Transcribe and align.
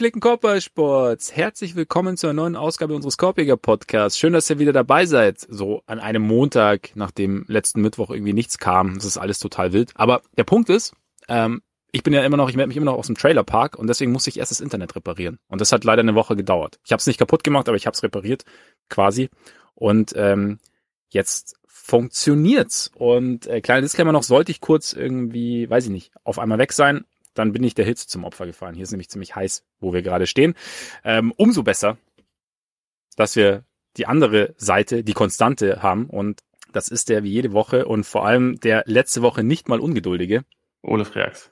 Gepflegten 0.00 0.22
Körpersports, 0.22 1.36
herzlich 1.36 1.76
willkommen 1.76 2.16
zu 2.16 2.26
einer 2.26 2.32
neuen 2.32 2.56
Ausgabe 2.56 2.94
unseres 2.94 3.18
Korpiger 3.18 3.58
Podcasts. 3.58 4.18
Schön, 4.18 4.32
dass 4.32 4.48
ihr 4.48 4.58
wieder 4.58 4.72
dabei 4.72 5.04
seid. 5.04 5.40
So 5.40 5.82
an 5.84 6.00
einem 6.00 6.22
Montag, 6.22 6.92
nachdem 6.94 7.44
letzten 7.48 7.82
Mittwoch 7.82 8.08
irgendwie 8.08 8.32
nichts 8.32 8.56
kam. 8.56 8.94
Das 8.94 9.04
ist 9.04 9.18
alles 9.18 9.40
total 9.40 9.74
wild. 9.74 9.90
Aber 9.96 10.22
der 10.38 10.44
Punkt 10.44 10.70
ist, 10.70 10.94
ähm, 11.28 11.60
ich 11.92 12.02
bin 12.02 12.14
ja 12.14 12.24
immer 12.24 12.38
noch, 12.38 12.48
ich 12.48 12.56
melde 12.56 12.68
mich 12.68 12.78
immer 12.78 12.86
noch 12.86 12.96
aus 12.96 13.08
dem 13.08 13.14
Trailerpark 13.14 13.78
und 13.78 13.88
deswegen 13.88 14.10
musste 14.10 14.30
ich 14.30 14.38
erst 14.38 14.52
das 14.52 14.62
Internet 14.62 14.96
reparieren. 14.96 15.38
Und 15.48 15.60
das 15.60 15.70
hat 15.70 15.84
leider 15.84 16.00
eine 16.00 16.14
Woche 16.14 16.34
gedauert. 16.34 16.80
Ich 16.82 16.92
habe 16.92 17.00
es 17.00 17.06
nicht 17.06 17.18
kaputt 17.18 17.44
gemacht, 17.44 17.68
aber 17.68 17.76
ich 17.76 17.84
habe 17.84 17.94
es 17.94 18.02
repariert, 18.02 18.46
quasi. 18.88 19.28
Und 19.74 20.14
ähm, 20.16 20.60
jetzt 21.10 21.56
funktioniert's. 21.66 22.90
Und 22.94 23.48
äh, 23.48 23.60
kleiner 23.60 23.82
Disclaimer 23.82 24.12
noch, 24.12 24.22
sollte 24.22 24.50
ich 24.50 24.62
kurz 24.62 24.94
irgendwie, 24.94 25.68
weiß 25.68 25.84
ich 25.84 25.90
nicht, 25.90 26.10
auf 26.24 26.38
einmal 26.38 26.56
weg 26.56 26.72
sein, 26.72 27.04
dann 27.40 27.52
bin 27.52 27.64
ich 27.64 27.74
der 27.74 27.84
Hitze 27.84 28.06
zum 28.06 28.24
Opfer 28.24 28.46
gefallen. 28.46 28.74
Hier 28.74 28.84
ist 28.84 28.90
nämlich 28.92 29.08
ziemlich 29.08 29.34
heiß, 29.34 29.64
wo 29.80 29.92
wir 29.92 30.02
gerade 30.02 30.26
stehen. 30.26 30.54
Ähm, 31.04 31.32
umso 31.36 31.62
besser, 31.62 31.98
dass 33.16 33.34
wir 33.36 33.64
die 33.96 34.06
andere 34.06 34.54
Seite, 34.56 35.02
die 35.02 35.14
Konstante 35.14 35.82
haben. 35.82 36.06
Und 36.06 36.40
das 36.72 36.88
ist 36.88 37.08
der 37.08 37.24
wie 37.24 37.30
jede 37.30 37.52
Woche 37.52 37.86
und 37.86 38.04
vor 38.04 38.26
allem 38.26 38.60
der 38.60 38.84
letzte 38.86 39.22
Woche 39.22 39.42
nicht 39.42 39.68
mal 39.68 39.80
ungeduldige. 39.80 40.44
Ole 40.82 41.04
Freaks. 41.04 41.50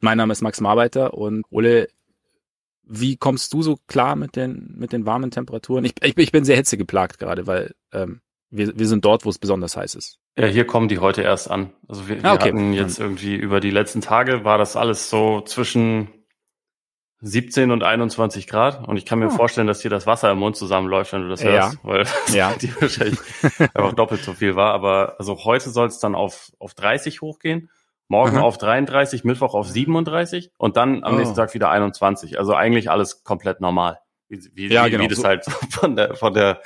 Mein 0.00 0.18
Name 0.18 0.32
ist 0.32 0.42
Max 0.42 0.60
Marbeiter 0.60 1.14
und 1.14 1.44
Ole, 1.50 1.88
wie 2.82 3.16
kommst 3.16 3.52
du 3.52 3.62
so 3.62 3.78
klar 3.86 4.16
mit 4.16 4.36
den, 4.36 4.74
mit 4.76 4.92
den 4.92 5.06
warmen 5.06 5.30
Temperaturen? 5.30 5.84
Ich, 5.84 5.94
ich, 6.02 6.16
ich 6.16 6.32
bin 6.32 6.44
sehr 6.44 6.56
hitzegeplagt 6.56 7.18
gerade, 7.18 7.46
weil 7.46 7.74
ähm, 7.92 8.20
wir, 8.50 8.78
wir 8.78 8.86
sind 8.86 9.04
dort, 9.04 9.24
wo 9.24 9.30
es 9.30 9.38
besonders 9.38 9.76
heiß 9.76 9.94
ist. 9.94 10.18
Ja, 10.38 10.46
hier 10.46 10.66
kommen 10.66 10.88
die 10.88 10.98
heute 10.98 11.22
erst 11.22 11.50
an. 11.50 11.72
Also 11.88 12.08
wir, 12.08 12.24
ah, 12.24 12.32
okay. 12.34 12.46
wir 12.46 12.52
hatten 12.52 12.72
jetzt 12.72 12.98
irgendwie 12.98 13.36
über 13.36 13.60
die 13.60 13.70
letzten 13.70 14.00
Tage 14.00 14.44
war 14.44 14.56
das 14.56 14.76
alles 14.76 15.10
so 15.10 15.42
zwischen 15.42 16.08
17 17.20 17.70
und 17.70 17.82
21 17.82 18.46
Grad 18.46 18.86
und 18.88 18.96
ich 18.96 19.04
kann 19.04 19.18
mir 19.18 19.26
oh. 19.26 19.30
vorstellen, 19.30 19.66
dass 19.66 19.80
dir 19.80 19.90
das 19.90 20.06
Wasser 20.06 20.30
im 20.30 20.38
Mund 20.38 20.56
zusammenläuft, 20.56 21.12
wenn 21.12 21.22
du 21.22 21.28
das 21.28 21.42
ja. 21.42 21.50
hörst, 21.50 21.78
weil 21.82 22.06
ja. 22.34 22.52
die 22.60 22.74
wahrscheinlich 22.80 23.20
einfach 23.58 23.92
doppelt 23.92 24.22
so 24.22 24.32
viel 24.32 24.56
war. 24.56 24.72
Aber 24.72 25.16
also 25.18 25.44
heute 25.44 25.70
soll 25.70 25.86
es 25.86 25.98
dann 25.98 26.14
auf, 26.14 26.50
auf 26.58 26.74
30 26.74 27.20
hochgehen, 27.20 27.70
morgen 28.08 28.38
Aha. 28.38 28.42
auf 28.42 28.56
33, 28.56 29.24
Mittwoch 29.24 29.54
auf 29.54 29.68
37 29.68 30.50
und 30.56 30.76
dann 30.76 31.04
am 31.04 31.14
oh. 31.14 31.18
nächsten 31.18 31.36
Tag 31.36 31.52
wieder 31.54 31.70
21. 31.70 32.38
Also 32.38 32.54
eigentlich 32.54 32.90
alles 32.90 33.22
komplett 33.22 33.60
normal. 33.60 33.98
Wie, 34.28 34.40
wie, 34.54 34.68
ja, 34.68 34.86
wie, 34.86 34.90
genau. 34.90 35.04
wie 35.04 35.08
das 35.08 35.22
halt 35.22 35.44
von 35.70 35.94
der, 35.94 36.16
von 36.16 36.32
der 36.32 36.62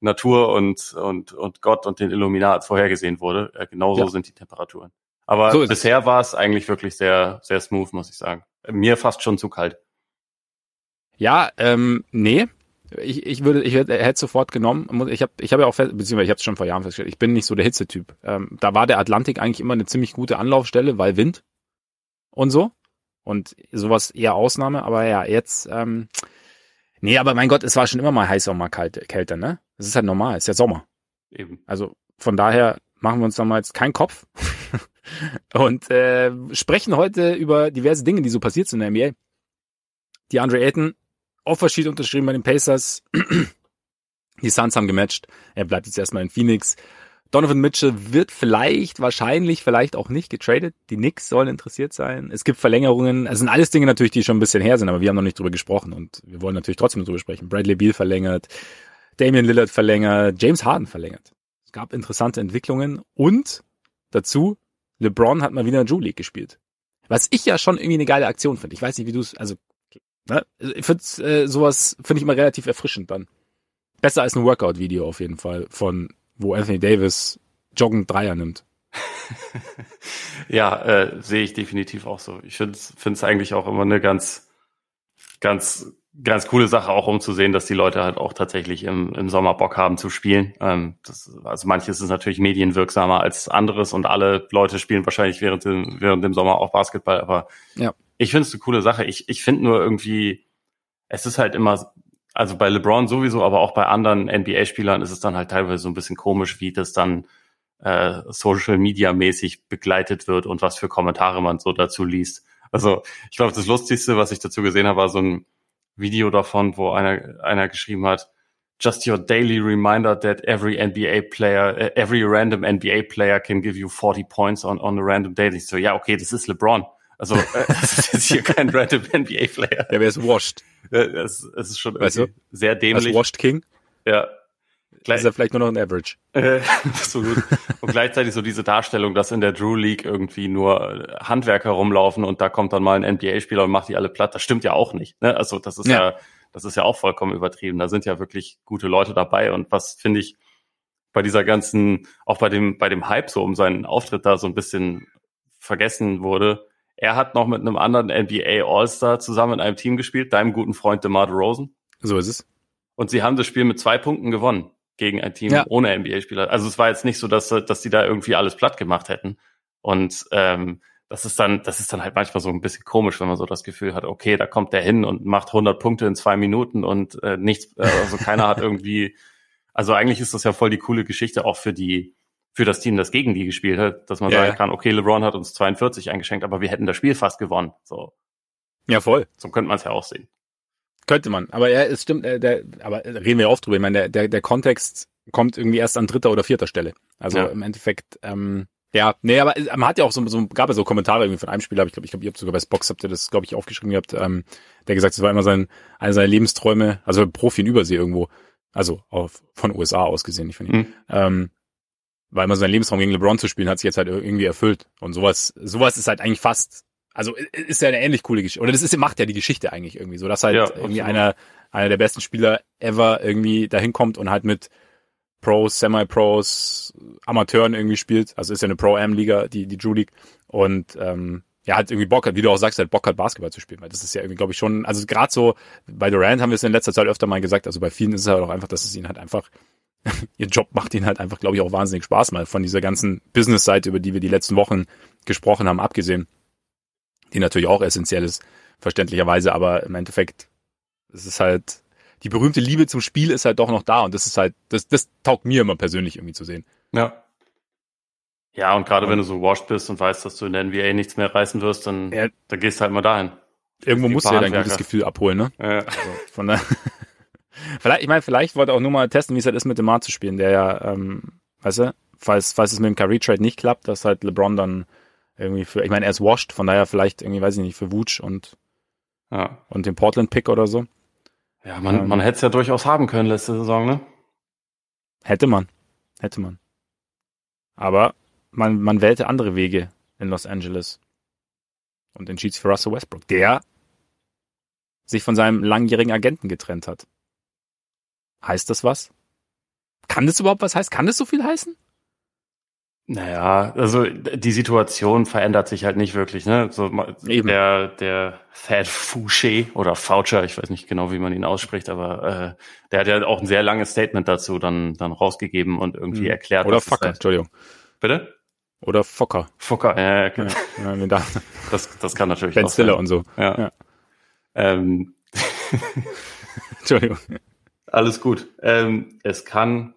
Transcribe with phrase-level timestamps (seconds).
[0.00, 3.52] Natur und, und, und Gott und den Illuminat vorhergesehen wurde.
[3.54, 4.08] Äh, genauso ja.
[4.08, 4.92] sind die Temperaturen.
[5.26, 8.44] Aber so bisher war es eigentlich wirklich sehr, sehr smooth, muss ich sagen.
[8.70, 9.78] Mir fast schon zu kalt.
[11.16, 12.46] Ja, ähm, nee.
[12.96, 15.08] Ich, ich würde, ich hätte, hätte sofort genommen.
[15.08, 17.10] Ich habe, ich habe ja auch fest, beziehungsweise ich habe es schon vor Jahren festgestellt.
[17.10, 18.14] Ich bin nicht so der Hitzetyp.
[18.22, 21.44] Ähm, da war der Atlantik eigentlich immer eine ziemlich gute Anlaufstelle, weil Wind
[22.30, 22.70] und so
[23.24, 24.84] und sowas eher Ausnahme.
[24.84, 26.08] Aber ja, jetzt, ähm,
[27.00, 29.60] nee, aber mein Gott, es war schon immer mal heißer und mal kalt, kälter, ne?
[29.76, 30.86] Das ist halt normal, ist ja Sommer.
[31.30, 31.62] Eben.
[31.66, 34.26] Also von daher machen wir uns da mal jetzt keinen Kopf
[35.54, 39.16] und äh, sprechen heute über diverse Dinge, die so passiert sind in der NBA.
[40.32, 40.94] Die Andre Ayton,
[41.44, 43.02] Offersheet unterschrieben bei den Pacers.
[44.42, 45.26] Die Suns haben gematcht.
[45.56, 46.76] Er bleibt jetzt erstmal in Phoenix.
[47.30, 50.74] Donovan Mitchell wird vielleicht, wahrscheinlich, vielleicht auch nicht getradet.
[50.88, 52.30] Die Knicks sollen interessiert sein.
[52.32, 53.26] Es gibt Verlängerungen.
[53.26, 55.22] Es sind alles Dinge natürlich, die schon ein bisschen her sind, aber wir haben noch
[55.22, 57.48] nicht drüber gesprochen und wir wollen natürlich trotzdem drüber sprechen.
[57.48, 58.48] Bradley Beal verlängert.
[59.18, 61.34] Damian Lillard verlängert, James Harden verlängert.
[61.66, 63.62] Es gab interessante Entwicklungen und
[64.10, 64.56] dazu,
[65.00, 66.58] LeBron hat mal wieder Drew League gespielt.
[67.08, 68.74] Was ich ja schon irgendwie eine geile Aktion finde.
[68.74, 69.56] Ich weiß nicht, wie du es, also,
[70.28, 70.46] ne?
[70.58, 73.26] ich finde äh, sowas, finde ich immer relativ erfrischend dann.
[74.00, 77.38] Besser als ein Workout-Video auf jeden Fall von, wo Anthony Davis
[77.76, 78.64] joggend Dreier nimmt.
[80.48, 82.40] ja, äh, sehe ich definitiv auch so.
[82.42, 84.48] Ich finde es eigentlich auch immer eine ganz,
[85.40, 89.14] ganz ganz coole Sache auch, um zu sehen, dass die Leute halt auch tatsächlich im,
[89.14, 90.54] im Sommer Bock haben zu spielen.
[90.60, 95.64] Ähm, das, also manches ist natürlich medienwirksamer als anderes und alle Leute spielen wahrscheinlich während
[95.64, 97.94] dem, während dem Sommer auch Basketball, aber ja.
[98.16, 99.04] ich finde es eine coole Sache.
[99.04, 100.44] Ich, ich finde nur irgendwie,
[101.08, 101.92] es ist halt immer,
[102.38, 105.88] also bei LeBron sowieso, aber auch bei anderen NBA-Spielern ist es dann halt teilweise so
[105.88, 107.26] ein bisschen komisch, wie das dann
[107.80, 112.46] äh, Social Media mäßig begleitet wird und was für Kommentare man so dazu liest.
[112.70, 115.46] Also ich glaube, das Lustigste, was ich dazu gesehen habe, war so ein
[115.96, 118.30] Video davon, wo einer, einer geschrieben hat,
[118.78, 123.76] just your daily reminder that every NBA player, uh, every random NBA player can give
[123.76, 125.48] you 40 points on, on a random day.
[125.48, 126.84] Ich so, ja, okay, das ist LeBron.
[127.18, 129.86] Also, äh, das ist jetzt hier kein random NBA player.
[129.90, 130.62] Ja, wer ist washed?
[130.90, 132.26] Es, es ist schon weißt du?
[132.52, 133.08] sehr dämlich.
[133.08, 133.64] Als washed King?
[134.06, 134.28] Ja.
[135.04, 136.16] Gleich, ist er vielleicht nur noch ein Average.
[136.32, 137.42] Äh, absolut.
[137.80, 142.40] und gleichzeitig so diese Darstellung, dass in der Drew League irgendwie nur Handwerker rumlaufen und
[142.40, 144.34] da kommt dann mal ein NBA-Spieler und macht die alle platt.
[144.34, 145.20] Das stimmt ja auch nicht.
[145.22, 145.36] Ne?
[145.36, 146.10] Also das ist ja.
[146.10, 146.16] ja,
[146.52, 147.78] das ist ja auch vollkommen übertrieben.
[147.78, 150.36] Da sind ja wirklich gute Leute dabei und was finde ich
[151.12, 154.46] bei dieser ganzen, auch bei dem, bei dem Hype so um seinen Auftritt da so
[154.46, 155.06] ein bisschen
[155.58, 156.67] vergessen wurde.
[157.00, 160.74] Er hat noch mit einem anderen NBA All-Star zusammen in einem Team gespielt, deinem guten
[160.74, 161.76] Freund DeMar Rosen.
[162.00, 162.48] So ist es.
[162.96, 165.64] Und sie haben das Spiel mit zwei Punkten gewonnen gegen ein Team ja.
[165.68, 166.50] ohne NBA-Spieler.
[166.50, 169.38] Also es war jetzt nicht so, dass, dass die da irgendwie alles platt gemacht hätten.
[169.80, 173.28] Und ähm, das ist dann, das ist dann halt manchmal so ein bisschen komisch, wenn
[173.28, 176.16] man so das Gefühl hat, okay, da kommt der hin und macht 100 Punkte in
[176.16, 179.16] zwei Minuten und äh, nichts, äh, also keiner hat irgendwie,
[179.72, 182.16] also eigentlich ist das ja voll die coole Geschichte auch für die,
[182.52, 185.24] für das Team, das gegen die gespielt hat, dass man ja, sagen kann, okay, LeBron
[185.24, 187.72] hat uns 42 eingeschenkt, aber wir hätten das Spiel fast gewonnen.
[187.84, 188.12] So.
[188.88, 189.26] Ja, voll.
[189.36, 190.28] So könnte man es ja auch sehen.
[191.06, 193.76] Könnte man, aber ja, es stimmt, äh, der, aber reden wir oft drüber.
[193.76, 196.92] Ich meine, der, der, der Kontext kommt irgendwie erst an dritter oder vierter Stelle.
[197.18, 197.46] Also ja.
[197.46, 200.84] im Endeffekt, ähm, ja, nee, aber man hat ja auch so, so gab ja so
[200.84, 203.02] Kommentare irgendwie von einem Spieler, ich glaube, ich glaube, ihr habt sogar bei Spox habt
[203.02, 204.44] ihr das, glaube ich, aufgeschrieben gehabt, ähm,
[204.86, 205.68] der gesagt, es war immer sein,
[205.98, 208.28] einer seiner Lebensträume, also Profi in Übersee irgendwo,
[208.72, 210.76] also auf, von USA aus gesehen, nicht von ihm.
[210.76, 210.86] Mhm.
[211.08, 211.50] Ähm,
[212.30, 214.86] war immer sein Lebenstraum gegen LeBron zu spielen, hat sich jetzt halt irgendwie erfüllt.
[215.00, 216.84] Und sowas, sowas ist halt eigentlich fast
[217.14, 218.60] Also ist ja eine ähnlich coole Geschichte.
[218.62, 221.34] Oder das ist, macht ja die Geschichte eigentlich irgendwie so, dass halt Ja, irgendwie einer,
[221.70, 224.68] einer der besten Spieler ever irgendwie dahin kommt und halt mit
[225.40, 226.92] Pros, Semi-Pros,
[227.26, 228.36] Amateuren irgendwie spielt.
[228.36, 230.12] Also ist ja eine Pro-Am-Liga, die, die Drew League.
[230.46, 233.52] Und ähm, ja, halt irgendwie Bock hat, wie du auch sagst, halt Bock hat, Basketball
[233.52, 233.80] zu spielen.
[233.80, 235.54] Weil das ist ja irgendwie, glaube ich, schon, also gerade so,
[235.86, 238.22] bei Durant haben wir es in letzter Zeit öfter mal gesagt, also bei vielen ist
[238.22, 239.50] es halt auch einfach, dass es ihnen halt einfach,
[240.36, 243.20] ihr Job macht ihnen halt einfach, glaube ich, auch wahnsinnig Spaß, mal von dieser ganzen
[243.32, 244.84] Business-Seite, über die wir die letzten Wochen
[245.24, 246.26] gesprochen haben, abgesehen,
[247.32, 248.42] die natürlich auch essentiell ist,
[248.80, 250.48] verständlicherweise, aber im Endeffekt,
[251.12, 251.82] es ist halt,
[252.22, 254.88] die berühmte Liebe zum Spiel ist halt doch noch da und das ist halt, das,
[254.88, 256.64] das taugt mir immer persönlich irgendwie zu sehen.
[256.92, 257.22] Ja.
[258.54, 260.92] Ja, und gerade wenn du so washed bist und weißt, dass du in der NBA
[260.92, 262.28] nichts mehr reißen wirst, dann, Ja.
[262.48, 263.30] dann gehst du halt mal dahin.
[263.84, 265.52] Irgendwo musst du ja dein gutes Gefühl abholen, ne?
[265.60, 265.78] Ja.
[265.84, 266.60] Also von der
[267.80, 269.78] vielleicht, ich meine, vielleicht wollte er auch nur mal testen, wie es halt ist, mit
[269.78, 271.22] dem Mar zu spielen, der ja, ähm,
[271.60, 274.86] weißt du, falls, falls es mit dem Kyrie Trade nicht klappt, dass halt LeBron dann
[275.36, 277.92] irgendwie für, ich meine, er ist washed, von daher vielleicht irgendwie, weiß ich nicht, für
[277.92, 278.56] Vooch und,
[279.30, 280.86] Ja, und den Portland Pick oder so.
[281.64, 282.08] ja man, Ähm.
[282.08, 284.00] man hätte es ja durchaus haben können letzte Saison, ne?
[285.24, 285.68] Hätte man.
[286.20, 286.58] Hätte man.
[287.76, 288.14] Aber
[288.50, 290.98] man, man wählte andere Wege in Los Angeles
[292.14, 293.60] und entschied sich für Russell Westbrook, der
[295.04, 297.06] sich von seinem langjährigen Agenten getrennt hat.
[298.46, 299.10] Heißt das was?
[300.08, 300.90] Kann das überhaupt was heißen?
[300.90, 301.76] Kann das so viel heißen?
[303.10, 306.68] Naja, also die Situation verändert sich halt nicht wirklich, ne?
[306.70, 306.90] So,
[307.26, 307.48] Eben.
[307.48, 312.56] Der, der Thad Fouché oder Foucher, ich weiß nicht genau, wie man ihn ausspricht, aber
[312.58, 312.62] äh,
[312.92, 316.26] der hat ja auch ein sehr langes Statement dazu dann, dann rausgegeben und irgendwie Mhm.
[316.32, 316.66] erklärt.
[316.66, 317.16] Oder Focker, heißt.
[317.16, 317.48] Entschuldigung.
[317.98, 318.34] Bitte?
[318.82, 319.48] Oder Focker.
[319.56, 320.46] Fokker, ja, ja, okay.
[320.84, 321.22] Ja, ja,
[321.70, 322.98] das, das kann natürlich ben auch Stiller sein.
[323.00, 323.22] und so.
[323.38, 323.58] Ja.
[323.58, 323.72] Ja.
[324.54, 325.14] Ähm,
[326.80, 327.18] Entschuldigung.
[327.92, 328.48] Alles gut.
[328.62, 329.94] Ähm, es kann,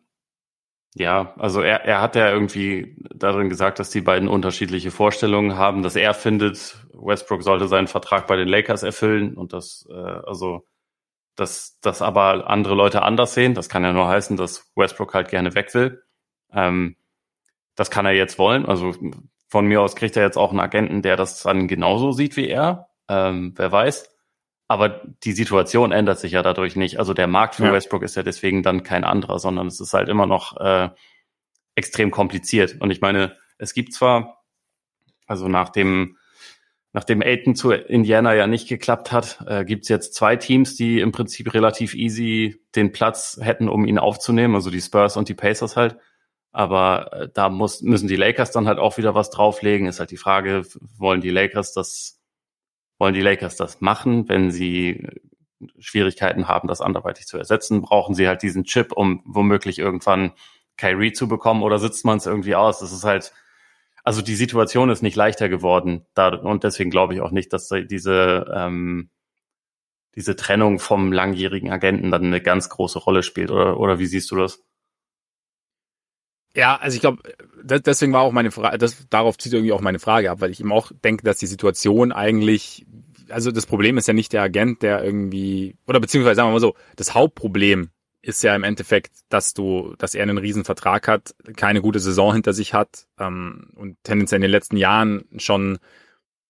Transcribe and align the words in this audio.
ja, 0.96 1.34
also 1.38 1.62
er, 1.62 1.86
er 1.86 2.02
hat 2.02 2.16
ja 2.16 2.30
irgendwie 2.32 2.96
darin 3.14 3.50
gesagt, 3.50 3.80
dass 3.80 3.90
die 3.90 4.02
beiden 4.02 4.28
unterschiedliche 4.28 4.92
Vorstellungen 4.92 5.58
haben, 5.58 5.84
dass 5.84 5.96
er 5.96 6.14
findet, 6.14 6.86
Westbrook 6.94 7.44
sollte 7.44 7.68
seinen 7.68 7.88
Vertrag 7.88 8.28
bei 8.28 8.36
den 8.36 8.48
Lakers 8.48 8.84
erfüllen 8.84 9.36
und 9.36 9.54
das, 9.54 9.88
äh, 9.90 9.94
also, 9.94 10.68
dass 11.36 11.80
das 11.82 12.02
aber 12.02 12.50
andere 12.50 12.76
Leute 12.76 13.04
anders 13.04 13.34
sehen. 13.34 13.54
Das 13.54 13.70
kann 13.70 13.84
ja 13.84 13.94
nur 13.94 14.08
heißen, 14.08 14.38
dass 14.38 14.72
Westbrook 14.76 15.14
halt 15.14 15.30
gerne 15.30 15.56
weg 15.56 15.74
will. 15.74 16.04
Ähm, 16.54 16.98
das 17.76 17.90
kann 17.90 18.06
er 18.06 18.14
jetzt 18.14 18.38
wollen. 18.38 18.66
Also 18.66 18.94
von 19.48 19.66
mir 19.66 19.82
aus 19.82 19.96
kriegt 19.96 20.18
er 20.18 20.24
jetzt 20.24 20.38
auch 20.38 20.52
einen 20.52 20.60
Agenten, 20.60 21.02
der 21.02 21.16
das 21.18 21.42
dann 21.44 21.68
genauso 21.68 22.12
sieht 22.12 22.38
wie 22.38 22.48
er. 22.48 22.90
Ähm, 23.10 23.54
wer 23.56 23.72
weiß. 23.72 24.10
Aber 24.72 25.02
die 25.26 25.34
Situation 25.34 25.92
ändert 25.92 26.20
sich 26.20 26.32
ja 26.32 26.44
dadurch 26.44 26.78
nicht. 26.78 26.98
Also 26.98 27.14
der 27.14 27.28
Markt 27.28 27.56
für 27.56 27.66
Ja. 27.66 27.74
Westbrook 27.74 28.04
ist 28.04 28.16
ja 28.16 28.24
deswegen 28.24 28.64
dann 28.64 28.84
kein 28.84 29.04
anderer, 29.04 29.38
sondern 29.38 29.68
es 29.68 29.82
ist 29.82 29.94
halt 29.94 30.08
immer 30.08 30.26
noch 30.26 30.56
äh, 30.62 30.88
extrem 31.76 32.10
kompliziert. 32.10 32.78
Und 32.80 32.90
ich 32.90 33.02
meine, 33.02 33.36
es 33.58 33.74
gibt 33.74 33.92
zwar, 33.94 34.46
also 35.28 35.50
nach 35.50 35.68
dem, 35.72 36.16
nachdem 36.94 37.22
Aiton 37.22 37.54
zu 37.54 37.72
Indiana 37.72 38.34
ja 38.34 38.48
nicht 38.48 38.70
geklappt 38.70 39.12
hat, 39.12 39.44
äh, 39.46 39.66
gibt's 39.66 39.90
jetzt 39.90 40.16
zwei 40.16 40.38
Teams, 40.38 40.78
die 40.78 41.02
im 41.02 41.12
Prinzip 41.12 41.54
relativ 41.54 41.94
easy 41.94 42.64
den 42.74 42.94
Platz 42.94 43.40
hätten, 43.42 43.68
um 43.68 43.86
ihn 43.86 44.00
aufzunehmen, 44.00 44.56
also 44.56 44.70
die 44.70 44.80
Spurs 44.80 45.18
und 45.18 45.28
die 45.28 45.34
Pacers 45.34 45.76
halt. 45.76 45.98
Aber 46.54 47.12
äh, 47.12 47.30
da 47.34 47.50
muss, 47.50 47.82
müssen 47.82 48.08
die 48.08 48.16
Lakers 48.16 48.52
dann 48.52 48.70
halt 48.70 48.80
auch 48.80 48.98
wieder 48.98 49.16
was 49.16 49.32
drauflegen. 49.32 49.88
Ist 49.88 50.00
halt 50.00 50.12
die 50.12 50.18
Frage, 50.18 50.64
wollen 50.98 51.20
die 51.20 51.30
Lakers 51.30 51.74
das 51.74 52.21
wollen 53.02 53.16
die 53.16 53.22
Lakers 53.22 53.56
das 53.56 53.82
machen, 53.82 54.30
wenn 54.30 54.52
sie 54.52 55.08
Schwierigkeiten 55.80 56.48
haben, 56.48 56.68
das 56.68 56.82
anderweitig 56.82 57.26
zu 57.26 57.36
ersetzen? 57.36 57.82
Brauchen 57.82 58.14
sie 58.14 58.28
halt 58.28 58.44
diesen 58.44 58.64
Chip, 58.64 58.92
um 58.92 59.24
womöglich 59.26 59.80
irgendwann 59.80 60.34
Kyrie 60.78 61.12
zu 61.12 61.28
bekommen 61.28 61.64
oder 61.64 61.80
sitzt 61.80 62.06
man 62.06 62.20
es 62.20 62.28
irgendwie 62.28 62.54
aus? 62.54 62.80
Das 62.80 62.92
ist 62.94 63.04
halt, 63.04 63.34
also 64.04 64.22
die 64.22 64.36
Situation 64.36 64.92
ist 64.92 65.02
nicht 65.02 65.16
leichter 65.16 65.50
geworden. 65.50 66.06
Da, 66.14 66.28
und 66.28 66.64
deswegen 66.64 66.92
glaube 66.92 67.16
ich 67.16 67.22
auch 67.22 67.32
nicht, 67.32 67.52
dass 67.54 67.70
diese, 67.90 68.46
ähm, 68.56 69.10
diese 70.14 70.36
Trennung 70.36 70.78
vom 70.78 71.12
langjährigen 71.12 71.72
Agenten 71.72 72.12
dann 72.12 72.26
eine 72.26 72.40
ganz 72.40 72.70
große 72.70 73.00
Rolle 73.00 73.24
spielt. 73.24 73.50
Oder, 73.50 73.80
oder 73.80 73.98
wie 73.98 74.06
siehst 74.06 74.30
du 74.30 74.36
das? 74.36 74.64
Ja, 76.56 76.76
also 76.76 76.96
ich 76.96 77.02
glaube, 77.02 77.22
deswegen 77.64 78.12
war 78.14 78.22
auch 78.22 78.34
meine 78.34 78.52
Frage, 78.52 78.78
das, 78.78 79.08
darauf 79.10 79.38
zieht 79.38 79.54
irgendwie 79.54 79.72
auch 79.72 79.82
meine 79.82 80.00
Frage 80.00 80.32
ab, 80.32 80.42
weil 80.42 80.52
ich 80.52 80.60
eben 80.60 80.74
auch 80.74 80.92
denke, 81.04 81.24
dass 81.24 81.38
die 81.38 81.48
Situation 81.48 82.12
eigentlich, 82.12 82.86
also 83.30 83.52
das 83.52 83.66
Problem 83.66 83.98
ist 83.98 84.08
ja 84.08 84.14
nicht 84.14 84.34
der 84.34 84.42
Agent, 84.42 84.82
der 84.82 85.04
irgendwie, 85.04 85.78
oder 85.88 86.00
beziehungsweise 86.02 86.36
sagen 86.36 86.50
wir 86.50 86.54
mal 86.54 86.60
so, 86.60 86.76
das 86.98 87.16
Hauptproblem 87.16 87.90
ist 88.22 88.44
ja 88.44 88.56
im 88.56 88.64
Endeffekt, 88.64 89.12
dass 89.30 89.54
du, 89.54 89.96
dass 89.98 90.14
er 90.14 90.24
einen 90.24 90.38
riesen 90.38 90.66
Vertrag 90.66 91.08
hat, 91.08 91.34
keine 91.56 91.82
gute 91.82 92.00
Saison 92.00 92.34
hinter 92.34 92.54
sich 92.54 92.74
hat 92.74 93.08
ähm, 93.18 93.70
und 93.76 93.98
tendenziell 94.04 94.38
in 94.38 94.44
den 94.44 94.52
letzten 94.52 94.78
Jahren 94.78 95.26
schon 95.38 95.80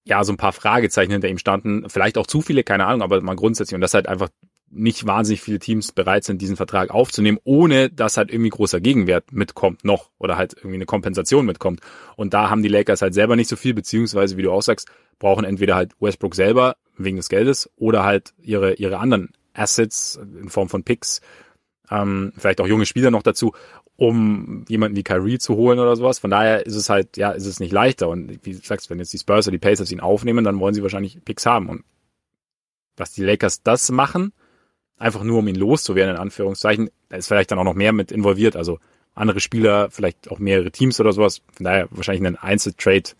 ja 0.03 0.23
so 0.23 0.33
ein 0.33 0.37
paar 0.37 0.51
Fragezeichen 0.51 1.11
hinter 1.11 1.29
ihm 1.29 1.37
standen, 1.37 1.87
vielleicht 1.89 2.17
auch 2.17 2.27
zu 2.27 2.41
viele, 2.41 2.63
keine 2.63 2.87
Ahnung, 2.87 3.03
aber 3.03 3.21
mal 3.21 3.35
grundsätzlich. 3.35 3.75
Und 3.75 3.81
das 3.81 3.93
halt 3.93 4.07
einfach 4.07 4.29
nicht 4.71 5.05
wahnsinnig 5.05 5.41
viele 5.41 5.59
Teams 5.59 5.91
bereit 5.91 6.23
sind, 6.23 6.41
diesen 6.41 6.55
Vertrag 6.55 6.91
aufzunehmen, 6.91 7.39
ohne 7.43 7.89
dass 7.89 8.17
halt 8.17 8.31
irgendwie 8.31 8.49
großer 8.49 8.79
Gegenwert 8.79 9.31
mitkommt 9.31 9.83
noch 9.83 10.09
oder 10.17 10.37
halt 10.37 10.53
irgendwie 10.53 10.75
eine 10.75 10.85
Kompensation 10.85 11.45
mitkommt. 11.45 11.81
Und 12.15 12.33
da 12.33 12.49
haben 12.49 12.63
die 12.63 12.69
Lakers 12.69 13.01
halt 13.01 13.13
selber 13.13 13.35
nicht 13.35 13.49
so 13.49 13.55
viel, 13.55 13.73
beziehungsweise, 13.73 14.37
wie 14.37 14.43
du 14.43 14.51
auch 14.51 14.61
sagst, 14.61 14.89
brauchen 15.19 15.45
entweder 15.45 15.75
halt 15.75 15.93
Westbrook 15.99 16.35
selber 16.35 16.77
wegen 16.97 17.17
des 17.17 17.29
Geldes 17.29 17.69
oder 17.75 18.03
halt 18.03 18.33
ihre, 18.41 18.73
ihre 18.73 18.99
anderen 18.99 19.29
Assets 19.53 20.19
in 20.41 20.49
Form 20.49 20.69
von 20.69 20.83
Picks, 20.83 21.21
ähm, 21.89 22.31
vielleicht 22.37 22.61
auch 22.61 22.67
junge 22.67 22.85
Spieler 22.85 23.11
noch 23.11 23.23
dazu, 23.23 23.53
um 23.97 24.65
jemanden 24.67 24.97
wie 24.97 25.03
Kyrie 25.03 25.37
zu 25.37 25.55
holen 25.55 25.77
oder 25.77 25.95
sowas. 25.95 26.19
Von 26.19 26.31
daher 26.31 26.65
ist 26.65 26.75
es 26.75 26.89
halt, 26.89 27.17
ja, 27.17 27.31
ist 27.31 27.45
es 27.45 27.59
nicht 27.59 27.71
leichter. 27.71 28.09
Und 28.09 28.43
wie 28.45 28.53
du 28.53 28.59
sagst, 28.63 28.89
wenn 28.89 28.97
jetzt 28.99 29.13
die 29.13 29.19
Spurs 29.19 29.47
oder 29.47 29.57
die 29.57 29.59
Pacers 29.59 29.91
ihn 29.91 29.99
aufnehmen, 29.99 30.43
dann 30.43 30.59
wollen 30.59 30.73
sie 30.73 30.81
wahrscheinlich 30.81 31.23
Picks 31.23 31.45
haben. 31.45 31.69
Und 31.69 31.83
dass 32.95 33.11
die 33.11 33.23
Lakers 33.23 33.61
das 33.61 33.91
machen, 33.91 34.33
einfach 35.01 35.23
nur 35.23 35.39
um 35.39 35.47
ihn 35.47 35.55
loszuwerden, 35.55 36.15
in 36.15 36.21
Anführungszeichen, 36.21 36.89
da 37.09 37.17
ist 37.17 37.27
vielleicht 37.27 37.51
dann 37.51 37.59
auch 37.59 37.63
noch 37.63 37.73
mehr 37.73 37.91
mit 37.93 38.11
involviert. 38.11 38.55
Also 38.55 38.79
andere 39.15 39.39
Spieler, 39.39 39.89
vielleicht 39.91 40.31
auch 40.31 40.39
mehrere 40.39 40.71
Teams 40.71 40.99
oder 40.99 41.11
sowas. 41.11 41.41
Von 41.53 41.65
daher 41.65 41.87
wahrscheinlich 41.91 42.25
einen 42.25 42.37
Einzeltrade. 42.37 43.11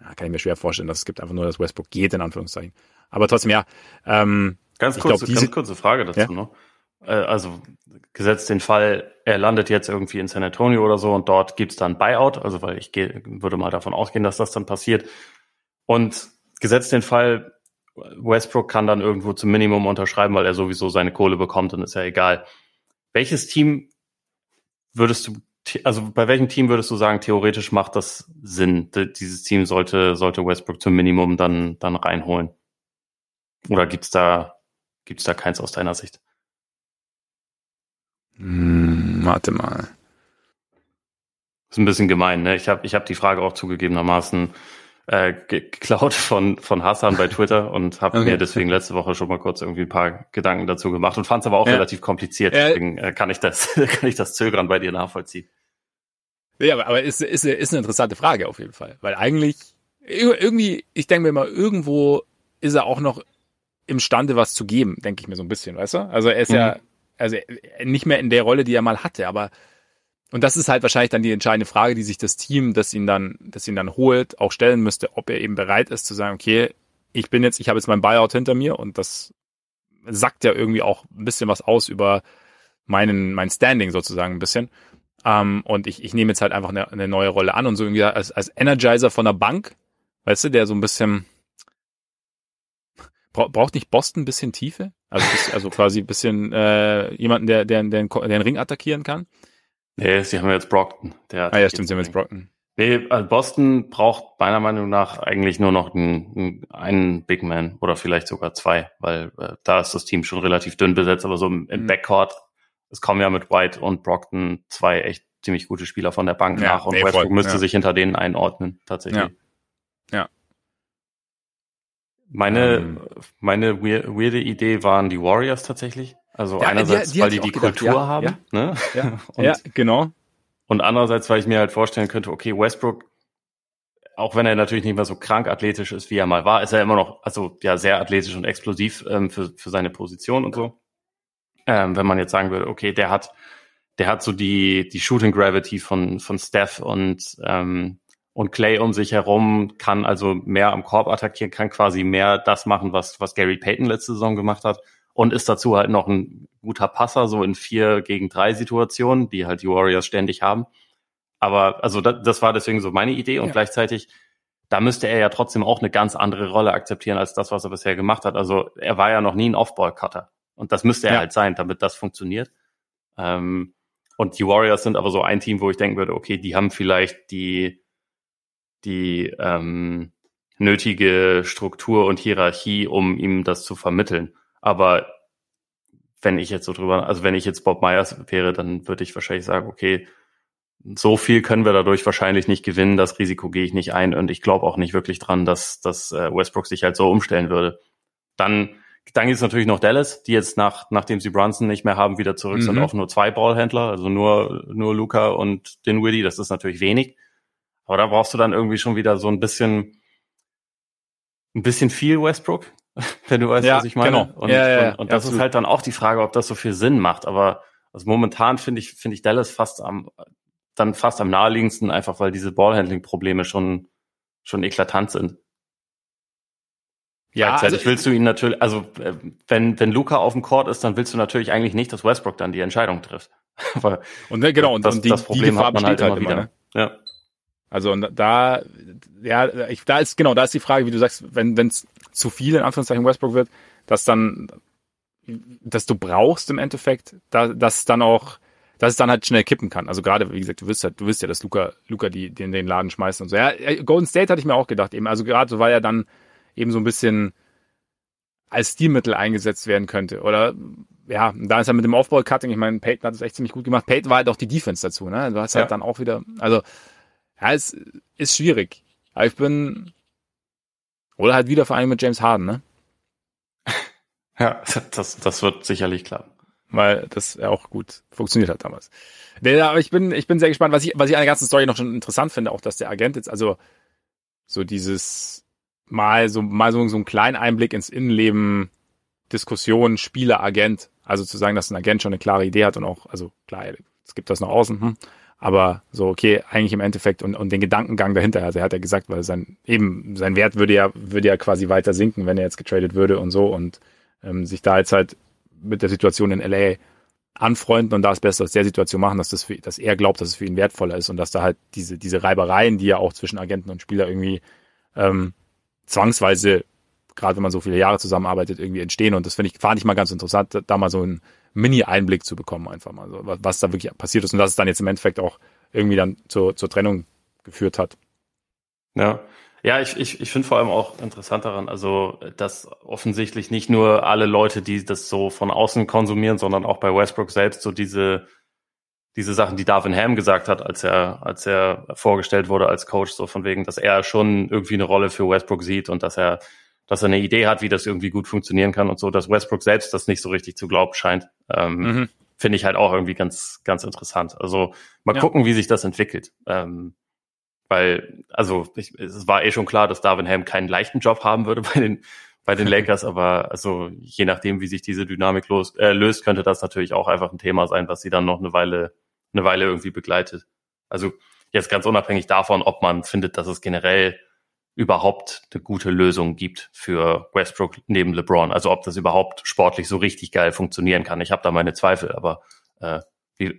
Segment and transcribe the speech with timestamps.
[0.00, 2.20] Ja, kann ich mir schwer vorstellen, dass es gibt einfach nur, dass Westbrook geht, in
[2.20, 2.72] Anführungszeichen.
[3.10, 3.64] Aber trotzdem, ja.
[4.04, 6.28] Ähm, Ganz kurze, glaub, diese- ganz kurze Frage dazu Ja.
[6.30, 6.50] noch.
[7.06, 7.62] Äh, Also
[8.12, 11.76] gesetzt den Fall, er landet jetzt irgendwie in San Antonio oder so und dort gibt's
[11.76, 15.04] dann Buyout, also weil ich gehe, würde mal davon ausgehen, dass das dann passiert.
[15.86, 16.28] Und
[16.60, 17.52] gesetzt den Fall,
[17.96, 21.94] Westbrook kann dann irgendwo zum Minimum unterschreiben, weil er sowieso seine Kohle bekommt und ist
[21.94, 22.44] ja egal.
[23.12, 23.90] Welches Team
[24.92, 25.36] würdest du,
[25.84, 28.90] also bei welchem Team würdest du sagen, theoretisch macht das Sinn?
[28.92, 32.50] Dieses Team sollte, sollte Westbrook zum Minimum dann, dann reinholen.
[33.68, 34.56] Oder gibt's da,
[35.04, 36.20] gibt's da keins aus deiner Sicht?
[38.36, 39.88] hm, warte mal.
[41.70, 42.56] ist ein bisschen gemein, ne?
[42.56, 44.50] Ich habe ich hab die Frage auch zugegebenermaßen
[45.06, 48.30] äh, geklaut von, von Hassan bei Twitter und habe okay.
[48.30, 51.42] mir deswegen letzte Woche schon mal kurz irgendwie ein paar Gedanken dazu gemacht und fand
[51.42, 51.74] es aber auch ja.
[51.74, 52.54] relativ kompliziert.
[52.54, 55.48] Deswegen äh, kann ich das, kann ich das Zögern bei dir nachvollziehen.
[56.58, 58.96] Ja, aber, aber ist, ist, ist eine interessante Frage auf jeden Fall.
[59.00, 59.56] Weil eigentlich,
[60.00, 62.22] irgendwie, ich denke mir mal, irgendwo
[62.60, 63.22] ist er auch noch
[63.86, 65.98] imstande, was zu geben, denke ich mir so ein bisschen, weißt du?
[65.98, 66.56] Also er ist mhm.
[66.56, 66.76] ja,
[67.18, 67.36] also
[67.82, 69.50] nicht mehr in der Rolle, die er mal hatte, aber
[70.34, 73.06] und das ist halt wahrscheinlich dann die entscheidende Frage, die sich das Team, das ihn
[73.06, 76.34] dann, das ihn dann holt, auch stellen müsste, ob er eben bereit ist zu sagen,
[76.34, 76.74] okay,
[77.12, 79.32] ich bin jetzt, ich habe jetzt mein Buyout hinter mir und das
[80.08, 82.24] sagt ja irgendwie auch ein bisschen was aus über
[82.84, 84.70] meinen, mein Standing sozusagen ein bisschen.
[85.24, 87.84] Ähm, und ich, ich nehme jetzt halt einfach eine, eine neue Rolle an und so
[87.84, 89.76] irgendwie als, als Energizer von der Bank,
[90.24, 91.26] weißt du, der so ein bisschen,
[93.32, 94.92] braucht nicht Boston ein bisschen Tiefe?
[95.10, 99.28] Also, also quasi ein bisschen äh, jemanden, der, der, der, der den Ring attackieren kann.
[99.96, 101.14] Nee, sie haben jetzt Brockton.
[101.30, 102.50] Der ah ja, stimmt, sie haben jetzt Brockton.
[102.76, 107.94] Nee, also Boston braucht meiner Meinung nach eigentlich nur noch einen, einen Big Man oder
[107.94, 111.46] vielleicht sogar zwei, weil äh, da ist das Team schon relativ dünn besetzt, aber so
[111.46, 111.86] im, im mhm.
[111.86, 112.34] Backcourt,
[112.90, 116.60] es kommen ja mit White und Brockton zwei echt ziemlich gute Spieler von der Bank
[116.60, 117.58] ja, nach und nee, Westbrook müsste ja.
[117.58, 119.30] sich hinter denen einordnen, tatsächlich.
[120.10, 120.18] Ja.
[120.18, 120.28] ja.
[122.30, 123.00] Meine, ähm.
[123.38, 126.16] meine weirde Idee waren die Warriors tatsächlich.
[126.36, 128.26] Also ja, einerseits, die, die weil die die gedacht, Kultur ja, haben.
[128.26, 128.74] Ja, ne?
[128.94, 130.10] ja, und, ja, genau.
[130.66, 133.04] Und andererseits, weil ich mir halt vorstellen könnte, okay, Westbrook,
[134.16, 136.72] auch wenn er natürlich nicht mehr so krank athletisch ist, wie er mal war, ist
[136.72, 140.54] er immer noch, also ja, sehr athletisch und explosiv ähm, für, für seine Position und
[140.54, 140.80] so.
[141.66, 143.32] Ähm, wenn man jetzt sagen würde, okay, der hat,
[143.98, 148.00] der hat so die, die Shooting Gravity von, von Steph und, ähm,
[148.32, 152.66] und Clay um sich herum, kann also mehr am Korb attackieren, kann quasi mehr das
[152.66, 154.80] machen, was, was Gary Payton letzte Saison gemacht hat
[155.14, 159.46] und ist dazu halt noch ein guter Passer, so in vier gegen drei Situationen, die
[159.46, 160.66] halt die Warriors ständig haben.
[161.38, 163.52] Aber also das, das war deswegen so meine Idee und ja.
[163.52, 164.08] gleichzeitig,
[164.68, 167.70] da müsste er ja trotzdem auch eine ganz andere Rolle akzeptieren als das, was er
[167.70, 168.36] bisher gemacht hat.
[168.36, 171.18] Also er war ja noch nie ein Off-Ball-Cutter und das müsste er ja.
[171.20, 172.50] halt sein, damit das funktioniert.
[173.16, 173.74] Ähm,
[174.16, 176.70] und die Warriors sind aber so ein Team, wo ich denken würde, okay, die haben
[176.70, 177.84] vielleicht die
[178.84, 180.12] die ähm,
[180.58, 184.34] nötige Struktur und Hierarchie, um ihm das zu vermitteln.
[184.64, 185.12] Aber
[186.22, 189.14] wenn ich jetzt so drüber, also wenn ich jetzt Bob Myers wäre, dann würde ich
[189.14, 190.08] wahrscheinlich sagen, okay,
[190.96, 194.30] so viel können wir dadurch wahrscheinlich nicht gewinnen, das Risiko gehe ich nicht ein und
[194.30, 197.78] ich glaube auch nicht wirklich dran, dass, dass äh, Westbrook sich halt so umstellen würde.
[198.36, 198.70] Dann,
[199.12, 202.16] dann gibt es natürlich noch Dallas, die jetzt nach, nachdem sie Brunson nicht mehr haben,
[202.16, 202.62] wieder zurück mhm.
[202.62, 207.18] sind auf nur zwei Ballhändler, also nur, nur Luca und Dinwiddie, das ist natürlich wenig.
[207.84, 210.00] Aber da brauchst du dann irgendwie schon wieder so ein bisschen,
[211.54, 212.72] ein bisschen viel Westbrook.
[213.28, 214.10] Wenn du weißt, ja, was ich meine.
[214.10, 214.30] Genau.
[214.34, 216.54] Und, ja, ja, und, und das ist halt dann auch die Frage, ob das so
[216.54, 217.26] viel Sinn macht.
[217.26, 220.10] Aber also momentan finde ich, finde ich Dallas fast am,
[220.74, 223.88] dann fast am naheliegendsten, einfach weil diese Ballhandling-Probleme schon,
[224.42, 225.38] schon eklatant sind.
[227.34, 229.14] Ja, also, willst du ihn natürlich, also äh,
[229.48, 232.36] wenn, wenn Luca auf dem Court ist, dann willst du natürlich eigentlich nicht, dass Westbrook
[232.36, 233.30] dann die Entscheidung trifft.
[233.74, 236.34] Weil und ne, genau, und das, die, das Problem hat man halt immer wieder.
[236.36, 236.50] Ne?
[236.74, 236.96] Ja.
[237.70, 238.62] Also und da,
[239.22, 242.30] ja, ich, da ist genau, da ist die Frage, wie du sagst, wenn es zu
[242.30, 243.48] viel in Anführungszeichen Westbrook wird,
[243.86, 244.48] dass dann,
[245.26, 248.38] dass du brauchst im Endeffekt, da, dass dann auch,
[248.78, 249.88] dass es dann halt schnell kippen kann.
[249.88, 252.52] Also gerade, wie gesagt, du wirst halt, du wirst ja, dass Luca, Luca die, den,
[252.52, 253.36] den Laden schmeißt und so.
[253.36, 253.52] Ja,
[253.82, 255.06] Golden State hatte ich mir auch gedacht eben.
[255.06, 256.06] Also gerade, weil er dann
[256.56, 257.32] eben so ein bisschen
[258.48, 260.22] als Stilmittel eingesetzt werden könnte.
[260.22, 260.54] Oder
[261.06, 263.64] ja, da ist er mit dem Aufbau-Cutting, ich meine, Peyton hat es echt ziemlich gut
[263.64, 263.86] gemacht.
[263.86, 265.32] Peyton war halt auch die Defense dazu, ne?
[265.32, 265.68] Du hast halt ja.
[265.68, 266.62] dann auch wieder, also
[267.40, 267.76] ja, es
[268.16, 268.84] ist schwierig.
[269.12, 269.92] Aber ich bin,
[271.16, 272.62] oder halt wieder Vereinigung mit James Harden, ne?
[274.38, 276.32] Ja, das, das wird sicherlich klappen.
[276.68, 278.90] Weil das ja auch gut funktioniert hat damals.
[279.40, 281.66] aber ich bin, ich bin sehr gespannt, was ich, was ich an der ganzen Story
[281.66, 283.58] noch schon interessant finde, auch dass der Agent jetzt, also
[284.46, 285.44] so dieses
[285.86, 288.70] mal so, mal so, so einen kleinen Einblick ins Innenleben,
[289.32, 292.84] Diskussion, Spieler, Agent, also zu sagen, dass ein Agent schon eine klare Idee hat und
[292.84, 293.66] auch, also klar,
[294.04, 294.96] es gibt das nach außen, hm,
[295.44, 298.78] aber so, okay, eigentlich im Endeffekt und, und den Gedankengang dahinter, also er hat ja
[298.78, 302.44] gesagt, weil sein, eben, sein Wert würde ja, würde ja quasi weiter sinken, wenn er
[302.44, 303.78] jetzt getradet würde und so und
[304.22, 305.18] ähm, sich da jetzt halt
[305.62, 306.76] mit der Situation in LA
[307.34, 310.28] anfreunden und das Beste aus der Situation machen, dass das für, dass er glaubt, dass
[310.28, 313.12] es für ihn wertvoller ist und dass da halt diese, diese Reibereien, die ja auch
[313.12, 314.40] zwischen Agenten und Spieler irgendwie
[314.96, 315.34] ähm,
[315.84, 316.64] zwangsweise,
[317.16, 319.12] gerade wenn man so viele Jahre zusammenarbeitet, irgendwie entstehen.
[319.12, 321.20] Und das finde ich, fand ich mal ganz interessant, da mal so ein
[321.54, 324.68] Mini-Einblick zu bekommen, einfach mal so, was da wirklich passiert ist und dass es dann
[324.68, 325.38] jetzt im Endeffekt auch
[325.72, 327.06] irgendwie dann zur, zur Trennung
[327.44, 327.96] geführt hat.
[328.94, 329.20] Ja.
[329.62, 334.06] Ja, ich, ich, ich finde vor allem auch interessant daran, also dass offensichtlich nicht nur
[334.06, 338.26] alle Leute, die das so von außen konsumieren, sondern auch bei Westbrook selbst so diese,
[339.16, 343.12] diese Sachen, die Darvin Ham gesagt hat, als er, als er vorgestellt wurde als Coach,
[343.12, 346.40] so von wegen, dass er schon irgendwie eine Rolle für Westbrook sieht und dass er,
[346.86, 349.62] dass er eine Idee hat, wie das irgendwie gut funktionieren kann und so, dass Westbrook
[349.62, 351.28] selbst das nicht so richtig zu glauben scheint.
[351.50, 352.08] Ähm, mhm.
[352.36, 354.36] Finde ich halt auch irgendwie ganz, ganz interessant.
[354.40, 354.74] Also
[355.04, 355.20] mal ja.
[355.20, 356.32] gucken, wie sich das entwickelt.
[356.46, 356.94] Ähm,
[357.68, 361.46] weil, also ich, es war eh schon klar, dass Darvin Ham keinen leichten Job haben
[361.46, 362.04] würde bei den,
[362.44, 366.42] bei den Lakers, aber also je nachdem, wie sich diese Dynamik los, äh, löst, könnte
[366.42, 368.92] das natürlich auch einfach ein Thema sein, was sie dann noch eine Weile
[369.34, 370.46] eine Weile irgendwie begleitet.
[370.88, 371.12] Also
[371.52, 374.18] jetzt ganz unabhängig davon, ob man findet, dass es generell
[374.76, 378.52] überhaupt eine gute Lösung gibt für Westbrook neben LeBron.
[378.52, 381.20] Also ob das überhaupt sportlich so richtig geil funktionieren kann.
[381.20, 382.42] Ich habe da meine Zweifel, aber
[382.80, 383.00] äh,
[383.36, 383.56] wie,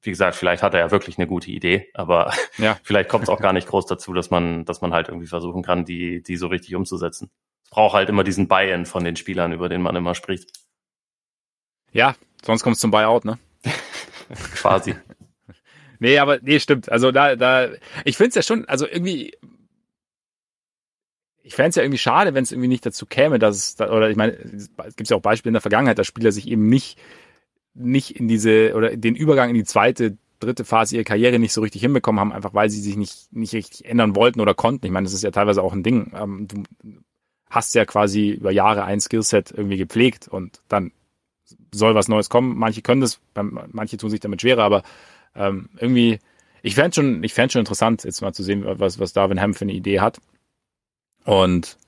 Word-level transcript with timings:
wie 0.00 0.10
gesagt, 0.10 0.36
vielleicht 0.36 0.62
hat 0.62 0.74
er 0.74 0.80
ja 0.80 0.90
wirklich 0.90 1.18
eine 1.18 1.26
gute 1.26 1.50
Idee, 1.50 1.90
aber 1.94 2.32
ja. 2.58 2.78
vielleicht 2.82 3.08
kommt 3.08 3.24
es 3.24 3.28
auch 3.28 3.40
gar 3.40 3.52
nicht 3.52 3.68
groß 3.68 3.86
dazu, 3.86 4.12
dass 4.12 4.30
man, 4.30 4.64
dass 4.64 4.80
man 4.80 4.92
halt 4.92 5.08
irgendwie 5.08 5.26
versuchen 5.26 5.62
kann, 5.62 5.84
die, 5.84 6.22
die 6.22 6.36
so 6.36 6.46
richtig 6.46 6.74
umzusetzen. 6.74 7.30
Es 7.64 7.70
braucht 7.70 7.94
halt 7.94 8.08
immer 8.08 8.24
diesen 8.24 8.48
Buy-in 8.48 8.86
von 8.86 9.04
den 9.04 9.16
Spielern, 9.16 9.52
über 9.52 9.68
den 9.68 9.82
man 9.82 9.96
immer 9.96 10.14
spricht. 10.14 10.50
Ja, 11.92 12.14
sonst 12.44 12.62
kommt 12.62 12.74
es 12.74 12.80
zum 12.80 12.90
Buyout, 12.90 13.24
ne? 13.24 13.38
Quasi. 14.54 14.94
Nee, 16.00 16.18
aber 16.18 16.38
nee, 16.42 16.58
stimmt. 16.58 16.90
Also 16.90 17.12
da, 17.12 17.36
da, 17.36 17.68
ich 18.04 18.16
finde 18.16 18.30
es 18.30 18.34
ja 18.34 18.42
schon, 18.42 18.66
also 18.66 18.86
irgendwie, 18.86 19.38
ich 21.44 21.54
fände 21.54 21.68
es 21.68 21.76
ja 21.76 21.82
irgendwie 21.82 21.98
schade, 21.98 22.34
wenn 22.34 22.42
es 22.42 22.52
irgendwie 22.52 22.68
nicht 22.68 22.86
dazu 22.86 23.04
käme, 23.04 23.38
dass 23.38 23.56
es, 23.56 23.80
oder 23.80 24.08
ich 24.08 24.16
meine, 24.16 24.32
es 24.32 24.96
gibt 24.96 25.10
ja 25.10 25.16
auch 25.16 25.22
Beispiele 25.22 25.50
in 25.50 25.54
der 25.54 25.60
Vergangenheit, 25.60 25.98
dass 25.98 26.06
Spieler 26.06 26.32
sich 26.32 26.48
eben 26.48 26.68
nicht, 26.68 26.98
nicht 27.74 28.18
in 28.18 28.28
diese, 28.28 28.74
oder 28.74 28.96
den 28.96 29.14
Übergang 29.14 29.50
in 29.50 29.54
die 29.54 29.64
zweite, 29.64 30.16
dritte 30.40 30.64
Phase 30.64 30.96
ihrer 30.96 31.04
Karriere 31.04 31.38
nicht 31.38 31.52
so 31.52 31.60
richtig 31.60 31.82
hinbekommen 31.82 32.18
haben, 32.18 32.32
einfach 32.32 32.54
weil 32.54 32.70
sie 32.70 32.80
sich 32.80 32.96
nicht, 32.96 33.30
nicht 33.32 33.52
richtig 33.52 33.84
ändern 33.84 34.16
wollten 34.16 34.40
oder 34.40 34.54
konnten. 34.54 34.86
Ich 34.86 34.92
meine, 34.92 35.04
das 35.04 35.12
ist 35.12 35.22
ja 35.22 35.30
teilweise 35.30 35.62
auch 35.62 35.74
ein 35.74 35.82
Ding. 35.82 36.12
Ähm, 36.14 36.48
du 36.48 36.62
hast 37.50 37.74
ja 37.74 37.84
quasi 37.84 38.30
über 38.30 38.50
Jahre 38.50 38.84
ein 38.84 39.00
Skillset 39.00 39.50
irgendwie 39.50 39.76
gepflegt 39.76 40.28
und 40.28 40.62
dann 40.68 40.92
soll 41.72 41.94
was 41.94 42.08
Neues 42.08 42.30
kommen. 42.30 42.56
Manche 42.56 42.80
können 42.80 43.02
das, 43.02 43.20
manche 43.34 43.98
tun 43.98 44.08
sich 44.08 44.20
damit 44.20 44.40
schwerer, 44.40 44.62
aber 44.62 44.82
ähm, 45.34 45.68
irgendwie, 45.78 46.20
ich 46.62 46.74
fände 46.74 46.94
schon, 46.94 47.22
ich 47.22 47.34
fände 47.34 47.52
schon 47.52 47.60
interessant, 47.60 48.04
jetzt 48.04 48.22
mal 48.22 48.32
zu 48.32 48.42
sehen, 48.42 48.64
was, 48.64 48.98
was 48.98 49.12
Darwin 49.12 49.40
Ham 49.40 49.52
für 49.52 49.66
eine 49.66 49.72
Idee 49.74 50.00
hat. 50.00 50.20
Und 51.24 51.78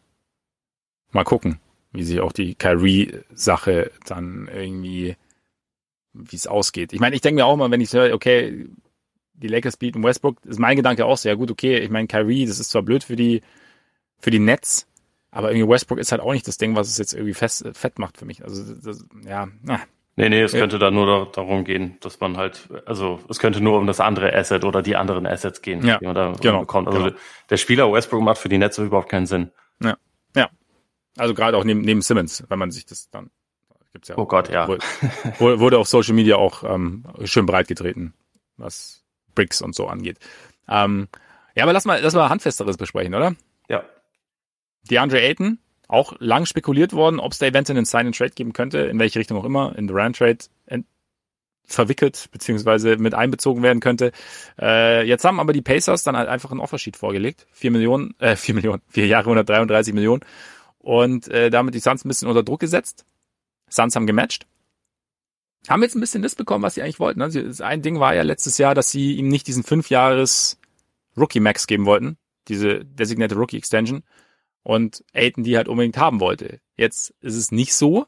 mal 1.12 1.24
gucken, 1.24 1.60
wie 1.92 2.04
sich 2.04 2.20
auch 2.20 2.32
die 2.32 2.54
Kyrie-Sache 2.54 3.90
dann 4.06 4.48
irgendwie, 4.52 5.16
wie 6.12 6.36
es 6.36 6.46
ausgeht. 6.46 6.92
Ich 6.92 7.00
meine, 7.00 7.14
ich 7.14 7.22
denke 7.22 7.36
mir 7.36 7.46
auch 7.46 7.56
mal, 7.56 7.70
wenn 7.70 7.80
ich 7.80 7.92
höre, 7.92 8.14
okay, 8.14 8.66
die 9.34 9.48
Lakers 9.48 9.76
bieten 9.76 10.02
Westbrook, 10.02 10.44
ist 10.44 10.58
mein 10.58 10.76
Gedanke 10.76 11.04
auch 11.04 11.18
sehr 11.18 11.36
gut, 11.36 11.50
okay, 11.50 11.78
ich 11.78 11.90
meine, 11.90 12.08
Kyrie, 12.08 12.46
das 12.46 12.58
ist 12.58 12.70
zwar 12.70 12.82
blöd 12.82 13.04
für 13.04 13.16
die, 13.16 13.42
für 14.18 14.30
die 14.30 14.38
Nets, 14.38 14.86
aber 15.30 15.50
irgendwie 15.50 15.68
Westbrook 15.68 15.98
ist 15.98 16.12
halt 16.12 16.22
auch 16.22 16.32
nicht 16.32 16.48
das 16.48 16.56
Ding, 16.56 16.74
was 16.74 16.88
es 16.88 16.96
jetzt 16.96 17.12
irgendwie 17.12 17.34
fest, 17.34 17.66
fett 17.74 17.98
macht 17.98 18.16
für 18.16 18.24
mich. 18.24 18.42
Also, 18.42 18.74
das, 18.74 19.04
ja, 19.26 19.48
na, 19.62 19.80
Nee, 20.18 20.30
nee, 20.30 20.40
es 20.40 20.52
ja. 20.52 20.60
könnte 20.60 20.78
da 20.78 20.90
nur 20.90 21.30
darum 21.30 21.64
gehen, 21.64 21.98
dass 22.00 22.20
man 22.20 22.38
halt, 22.38 22.68
also 22.86 23.20
es 23.28 23.38
könnte 23.38 23.60
nur 23.60 23.78
um 23.78 23.86
das 23.86 24.00
andere 24.00 24.34
Asset 24.34 24.64
oder 24.64 24.80
die 24.80 24.96
anderen 24.96 25.26
Assets 25.26 25.60
gehen, 25.60 25.86
ja. 25.86 25.98
die 25.98 26.06
man 26.06 26.14
da 26.14 26.32
genau, 26.40 26.60
bekommt. 26.60 26.88
Also 26.88 27.04
genau. 27.04 27.16
der 27.50 27.56
Spieler 27.58 27.92
Westbrook 27.92 28.22
macht 28.22 28.38
für 28.38 28.48
die 28.48 28.56
Netze 28.56 28.82
überhaupt 28.82 29.10
keinen 29.10 29.26
Sinn. 29.26 29.50
Ja, 29.82 29.96
ja. 30.34 30.48
Also 31.18 31.34
gerade 31.34 31.58
auch 31.58 31.64
neben, 31.64 31.82
neben 31.82 32.00
Simmons, 32.00 32.44
wenn 32.48 32.58
man 32.58 32.70
sich 32.70 32.86
das 32.86 33.10
dann 33.10 33.30
gibt's 33.96 34.08
ja. 34.08 34.18
Oh 34.18 34.26
Gott, 34.26 34.50
ja. 34.50 34.68
Wurde, 34.68 35.60
wurde 35.60 35.78
auf 35.78 35.88
Social 35.88 36.14
Media 36.14 36.36
auch 36.36 36.62
ähm, 36.64 37.04
schön 37.24 37.46
breit 37.46 37.68
getreten, 37.68 38.14
was 38.56 39.04
Bricks 39.34 39.62
und 39.62 39.74
so 39.74 39.86
angeht. 39.86 40.18
Ähm, 40.68 41.08
ja, 41.54 41.62
aber 41.62 41.72
lass 41.72 41.84
mal, 41.84 42.00
lass 42.02 42.14
mal 42.14 42.28
handfesteres 42.28 42.76
besprechen, 42.76 43.14
oder? 43.14 43.34
Ja. 43.68 43.84
DeAndre 44.90 45.20
Ayton, 45.20 45.58
auch 45.88 46.14
lang 46.18 46.46
spekuliert 46.46 46.92
worden, 46.92 47.20
ob 47.20 47.32
es 47.32 47.38
da 47.38 47.46
eventuell 47.46 47.76
einen 47.76 47.86
Sign-and-Trade 47.86 48.32
geben 48.34 48.52
könnte, 48.52 48.78
in 48.78 48.98
welche 48.98 49.18
Richtung 49.18 49.38
auch 49.38 49.44
immer, 49.44 49.76
in 49.76 49.86
Durant-Trade 49.86 50.38
verwickelt 51.66 52.28
beziehungsweise 52.30 52.96
mit 52.96 53.14
einbezogen 53.14 53.62
werden 53.62 53.80
könnte. 53.80 54.12
Äh, 54.58 55.06
jetzt 55.06 55.24
haben 55.24 55.40
aber 55.40 55.52
die 55.52 55.62
Pacers 55.62 56.04
dann 56.04 56.16
halt 56.16 56.28
einfach 56.28 56.52
ein 56.52 56.60
Offersheet 56.60 56.96
vorgelegt. 56.96 57.46
Vier 57.52 57.70
Millionen, 57.70 58.14
äh, 58.18 58.36
vier 58.36 58.54
Millionen, 58.54 58.82
vier 58.88 59.06
Jahre 59.06 59.24
133 59.24 59.92
Millionen. 59.92 60.22
Und 60.78 61.28
äh, 61.28 61.50
damit 61.50 61.74
die 61.74 61.80
Suns 61.80 62.04
ein 62.04 62.08
bisschen 62.08 62.28
unter 62.28 62.44
Druck 62.44 62.60
gesetzt. 62.60 63.04
Suns 63.68 63.96
haben 63.96 64.06
gematcht. 64.06 64.46
Haben 65.68 65.82
jetzt 65.82 65.96
ein 65.96 66.00
bisschen 66.00 66.22
das 66.22 66.36
bekommen, 66.36 66.62
was 66.62 66.74
sie 66.74 66.82
eigentlich 66.82 67.00
wollten. 67.00 67.20
Also 67.20 67.40
ein 67.64 67.82
Ding 67.82 67.98
war 67.98 68.14
ja 68.14 68.22
letztes 68.22 68.56
Jahr, 68.58 68.76
dass 68.76 68.90
sie 68.90 69.14
ihm 69.14 69.26
nicht 69.26 69.48
diesen 69.48 69.64
fünf 69.64 69.90
Jahres 69.90 70.58
Rookie 71.16 71.40
Max 71.40 71.66
geben 71.66 71.86
wollten. 71.86 72.16
Diese 72.46 72.84
designierte 72.84 73.34
Rookie 73.34 73.56
Extension 73.56 74.04
und 74.66 75.04
Aiden 75.14 75.44
die 75.44 75.56
halt 75.56 75.68
unbedingt 75.68 75.96
haben 75.96 76.18
wollte. 76.18 76.58
Jetzt 76.76 77.14
ist 77.20 77.36
es 77.36 77.52
nicht 77.52 77.72
so. 77.72 78.04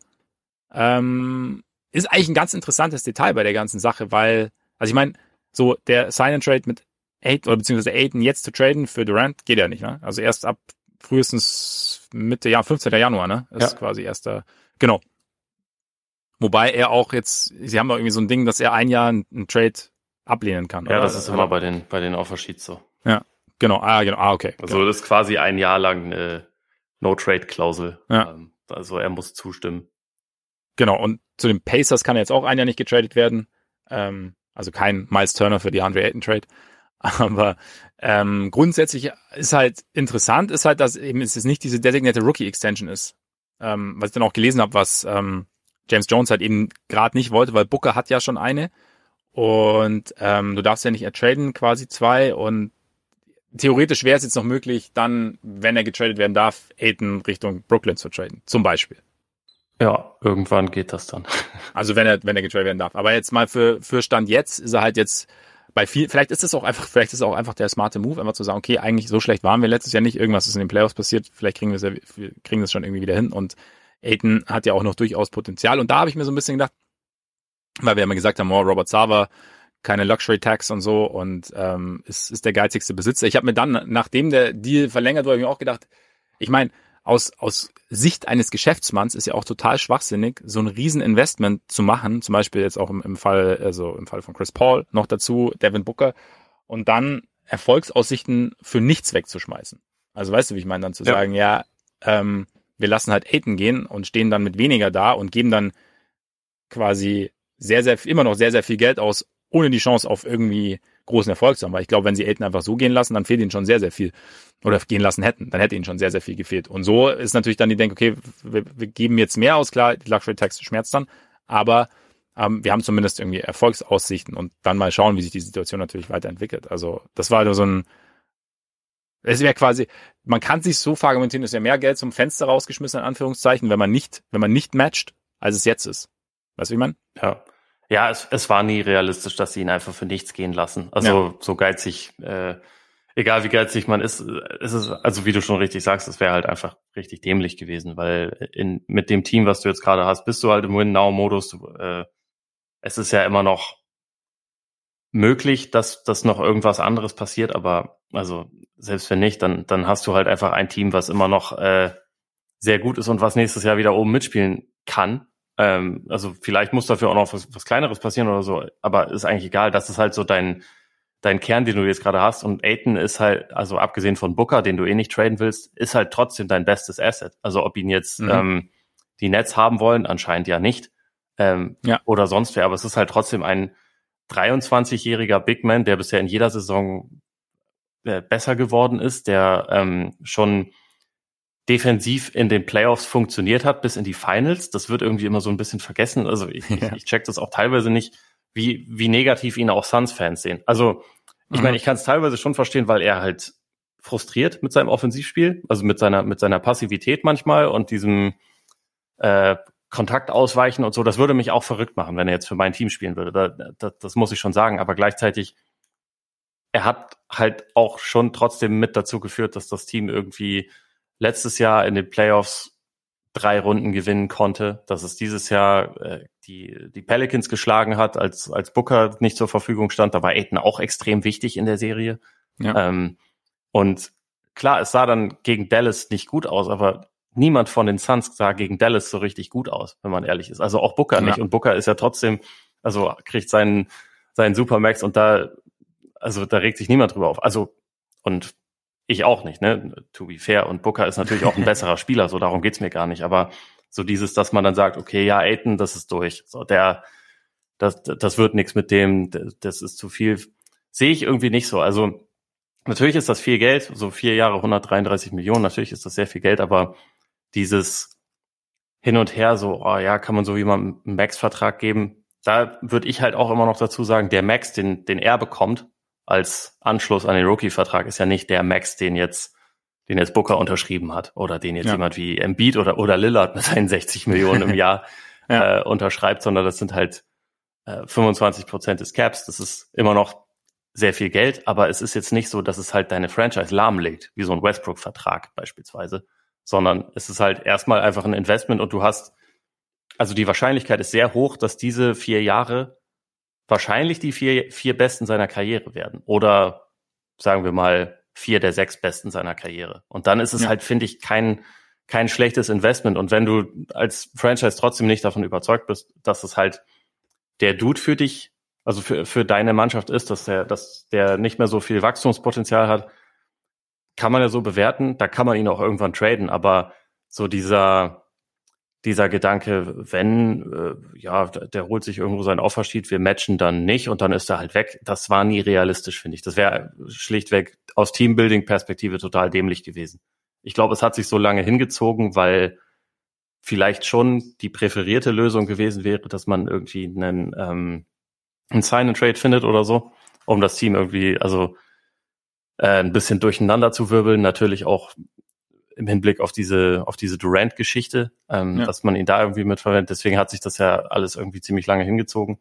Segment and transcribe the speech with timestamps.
[0.72, 5.12] Ähm, ist eigentlich ein ganz interessantes Detail bei der ganzen Sache, weil, also ich meine,
[5.52, 6.84] so der Sign and Trade mit
[7.22, 10.00] Aiden oder beziehungsweise Aiden jetzt zu traden für Durant geht ja nicht, ne?
[10.02, 10.58] Also erst ab
[10.98, 12.92] frühestens Mitte Jahr, 15.
[12.92, 13.46] Januar, ne?
[13.52, 13.78] Ist ja.
[13.78, 14.44] quasi erster,
[14.80, 15.00] genau.
[16.40, 19.10] Wobei er auch jetzt, sie haben auch irgendwie so ein Ding, dass er ein Jahr
[19.10, 19.74] einen, Trade
[20.24, 20.86] ablehnen kann.
[20.86, 21.02] Ja, oder?
[21.02, 22.80] das ist immer bei den, bei den Offersheets so.
[23.04, 23.22] Ja,
[23.58, 24.54] genau, ah, genau, ah, okay.
[24.60, 24.86] Also genau.
[24.86, 26.48] das ist quasi ein Jahr lang eine
[27.00, 28.00] No-Trade-Klausel.
[28.08, 28.30] Ja.
[28.30, 29.88] Ähm, also er muss zustimmen.
[30.76, 33.48] Genau, und zu den Pacers kann er jetzt auch ein Jahr nicht getradet werden.
[33.90, 36.46] Ähm, also kein Miles Turner für die Andre Ayton Trade.
[36.98, 37.56] Aber
[38.00, 42.88] ähm, grundsätzlich ist halt interessant, ist halt, dass eben es nicht diese designated Rookie Extension
[42.88, 43.16] ist.
[43.60, 45.46] Ähm, was ich dann auch gelesen habe, was ähm,
[45.90, 48.70] James Jones halt eben gerade nicht wollte, weil Booker hat ja schon eine.
[49.32, 52.34] Und ähm, du darfst ja nicht ertraden, quasi zwei.
[52.34, 52.72] Und
[53.56, 57.96] theoretisch wäre es jetzt noch möglich, dann, wenn er getradet werden darf, Aiden Richtung Brooklyn
[57.96, 58.98] zu traden, zum Beispiel.
[59.80, 61.24] Ja, irgendwann geht das dann.
[61.74, 62.96] Also wenn er, wenn er getradet werden darf.
[62.96, 65.28] Aber jetzt mal für, für Stand jetzt ist er halt jetzt
[65.74, 68.20] bei viel, vielleicht ist es auch einfach, vielleicht ist es auch einfach der smarte Move,
[68.20, 70.60] einfach zu sagen, okay, eigentlich so schlecht waren wir letztes Jahr nicht, irgendwas ist in
[70.60, 71.92] den Playoffs passiert, vielleicht kriegen wir es ja,
[72.42, 73.54] kriegen das schon irgendwie wieder hin und
[74.02, 76.56] Aiden hat ja auch noch durchaus Potenzial und da habe ich mir so ein bisschen
[76.56, 76.72] gedacht,
[77.80, 79.28] weil wir ja immer gesagt haben, oh, Robert Sava
[79.82, 83.26] keine Luxury Tax und so und ähm, ist, ist der geizigste Besitzer.
[83.26, 85.86] Ich habe mir dann, nachdem der Deal verlängert wurde, mir auch gedacht,
[86.38, 86.70] ich meine,
[87.04, 92.20] aus, aus Sicht eines Geschäftsmanns ist ja auch total schwachsinnig, so ein Rieseninvestment zu machen,
[92.20, 95.52] zum Beispiel jetzt auch im, im Fall, also im Fall von Chris Paul noch dazu,
[95.62, 96.14] Devin Booker,
[96.66, 99.80] und dann Erfolgsaussichten für nichts wegzuschmeißen.
[100.12, 101.14] Also weißt du, wie ich meine, dann zu ja.
[101.14, 101.64] sagen, ja,
[102.02, 105.72] ähm, wir lassen halt Aiden gehen und stehen dann mit weniger da und geben dann
[106.68, 110.80] quasi sehr, sehr, immer noch sehr, sehr viel Geld aus, ohne die Chance auf irgendwie
[111.06, 111.72] großen Erfolg zu haben.
[111.72, 113.80] Weil ich glaube, wenn sie Elton einfach so gehen lassen, dann fehlt ihnen schon sehr,
[113.80, 114.12] sehr viel.
[114.64, 116.68] Oder gehen lassen hätten, dann hätte ihnen schon sehr, sehr viel gefehlt.
[116.68, 119.96] Und so ist natürlich dann die Denke, okay, wir, wir geben jetzt mehr aus, klar,
[119.96, 121.06] die Luxury Tax schmerzt dann,
[121.46, 121.88] aber
[122.36, 126.10] ähm, wir haben zumindest irgendwie Erfolgsaussichten und dann mal schauen, wie sich die Situation natürlich
[126.10, 126.70] weiterentwickelt.
[126.70, 127.84] Also das war so ein,
[129.22, 129.86] es wäre quasi,
[130.24, 133.78] man kann sich so verargumentieren, es wäre mehr Geld zum Fenster rausgeschmissen, in Anführungszeichen, wenn
[133.78, 136.08] man nicht, wenn man nicht matcht, als es jetzt ist.
[136.56, 136.96] Weißt du, wie man?
[137.20, 137.44] Ja.
[137.90, 140.88] Ja, es, es war nie realistisch, dass sie ihn einfach für nichts gehen lassen.
[140.92, 141.34] Also ja.
[141.40, 142.56] so geizig, äh,
[143.14, 146.32] egal wie geizig man ist, ist es, also wie du schon richtig sagst, es wäre
[146.32, 150.24] halt einfach richtig dämlich gewesen, weil in, mit dem Team, was du jetzt gerade hast,
[150.26, 151.56] bist du halt im Win-Now-Modus.
[151.78, 152.04] Äh,
[152.80, 153.78] es ist ja immer noch
[155.10, 160.06] möglich, dass, dass noch irgendwas anderes passiert, aber also selbst wenn nicht, dann, dann hast
[160.06, 161.92] du halt einfach ein Team, was immer noch äh,
[162.58, 165.27] sehr gut ist und was nächstes Jahr wieder oben mitspielen kann.
[165.58, 169.24] Ähm, also vielleicht muss dafür auch noch was, was Kleineres passieren oder so, aber ist
[169.24, 169.70] eigentlich egal.
[169.72, 170.62] Das ist halt so dein,
[171.20, 172.44] dein Kern, den du jetzt gerade hast.
[172.44, 175.96] Und Aiton ist halt, also abgesehen von Booker, den du eh nicht traden willst, ist
[175.96, 177.36] halt trotzdem dein bestes Asset.
[177.42, 178.30] Also ob ihn jetzt mhm.
[178.30, 178.70] ähm,
[179.20, 180.92] die Nets haben wollen, anscheinend ja nicht.
[181.38, 182.00] Ähm, ja.
[182.04, 183.72] Oder sonst wer, aber es ist halt trotzdem ein
[184.30, 187.20] 23-jähriger Big Man, der bisher in jeder Saison
[188.04, 190.72] äh, besser geworden ist, der ähm, schon
[191.68, 194.70] defensiv in den Playoffs funktioniert hat bis in die Finals.
[194.70, 196.26] Das wird irgendwie immer so ein bisschen vergessen.
[196.26, 196.94] Also ich, ja.
[196.96, 198.14] ich, check das auch teilweise nicht,
[198.54, 200.62] wie, wie negativ ihn auch Suns-Fans sehen.
[200.66, 201.02] Also
[201.50, 201.64] ich mhm.
[201.64, 203.52] meine, ich kann es teilweise schon verstehen, weil er halt
[204.00, 208.34] frustriert mit seinem Offensivspiel, also mit seiner, mit seiner Passivität manchmal und diesem
[209.18, 209.56] äh,
[209.90, 211.02] Kontakt ausweichen und so.
[211.02, 213.32] Das würde mich auch verrückt machen, wenn er jetzt für mein Team spielen würde.
[213.32, 214.80] Da, da, das muss ich schon sagen.
[214.80, 215.54] Aber gleichzeitig,
[216.72, 220.70] er hat halt auch schon trotzdem mit dazu geführt, dass das Team irgendwie
[221.18, 222.78] letztes Jahr in den Playoffs
[223.32, 228.50] drei Runden gewinnen konnte, dass es dieses Jahr äh, die, die Pelicans geschlagen hat, als,
[228.50, 230.14] als Booker nicht zur Verfügung stand.
[230.14, 232.18] Da war Aiden auch extrem wichtig in der Serie.
[232.58, 232.88] Ja.
[232.88, 233.18] Ähm,
[233.70, 234.12] und
[234.54, 238.52] klar, es sah dann gegen Dallas nicht gut aus, aber niemand von den Suns sah
[238.52, 240.60] gegen Dallas so richtig gut aus, wenn man ehrlich ist.
[240.60, 241.38] Also auch Booker nicht.
[241.38, 242.40] Und Booker ist ja trotzdem,
[242.82, 243.88] also kriegt seinen,
[244.32, 245.50] seinen Supermax und da,
[246.14, 247.42] also da regt sich niemand drüber auf.
[247.42, 247.74] Also,
[248.22, 248.54] und
[249.08, 249.94] ich auch nicht, ne?
[250.12, 250.68] To be fair.
[250.68, 253.22] Und Booker ist natürlich auch ein besserer Spieler, so darum geht's mir gar nicht.
[253.22, 253.50] Aber
[253.90, 256.44] so dieses, dass man dann sagt, okay, ja, Aiton, das ist durch.
[256.46, 257.02] So, der,
[257.78, 260.38] das, das wird nichts mit dem, das ist zu viel.
[260.90, 261.80] Sehe ich irgendwie nicht so.
[261.80, 262.28] Also
[262.86, 266.40] natürlich ist das viel Geld, so vier Jahre 133 Millionen, natürlich ist das sehr viel
[266.40, 266.94] Geld, aber
[267.54, 268.18] dieses
[269.00, 273.08] hin und her, so, oh ja, kann man so jemandem einen Max-Vertrag geben, da würde
[273.08, 275.86] ich halt auch immer noch dazu sagen, der Max, den, den er bekommt,
[276.28, 279.54] als Anschluss an den Rookie-Vertrag ist ja nicht der Max, den jetzt,
[280.08, 281.92] den jetzt Booker unterschrieben hat oder den jetzt ja.
[281.92, 285.04] jemand wie Embiid oder, oder Lillard mit seinen 60 Millionen im Jahr
[285.48, 285.78] ja.
[285.78, 287.24] äh, unterschreibt, sondern das sind halt
[287.86, 289.46] äh, 25 Prozent des Caps.
[289.46, 290.44] Das ist immer noch
[290.92, 294.32] sehr viel Geld, aber es ist jetzt nicht so, dass es halt deine Franchise lahmlegt,
[294.34, 296.26] wie so ein Westbrook-Vertrag beispielsweise,
[296.62, 299.32] sondern es ist halt erstmal einfach ein Investment und du hast,
[300.18, 302.97] also die Wahrscheinlichkeit ist sehr hoch, dass diese vier Jahre
[303.68, 306.22] wahrscheinlich die vier, vier besten seiner Karriere werden.
[306.24, 306.88] Oder
[307.36, 310.02] sagen wir mal vier der sechs besten seiner Karriere.
[310.08, 310.68] Und dann ist es ja.
[310.68, 311.64] halt, finde ich, kein,
[312.06, 313.18] kein schlechtes Investment.
[313.18, 316.82] Und wenn du als Franchise trotzdem nicht davon überzeugt bist, dass es halt
[317.60, 318.52] der Dude für dich,
[318.84, 322.88] also für, für deine Mannschaft ist, dass der, dass der nicht mehr so viel Wachstumspotenzial
[322.88, 323.08] hat,
[324.16, 325.18] kann man ja so bewerten.
[325.18, 326.48] Da kann man ihn auch irgendwann traden.
[326.48, 326.92] Aber
[327.28, 328.27] so dieser,
[329.04, 334.08] dieser Gedanke, wenn, äh, ja, der holt sich irgendwo sein Offersheet, wir matchen dann nicht
[334.08, 334.98] und dann ist er halt weg.
[335.04, 336.42] Das war nie realistisch, finde ich.
[336.42, 340.20] Das wäre schlichtweg aus Teambuilding-Perspektive total dämlich gewesen.
[340.62, 342.78] Ich glaube, es hat sich so lange hingezogen, weil
[343.60, 348.06] vielleicht schon die präferierte Lösung gewesen wäre, dass man irgendwie einen, ähm,
[348.68, 350.12] einen Sign-and-Trade findet oder so,
[350.44, 351.76] um das Team irgendwie, also
[352.78, 355.12] äh, ein bisschen durcheinander zu wirbeln, natürlich auch
[355.98, 358.86] im Hinblick auf diese, auf diese Durant-Geschichte, ähm, ja.
[358.86, 360.10] dass man ihn da irgendwie mitverwendet.
[360.10, 362.58] Deswegen hat sich das ja alles irgendwie ziemlich lange hingezogen.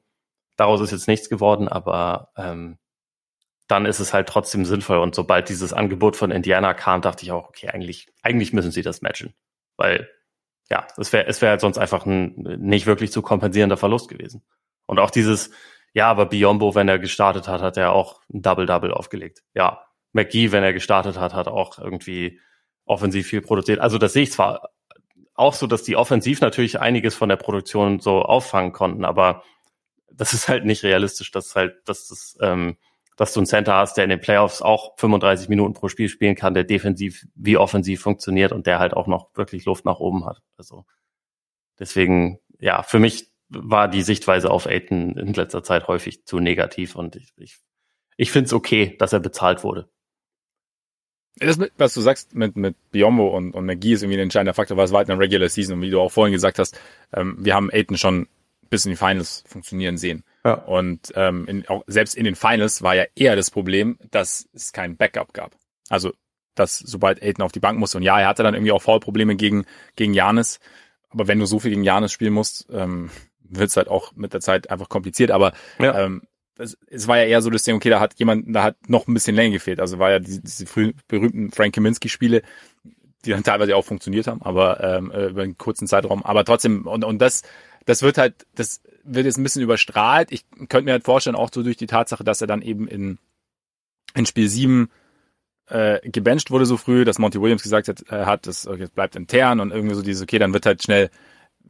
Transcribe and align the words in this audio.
Daraus 0.56 0.82
ist 0.82 0.91
jetzt 0.91 1.08
nichts 1.08 1.30
geworden, 1.30 1.67
aber 1.67 2.32
ähm, 2.36 2.80
dann 3.67 3.86
ist 3.86 4.00
es 4.00 4.13
halt 4.13 4.28
trotzdem 4.28 4.65
sinnvoll. 4.65 4.97
Und 4.97 5.13
sobald 5.13 5.50
dieses 5.50 5.71
Angebot 5.71 6.15
von 6.15 6.32
Indiana 6.32 6.73
kam, 6.73 7.02
dachte 7.02 7.23
ich 7.23 7.32
auch, 7.32 7.47
okay, 7.47 7.69
eigentlich, 7.69 8.08
eigentlich 8.23 8.54
müssen 8.54 8.71
sie 8.71 8.82
das 8.82 9.04
matchen. 9.04 9.36
Weil, 9.78 10.10
ja, 10.71 10.88
es 10.97 11.13
wäre 11.13 11.28
es 11.28 11.39
wäre 11.41 11.52
halt 11.52 11.62
sonst 11.62 11.78
einfach 11.78 12.08
ein 12.08 12.34
nicht 12.60 12.88
wirklich 12.88 13.12
zu 13.12 13.21
kompensierender 13.21 13.78
Verlust 13.78 14.10
gewesen. 14.10 14.41
Und 14.88 14.97
auch 14.97 15.12
dieses, 15.12 15.52
ja, 15.93 16.10
aber 16.10 16.26
Biombo, 16.26 16.73
wenn 16.73 16.88
er 16.88 16.97
gestartet 16.97 17.47
hat, 17.47 17.62
hat 17.62 17.78
er 17.78 17.91
auch 17.91 18.21
ein 18.34 18.41
Double-Double 18.41 18.91
aufgelegt. 18.91 19.43
Ja, 19.54 19.84
McGee, 20.13 20.52
wenn 20.52 20.63
er 20.63 20.73
gestartet 20.73 21.19
hat, 21.19 21.36
hat 21.36 21.47
auch 21.47 21.78
irgendwie 21.78 22.39
offensiv 22.88 23.28
viel 23.28 23.41
produziert. 23.41 23.80
Also 23.80 23.97
das 23.97 24.13
sehe 24.13 24.23
ich 24.23 24.32
zwar 24.32 24.69
auch 25.36 25.54
so, 25.54 25.67
dass 25.67 25.84
die 25.84 25.95
offensiv 25.95 26.41
natürlich 26.41 26.80
einiges 26.80 27.15
von 27.15 27.30
der 27.30 27.36
Produktion 27.36 28.00
so 28.00 28.23
auffangen 28.23 28.71
konnten, 28.71 29.06
aber 29.06 29.43
das 30.12 30.34
ist 30.34 30.47
halt 30.47 30.65
nicht 30.65 30.84
realistisch, 30.84 31.32
dass 31.32 31.56
halt, 31.56 31.88
dass 31.88 32.08
das, 32.08 32.38
ähm, 32.41 32.78
dass 33.17 33.34
du 33.34 33.39
einen 33.39 33.47
Center 33.47 33.76
hast, 33.76 33.97
der 33.97 34.04
in 34.04 34.10
den 34.10 34.19
Playoffs 34.19 34.62
auch 34.62 34.97
35 34.97 35.47
Minuten 35.47 35.73
pro 35.73 35.89
Spiel 35.89 36.10
spielen 36.10 36.36
kann, 36.36 36.56
der 36.56 36.63
defensiv 36.63 37.28
wie 37.36 37.58
offensiv 37.58 38.02
funktioniert 38.02 38.52
und 38.52 38.65
der 38.65 38.80
halt 38.80 38.93
auch 38.93 39.08
noch 39.08 39.30
wirklich 39.36 39.65
Luft 39.65 39.86
nach 39.86 40.00
oben 40.00 40.26
hat. 40.26 40.41
Also 40.58 40.86
deswegen, 41.80 42.39
ja, 42.60 42.82
für 42.82 43.00
mich 43.00 43.32
war 43.50 43.88
die 43.88 44.02
Sichtweise 44.02 44.50
auf 44.50 44.65
Aiton 44.65 45.17
in 45.17 45.34
letzter 45.34 45.63
Zeit 45.63 45.88
häufig 45.88 46.26
zu 46.26 46.39
negativ 46.39 46.95
und 46.95 47.15
ich, 47.15 47.32
ich, 47.38 47.58
ich 48.17 48.32
finde 48.32 48.47
es 48.47 48.54
okay, 48.54 48.95
dass 48.97 49.13
er 49.13 49.19
bezahlt 49.19 49.63
wurde. 49.63 49.89
Das, 51.39 51.60
was 51.78 51.93
du 51.93 52.02
sagst 52.02 52.36
mit, 52.36 52.56
mit 52.56 52.76
Biombo 52.91 53.28
und, 53.36 53.54
und 53.54 53.65
McGee 53.65 53.93
ist 53.93 54.04
irgendwie 54.04 54.17
ein 54.19 54.23
entscheidender 54.23 54.54
Faktor, 54.54 54.78
weil 54.78 54.86
es 54.86 54.91
war 54.91 55.00
halt 55.00 55.10
eine 55.10 55.19
Regular 55.19 55.50
Season 55.50 55.76
und 55.76 55.82
wie 55.82 55.89
du 55.89 56.00
auch 56.00 56.12
vorhin 56.12 56.34
gesagt 56.34 56.60
hast, 56.60 56.80
ähm, 57.13 57.38
wir 57.39 57.54
haben 57.54 57.69
Aiden 57.71 57.97
schon 57.97 58.28
bis 58.69 58.86
in 58.86 58.91
die 58.91 58.97
Finals 58.97 59.43
funktionieren 59.47 59.97
sehen. 59.97 60.23
Ja. 60.43 60.54
Und 60.56 61.13
ähm, 61.15 61.45
in, 61.47 61.67
auch 61.67 61.84
selbst 61.88 62.15
in 62.15 62.26
den 62.26 62.36
Finals 62.36 62.82
war 62.82 62.95
ja 62.95 63.06
eher 63.15 63.36
das 63.36 63.52
Problem, 63.52 63.97
dass 64.12 64.50
es 64.54 64.73
kein 64.73 64.97
Backup 64.97 65.34
gab. 65.34 65.56
Also, 65.89 66.13
dass 66.56 66.80
sobald 66.80 67.21
Aiden 67.21 67.43
auf 67.43 67.52
die 67.52 67.60
Bank 67.60 67.80
musste, 67.80 67.97
und 67.97 68.04
ja, 68.04 68.19
er 68.19 68.28
hatte 68.28 68.43
dann 68.43 68.56
irgendwie 68.56 68.71
auch 68.71 68.82
Foulprobleme 68.82 69.36
gegen, 69.36 69.65
gegen 69.95 70.13
Janis, 70.13 70.60
aber 71.10 71.28
wenn 71.28 71.39
du 71.39 71.45
so 71.45 71.60
viel 71.60 71.71
gegen 71.71 71.84
Janis 71.84 72.12
spielen 72.12 72.34
musst, 72.34 72.67
ähm, 72.71 73.10
wird 73.39 73.69
es 73.69 73.78
halt 73.78 73.88
auch 73.88 74.13
mit 74.15 74.34
der 74.34 74.41
Zeit 74.41 74.69
einfach 74.69 74.89
kompliziert. 74.89 75.32
Aber 75.32 75.54
Ja. 75.80 75.97
ähm, 76.04 76.23
das, 76.58 76.78
es 76.88 77.08
war 77.08 77.17
ja 77.17 77.26
eher 77.26 77.41
so 77.41 77.50
das 77.50 77.63
Ding, 77.63 77.76
okay, 77.76 77.89
da 77.89 78.00
hat 78.00 78.15
jemand, 78.15 78.56
da 78.56 78.63
hat 78.63 78.89
noch 78.89 79.08
ein 79.08 79.13
bisschen 79.13 79.36
länger 79.36 79.54
gefehlt. 79.54 79.80
Also 79.80 80.00
war 80.00 80.12
ja 80.12 80.20
diese, 80.20 80.41
diese 80.41 80.65
früh, 80.65 80.93
berühmten 81.08 81.52
Frank 81.52 81.76
Kaminsky-Spiele, 81.76 82.41
die 83.26 83.30
dann 83.30 83.43
teilweise 83.43 83.76
auch 83.76 83.86
funktioniert 83.86 84.28
haben, 84.28 84.41
aber 84.41 84.84
ähm, 84.84 85.12
äh, 85.12 85.28
über 85.28 85.43
einen 85.43 85.58
kurzen 85.58 85.88
Zeitraum. 85.88 86.24
Aber 86.24 86.46
trotzdem, 86.46 86.88
und, 86.88 87.04
und 87.04 87.20
das, 87.20 87.43
das 87.86 88.02
wird 88.02 88.17
halt, 88.17 88.48
das 88.56 88.82
wird 89.04 89.26
jetzt 89.26 89.38
ein 89.38 89.43
bisschen 89.43 89.62
überstrahlt. 89.62 90.32
Ich 90.32 90.46
könnte 90.67 90.84
mir 90.84 90.91
halt 90.91 91.04
vorstellen, 91.04 91.36
auch 91.36 91.50
so 91.54 91.63
durch 91.63 91.78
die 91.78 91.88
Tatsache, 91.88 92.24
dass 92.24 92.41
er 92.41 92.48
dann 92.48 92.62
eben 92.62 92.88
in, 92.88 93.20
in 94.15 94.26
Spiel 94.26 94.50
7 94.50 94.89
äh, 95.67 96.00
gebencht 96.10 96.50
wurde 96.50 96.65
so 96.65 96.78
früh, 96.78 97.06
dass 97.06 97.20
Monty 97.20 97.41
Williams 97.41 97.63
gesagt 97.63 97.88
hat, 97.88 98.04
äh, 98.10 98.26
hat 98.26 98.48
das 98.48 98.67
okay, 98.67 98.84
es 98.84 98.89
bleibt 98.89 99.15
intern 99.15 99.60
und 99.60 99.72
irgendwie 99.72 99.96
so 99.96 100.02
dieses, 100.02 100.24
okay, 100.24 100.39
dann 100.39 100.54
wird 100.54 100.65
halt 100.65 100.82
schnell, 100.82 101.10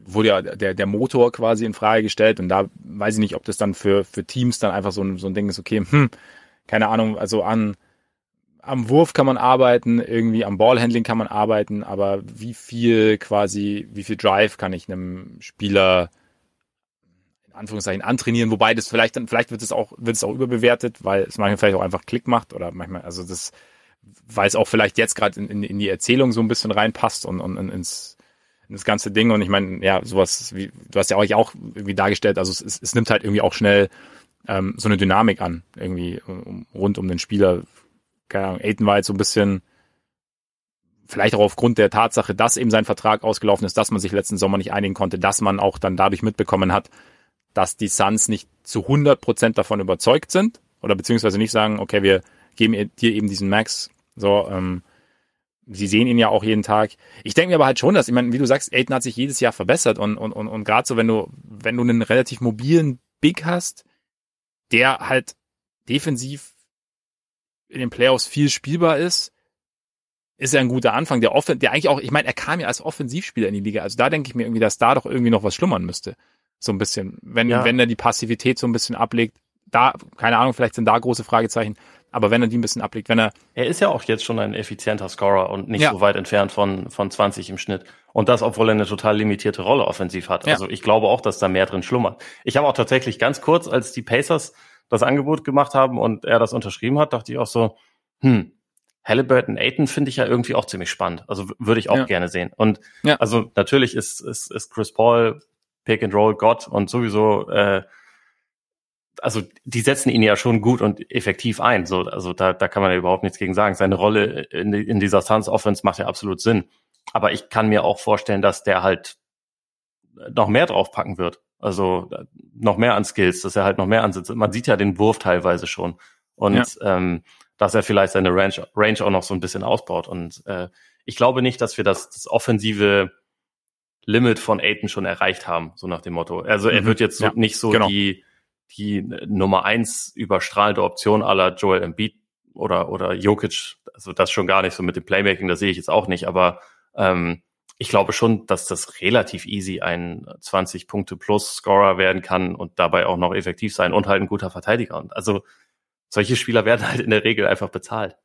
wurde 0.05 0.29
ja 0.29 0.41
der, 0.41 0.73
der 0.73 0.85
Motor 0.85 1.31
quasi 1.31 1.65
in 1.65 1.73
Frage 1.73 2.03
gestellt 2.03 2.39
und 2.39 2.49
da 2.49 2.69
weiß 2.75 3.15
ich 3.15 3.19
nicht, 3.19 3.35
ob 3.35 3.43
das 3.43 3.57
dann 3.57 3.73
für, 3.73 4.03
für 4.03 4.23
Teams 4.23 4.59
dann 4.59 4.71
einfach 4.71 4.91
so 4.91 5.03
ein, 5.03 5.17
so 5.17 5.27
ein 5.27 5.33
Ding 5.33 5.49
ist, 5.49 5.59
okay, 5.59 5.83
hm, 5.87 6.09
keine 6.67 6.87
Ahnung, 6.87 7.17
also 7.17 7.43
an, 7.43 7.75
am 8.61 8.89
Wurf 8.89 9.13
kann 9.13 9.25
man 9.25 9.37
arbeiten, 9.37 9.99
irgendwie 9.99 10.45
am 10.45 10.57
Ballhandling 10.57 11.03
kann 11.03 11.17
man 11.17 11.27
arbeiten, 11.27 11.83
aber 11.83 12.21
wie 12.23 12.53
viel 12.53 13.17
quasi, 13.17 13.87
wie 13.91 14.03
viel 14.03 14.17
Drive 14.17 14.57
kann 14.57 14.73
ich 14.73 14.89
einem 14.89 15.37
Spieler 15.39 16.09
in 17.47 17.53
Anführungszeichen 17.53 18.01
antrainieren, 18.01 18.51
wobei 18.51 18.73
das 18.73 18.87
vielleicht 18.87 19.15
dann, 19.15 19.27
vielleicht 19.27 19.51
wird 19.51 19.61
es 19.61 19.71
auch, 19.71 19.93
wird 19.97 20.15
es 20.15 20.23
auch 20.23 20.33
überbewertet, 20.33 21.03
weil 21.03 21.23
es 21.23 21.37
manchmal 21.37 21.57
vielleicht 21.57 21.75
auch 21.77 21.81
einfach 21.81 22.05
Klick 22.05 22.27
macht 22.27 22.53
oder 22.53 22.71
manchmal, 22.71 23.01
also 23.01 23.23
das, 23.23 23.51
weil 24.27 24.47
es 24.47 24.55
auch 24.55 24.67
vielleicht 24.67 24.97
jetzt 24.97 25.15
gerade 25.15 25.39
in, 25.39 25.49
in, 25.49 25.63
in 25.63 25.79
die 25.79 25.89
Erzählung 25.89 26.31
so 26.31 26.41
ein 26.41 26.47
bisschen 26.47 26.71
reinpasst 26.71 27.25
und, 27.25 27.39
und, 27.39 27.57
und 27.57 27.69
ins, 27.69 28.16
in 28.16 28.16
das 28.69 28.85
ganze 28.85 29.11
Ding. 29.11 29.31
Und 29.31 29.41
ich 29.41 29.49
meine, 29.49 29.83
ja, 29.83 30.03
sowas 30.03 30.53
wie, 30.55 30.71
du 30.89 30.99
hast 30.99 31.09
ja 31.09 31.17
euch 31.17 31.33
auch 31.33 31.53
irgendwie 31.55 31.95
dargestellt, 31.95 32.37
also 32.37 32.51
es, 32.51 32.79
es, 32.81 32.95
nimmt 32.95 33.09
halt 33.09 33.23
irgendwie 33.23 33.41
auch 33.41 33.53
schnell 33.53 33.89
ähm, 34.47 34.75
so 34.77 34.89
eine 34.89 34.97
Dynamik 34.97 35.41
an, 35.41 35.63
irgendwie 35.75 36.21
um, 36.25 36.65
rund 36.73 36.97
um 36.97 37.07
den 37.07 37.19
Spieler. 37.19 37.63
Keine 38.29 38.47
Ahnung, 38.47 38.61
Aiden 38.61 38.85
war 38.85 38.97
jetzt 38.97 39.07
so 39.07 39.13
ein 39.13 39.17
bisschen, 39.17 39.61
vielleicht 41.05 41.35
auch 41.35 41.41
aufgrund 41.41 41.77
der 41.77 41.89
Tatsache, 41.89 42.35
dass 42.35 42.57
eben 42.57 42.71
sein 42.71 42.85
Vertrag 42.85 43.23
ausgelaufen 43.23 43.65
ist, 43.65 43.77
dass 43.77 43.91
man 43.91 43.99
sich 43.99 44.11
letzten 44.11 44.37
Sommer 44.37 44.57
nicht 44.57 44.73
einigen 44.73 44.93
konnte, 44.93 45.19
dass 45.19 45.41
man 45.41 45.59
auch 45.59 45.77
dann 45.77 45.95
dadurch 45.95 46.23
mitbekommen 46.23 46.73
hat, 46.73 46.89
dass 47.53 47.77
die 47.77 47.87
Suns 47.87 48.27
nicht 48.27 48.49
zu 48.63 48.83
100 48.83 49.19
Prozent 49.19 49.57
davon 49.57 49.79
überzeugt 49.79 50.31
sind 50.31 50.59
oder 50.81 50.95
beziehungsweise 50.95 51.37
nicht 51.37 51.51
sagen, 51.51 51.79
okay, 51.79 52.03
wir 52.03 52.21
geben 52.55 52.91
dir 52.99 53.13
eben 53.13 53.29
diesen 53.29 53.49
Max. 53.49 53.89
So, 54.15 54.47
ähm, 54.49 54.83
sie 55.69 55.87
sehen 55.87 56.07
ihn 56.07 56.17
ja 56.17 56.29
auch 56.29 56.43
jeden 56.43 56.63
Tag. 56.63 56.91
Ich 57.23 57.33
denke 57.33 57.49
mir 57.49 57.55
aber 57.55 57.65
halt 57.65 57.79
schon, 57.79 57.93
dass, 57.93 58.07
ich 58.07 58.13
meine, 58.13 58.31
wie 58.31 58.37
du 58.37 58.45
sagst, 58.45 58.73
Aiden 58.73 58.95
hat 58.95 59.03
sich 59.03 59.15
jedes 59.15 59.39
Jahr 59.39 59.51
verbessert 59.53 59.99
und, 59.99 60.17
und, 60.17 60.31
und, 60.31 60.47
und 60.47 60.63
gerade 60.63 60.87
so, 60.87 60.97
wenn 60.97 61.07
du, 61.07 61.29
wenn 61.43 61.75
du 61.75 61.83
einen 61.83 62.01
relativ 62.01 62.41
mobilen 62.41 62.99
Big 63.21 63.45
hast, 63.45 63.83
der 64.71 64.97
halt 64.99 65.35
defensiv 65.89 66.53
in 67.69 67.79
den 67.79 67.89
Playoffs 67.89 68.27
viel 68.27 68.49
spielbar 68.49 68.97
ist, 68.97 69.33
ist 70.37 70.53
er 70.53 70.61
ein 70.61 70.69
guter 70.69 70.93
Anfang. 70.93 71.19
Der, 71.21 71.33
Offen 71.33 71.59
der 71.59 71.71
eigentlich 71.71 71.89
auch, 71.89 71.99
ich 71.99 72.11
meine, 72.11 72.27
er 72.27 72.33
kam 72.33 72.59
ja 72.59 72.67
als 72.67 72.81
Offensivspieler 72.81 73.47
in 73.47 73.55
die 73.55 73.59
Liga. 73.61 73.81
Also 73.81 73.97
da 73.97 74.09
denke 74.09 74.29
ich 74.29 74.35
mir 74.35 74.43
irgendwie, 74.43 74.59
dass 74.59 74.77
da 74.77 74.93
doch 74.95 75.05
irgendwie 75.05 75.31
noch 75.31 75.43
was 75.43 75.55
schlummern 75.55 75.83
müsste. 75.83 76.15
So 76.59 76.71
ein 76.71 76.77
bisschen. 76.77 77.17
Wenn, 77.21 77.49
Ja. 77.49 77.65
wenn 77.65 77.79
er 77.79 77.87
die 77.87 77.95
Passivität 77.95 78.59
so 78.59 78.67
ein 78.67 78.71
bisschen 78.71 78.95
ablegt, 78.95 79.37
da, 79.65 79.93
keine 80.15 80.37
Ahnung, 80.37 80.53
vielleicht 80.53 80.75
sind 80.75 80.85
da 80.85 80.97
große 80.97 81.23
Fragezeichen, 81.23 81.75
aber 82.11 82.31
wenn 82.31 82.41
er 82.41 82.47
die 82.47 82.57
ein 82.57 82.61
bisschen 82.61 82.81
ablegt, 82.81 83.09
wenn 83.09 83.19
er, 83.19 83.31
Er 83.53 83.67
ist 83.67 83.79
ja 83.81 83.89
auch 83.89 84.03
jetzt 84.03 84.23
schon 84.23 84.39
ein 84.39 84.53
effizienter 84.53 85.09
Scorer 85.09 85.49
und 85.49 85.69
nicht 85.69 85.81
Ja. 85.81 85.91
so 85.91 86.01
weit 86.01 86.15
entfernt 86.15 86.51
von, 86.51 86.89
von 86.89 87.11
20 87.11 87.49
im 87.49 87.57
Schnitt. 87.57 87.83
Und 88.13 88.29
das, 88.29 88.41
obwohl 88.41 88.69
er 88.69 88.71
eine 88.73 88.85
total 88.85 89.17
limitierte 89.17 89.61
Rolle 89.61 89.85
offensiv 89.85 90.29
hat. 90.29 90.45
Ja. 90.47 90.53
Also 90.53 90.69
ich 90.69 90.81
glaube 90.81 91.07
auch, 91.07 91.21
dass 91.21 91.37
da 91.39 91.47
mehr 91.47 91.65
drin 91.65 91.83
schlummert. 91.83 92.23
Ich 92.43 92.57
habe 92.57 92.67
auch 92.67 92.73
tatsächlich 92.73 93.19
ganz 93.19 93.41
kurz, 93.41 93.67
als 93.67 93.91
die 93.91 94.01
Pacers 94.01 94.53
das 94.89 95.03
Angebot 95.03 95.43
gemacht 95.43 95.73
haben 95.73 95.99
und 95.99 96.23
er 96.25 96.39
das 96.39 96.53
unterschrieben 96.53 96.97
hat, 96.97 97.11
dachte 97.13 97.31
ich 97.31 97.37
auch 97.37 97.45
so, 97.47 97.75
hm, 98.21 98.53
Halliburton, 99.03 99.57
Aiton 99.57 99.87
finde 99.87 100.09
ich 100.09 100.17
ja 100.17 100.25
irgendwie 100.25 100.55
auch 100.55 100.65
ziemlich 100.65 100.89
spannend. 100.89 101.23
Also 101.27 101.45
würde 101.59 101.79
ich 101.79 101.89
auch 101.89 101.97
Ja. 101.97 102.05
gerne 102.05 102.27
sehen. 102.29 102.51
Und 102.55 102.79
Ja. 103.03 103.15
also 103.17 103.51
natürlich 103.55 103.95
ist, 103.95 104.19
ist, 104.21 104.51
ist 104.51 104.69
Chris 104.73 104.91
Paul 104.93 105.41
Pick 105.85 106.03
and 106.03 106.13
Roll 106.13 106.35
Gott 106.35 106.67
und 106.67 106.89
sowieso 106.89 107.49
äh, 107.49 107.83
also 109.23 109.41
die 109.65 109.81
setzen 109.81 110.09
ihn 110.09 110.21
ja 110.23 110.35
schon 110.35 110.61
gut 110.61 110.81
und 110.81 111.09
effektiv 111.11 111.59
ein. 111.61 111.85
So, 111.85 112.01
also 112.01 112.33
da, 112.33 112.53
da 112.53 112.67
kann 112.67 112.81
man 112.81 112.91
ja 112.91 112.97
überhaupt 112.97 113.23
nichts 113.23 113.37
gegen 113.37 113.53
sagen. 113.53 113.75
Seine 113.75 113.95
Rolle 113.95 114.43
in, 114.51 114.73
in 114.73 114.99
dieser 114.99 115.21
Suns 115.21 115.49
Offense 115.49 115.81
macht 115.83 115.99
ja 115.99 116.05
absolut 116.07 116.41
Sinn. 116.41 116.65
Aber 117.13 117.31
ich 117.31 117.49
kann 117.49 117.69
mir 117.69 117.83
auch 117.83 117.99
vorstellen, 117.99 118.41
dass 118.41 118.63
der 118.63 118.83
halt 118.83 119.17
noch 120.31 120.47
mehr 120.47 120.65
draufpacken 120.65 121.17
wird. 121.17 121.41
Also 121.59 122.09
noch 122.53 122.77
mehr 122.77 122.95
an 122.95 123.05
Skills, 123.05 123.41
dass 123.41 123.55
er 123.55 123.63
halt 123.63 123.77
noch 123.77 123.85
mehr 123.87 124.03
ansitzt. 124.03 124.33
Man 124.35 124.51
sieht 124.51 124.67
ja 124.67 124.75
den 124.77 124.97
Wurf 124.99 125.19
teilweise 125.19 125.67
schon. 125.67 125.99
Und 126.35 126.55
Ja. 126.55 126.97
ähm, 126.97 127.23
dass 127.57 127.73
er 127.73 127.81
vielleicht 127.81 128.13
seine 128.13 128.29
Range, 128.29 128.67
Range 128.75 129.01
auch 129.03 129.09
noch 129.09 129.23
so 129.23 129.33
ein 129.33 129.39
bisschen 129.39 129.63
ausbaut. 129.63 130.07
Und 130.07 130.43
äh, 130.45 130.67
ich 131.05 131.15
glaube 131.15 131.41
nicht, 131.41 131.59
dass 131.61 131.77
wir 131.77 131.83
das, 131.83 132.09
das 132.11 132.27
offensive 132.27 133.11
Limit 134.05 134.39
von 134.39 134.59
Aiton 134.61 134.89
schon 134.89 135.05
erreicht 135.05 135.47
haben, 135.47 135.73
so 135.75 135.87
nach 135.87 136.01
dem 136.01 136.13
Motto. 136.13 136.41
Also 136.41 136.69
er 136.69 136.81
Mhm. 136.81 136.85
wird 136.85 136.99
jetzt 136.99 137.17
so, 137.17 137.25
Ja, 137.25 137.31
nicht 137.35 137.57
so 137.57 137.69
genau. 137.71 137.87
die, 137.87 138.23
die 138.75 139.01
Nummer 139.01 139.65
eins 139.65 140.11
überstrahlende 140.15 140.83
Option 140.83 141.23
aller 141.23 141.55
Joel 141.55 141.83
Embiid 141.83 142.15
oder, 142.53 142.89
oder 142.89 143.13
Jokic. 143.13 143.77
Also 143.93 144.13
das 144.13 144.31
schon 144.31 144.47
gar 144.47 144.61
nicht 144.61 144.73
so 144.73 144.83
mit 144.83 144.95
dem 144.95 145.05
Playmaking, 145.05 145.47
das 145.47 145.59
sehe 145.59 145.71
ich 145.71 145.77
jetzt 145.77 145.89
auch 145.89 146.07
nicht, 146.07 146.27
aber 146.27 146.59
ähm, 146.95 147.43
ich 147.79 147.89
glaube 147.89 148.11
schon, 148.13 148.45
dass 148.47 148.65
das 148.65 149.01
relativ 149.01 149.45
easy 149.45 149.81
ein 149.81 150.25
20 150.41 150.87
Punkte 150.87 151.15
plus 151.15 151.55
Scorer 151.55 151.97
werden 151.97 152.21
kann 152.21 152.55
und 152.55 152.79
dabei 152.79 153.05
auch 153.05 153.17
noch 153.17 153.33
effektiv 153.35 153.73
sein 153.75 153.93
und 153.93 154.07
halt 154.07 154.21
ein 154.21 154.27
guter 154.27 154.49
Verteidiger. 154.49 154.97
Und 154.97 155.15
also 155.15 155.43
solche 156.09 156.35
Spieler 156.35 156.65
werden 156.65 156.87
halt 156.87 156.99
in 156.99 157.11
der 157.11 157.23
Regel 157.23 157.45
einfach 157.45 157.69
bezahlt. 157.69 158.17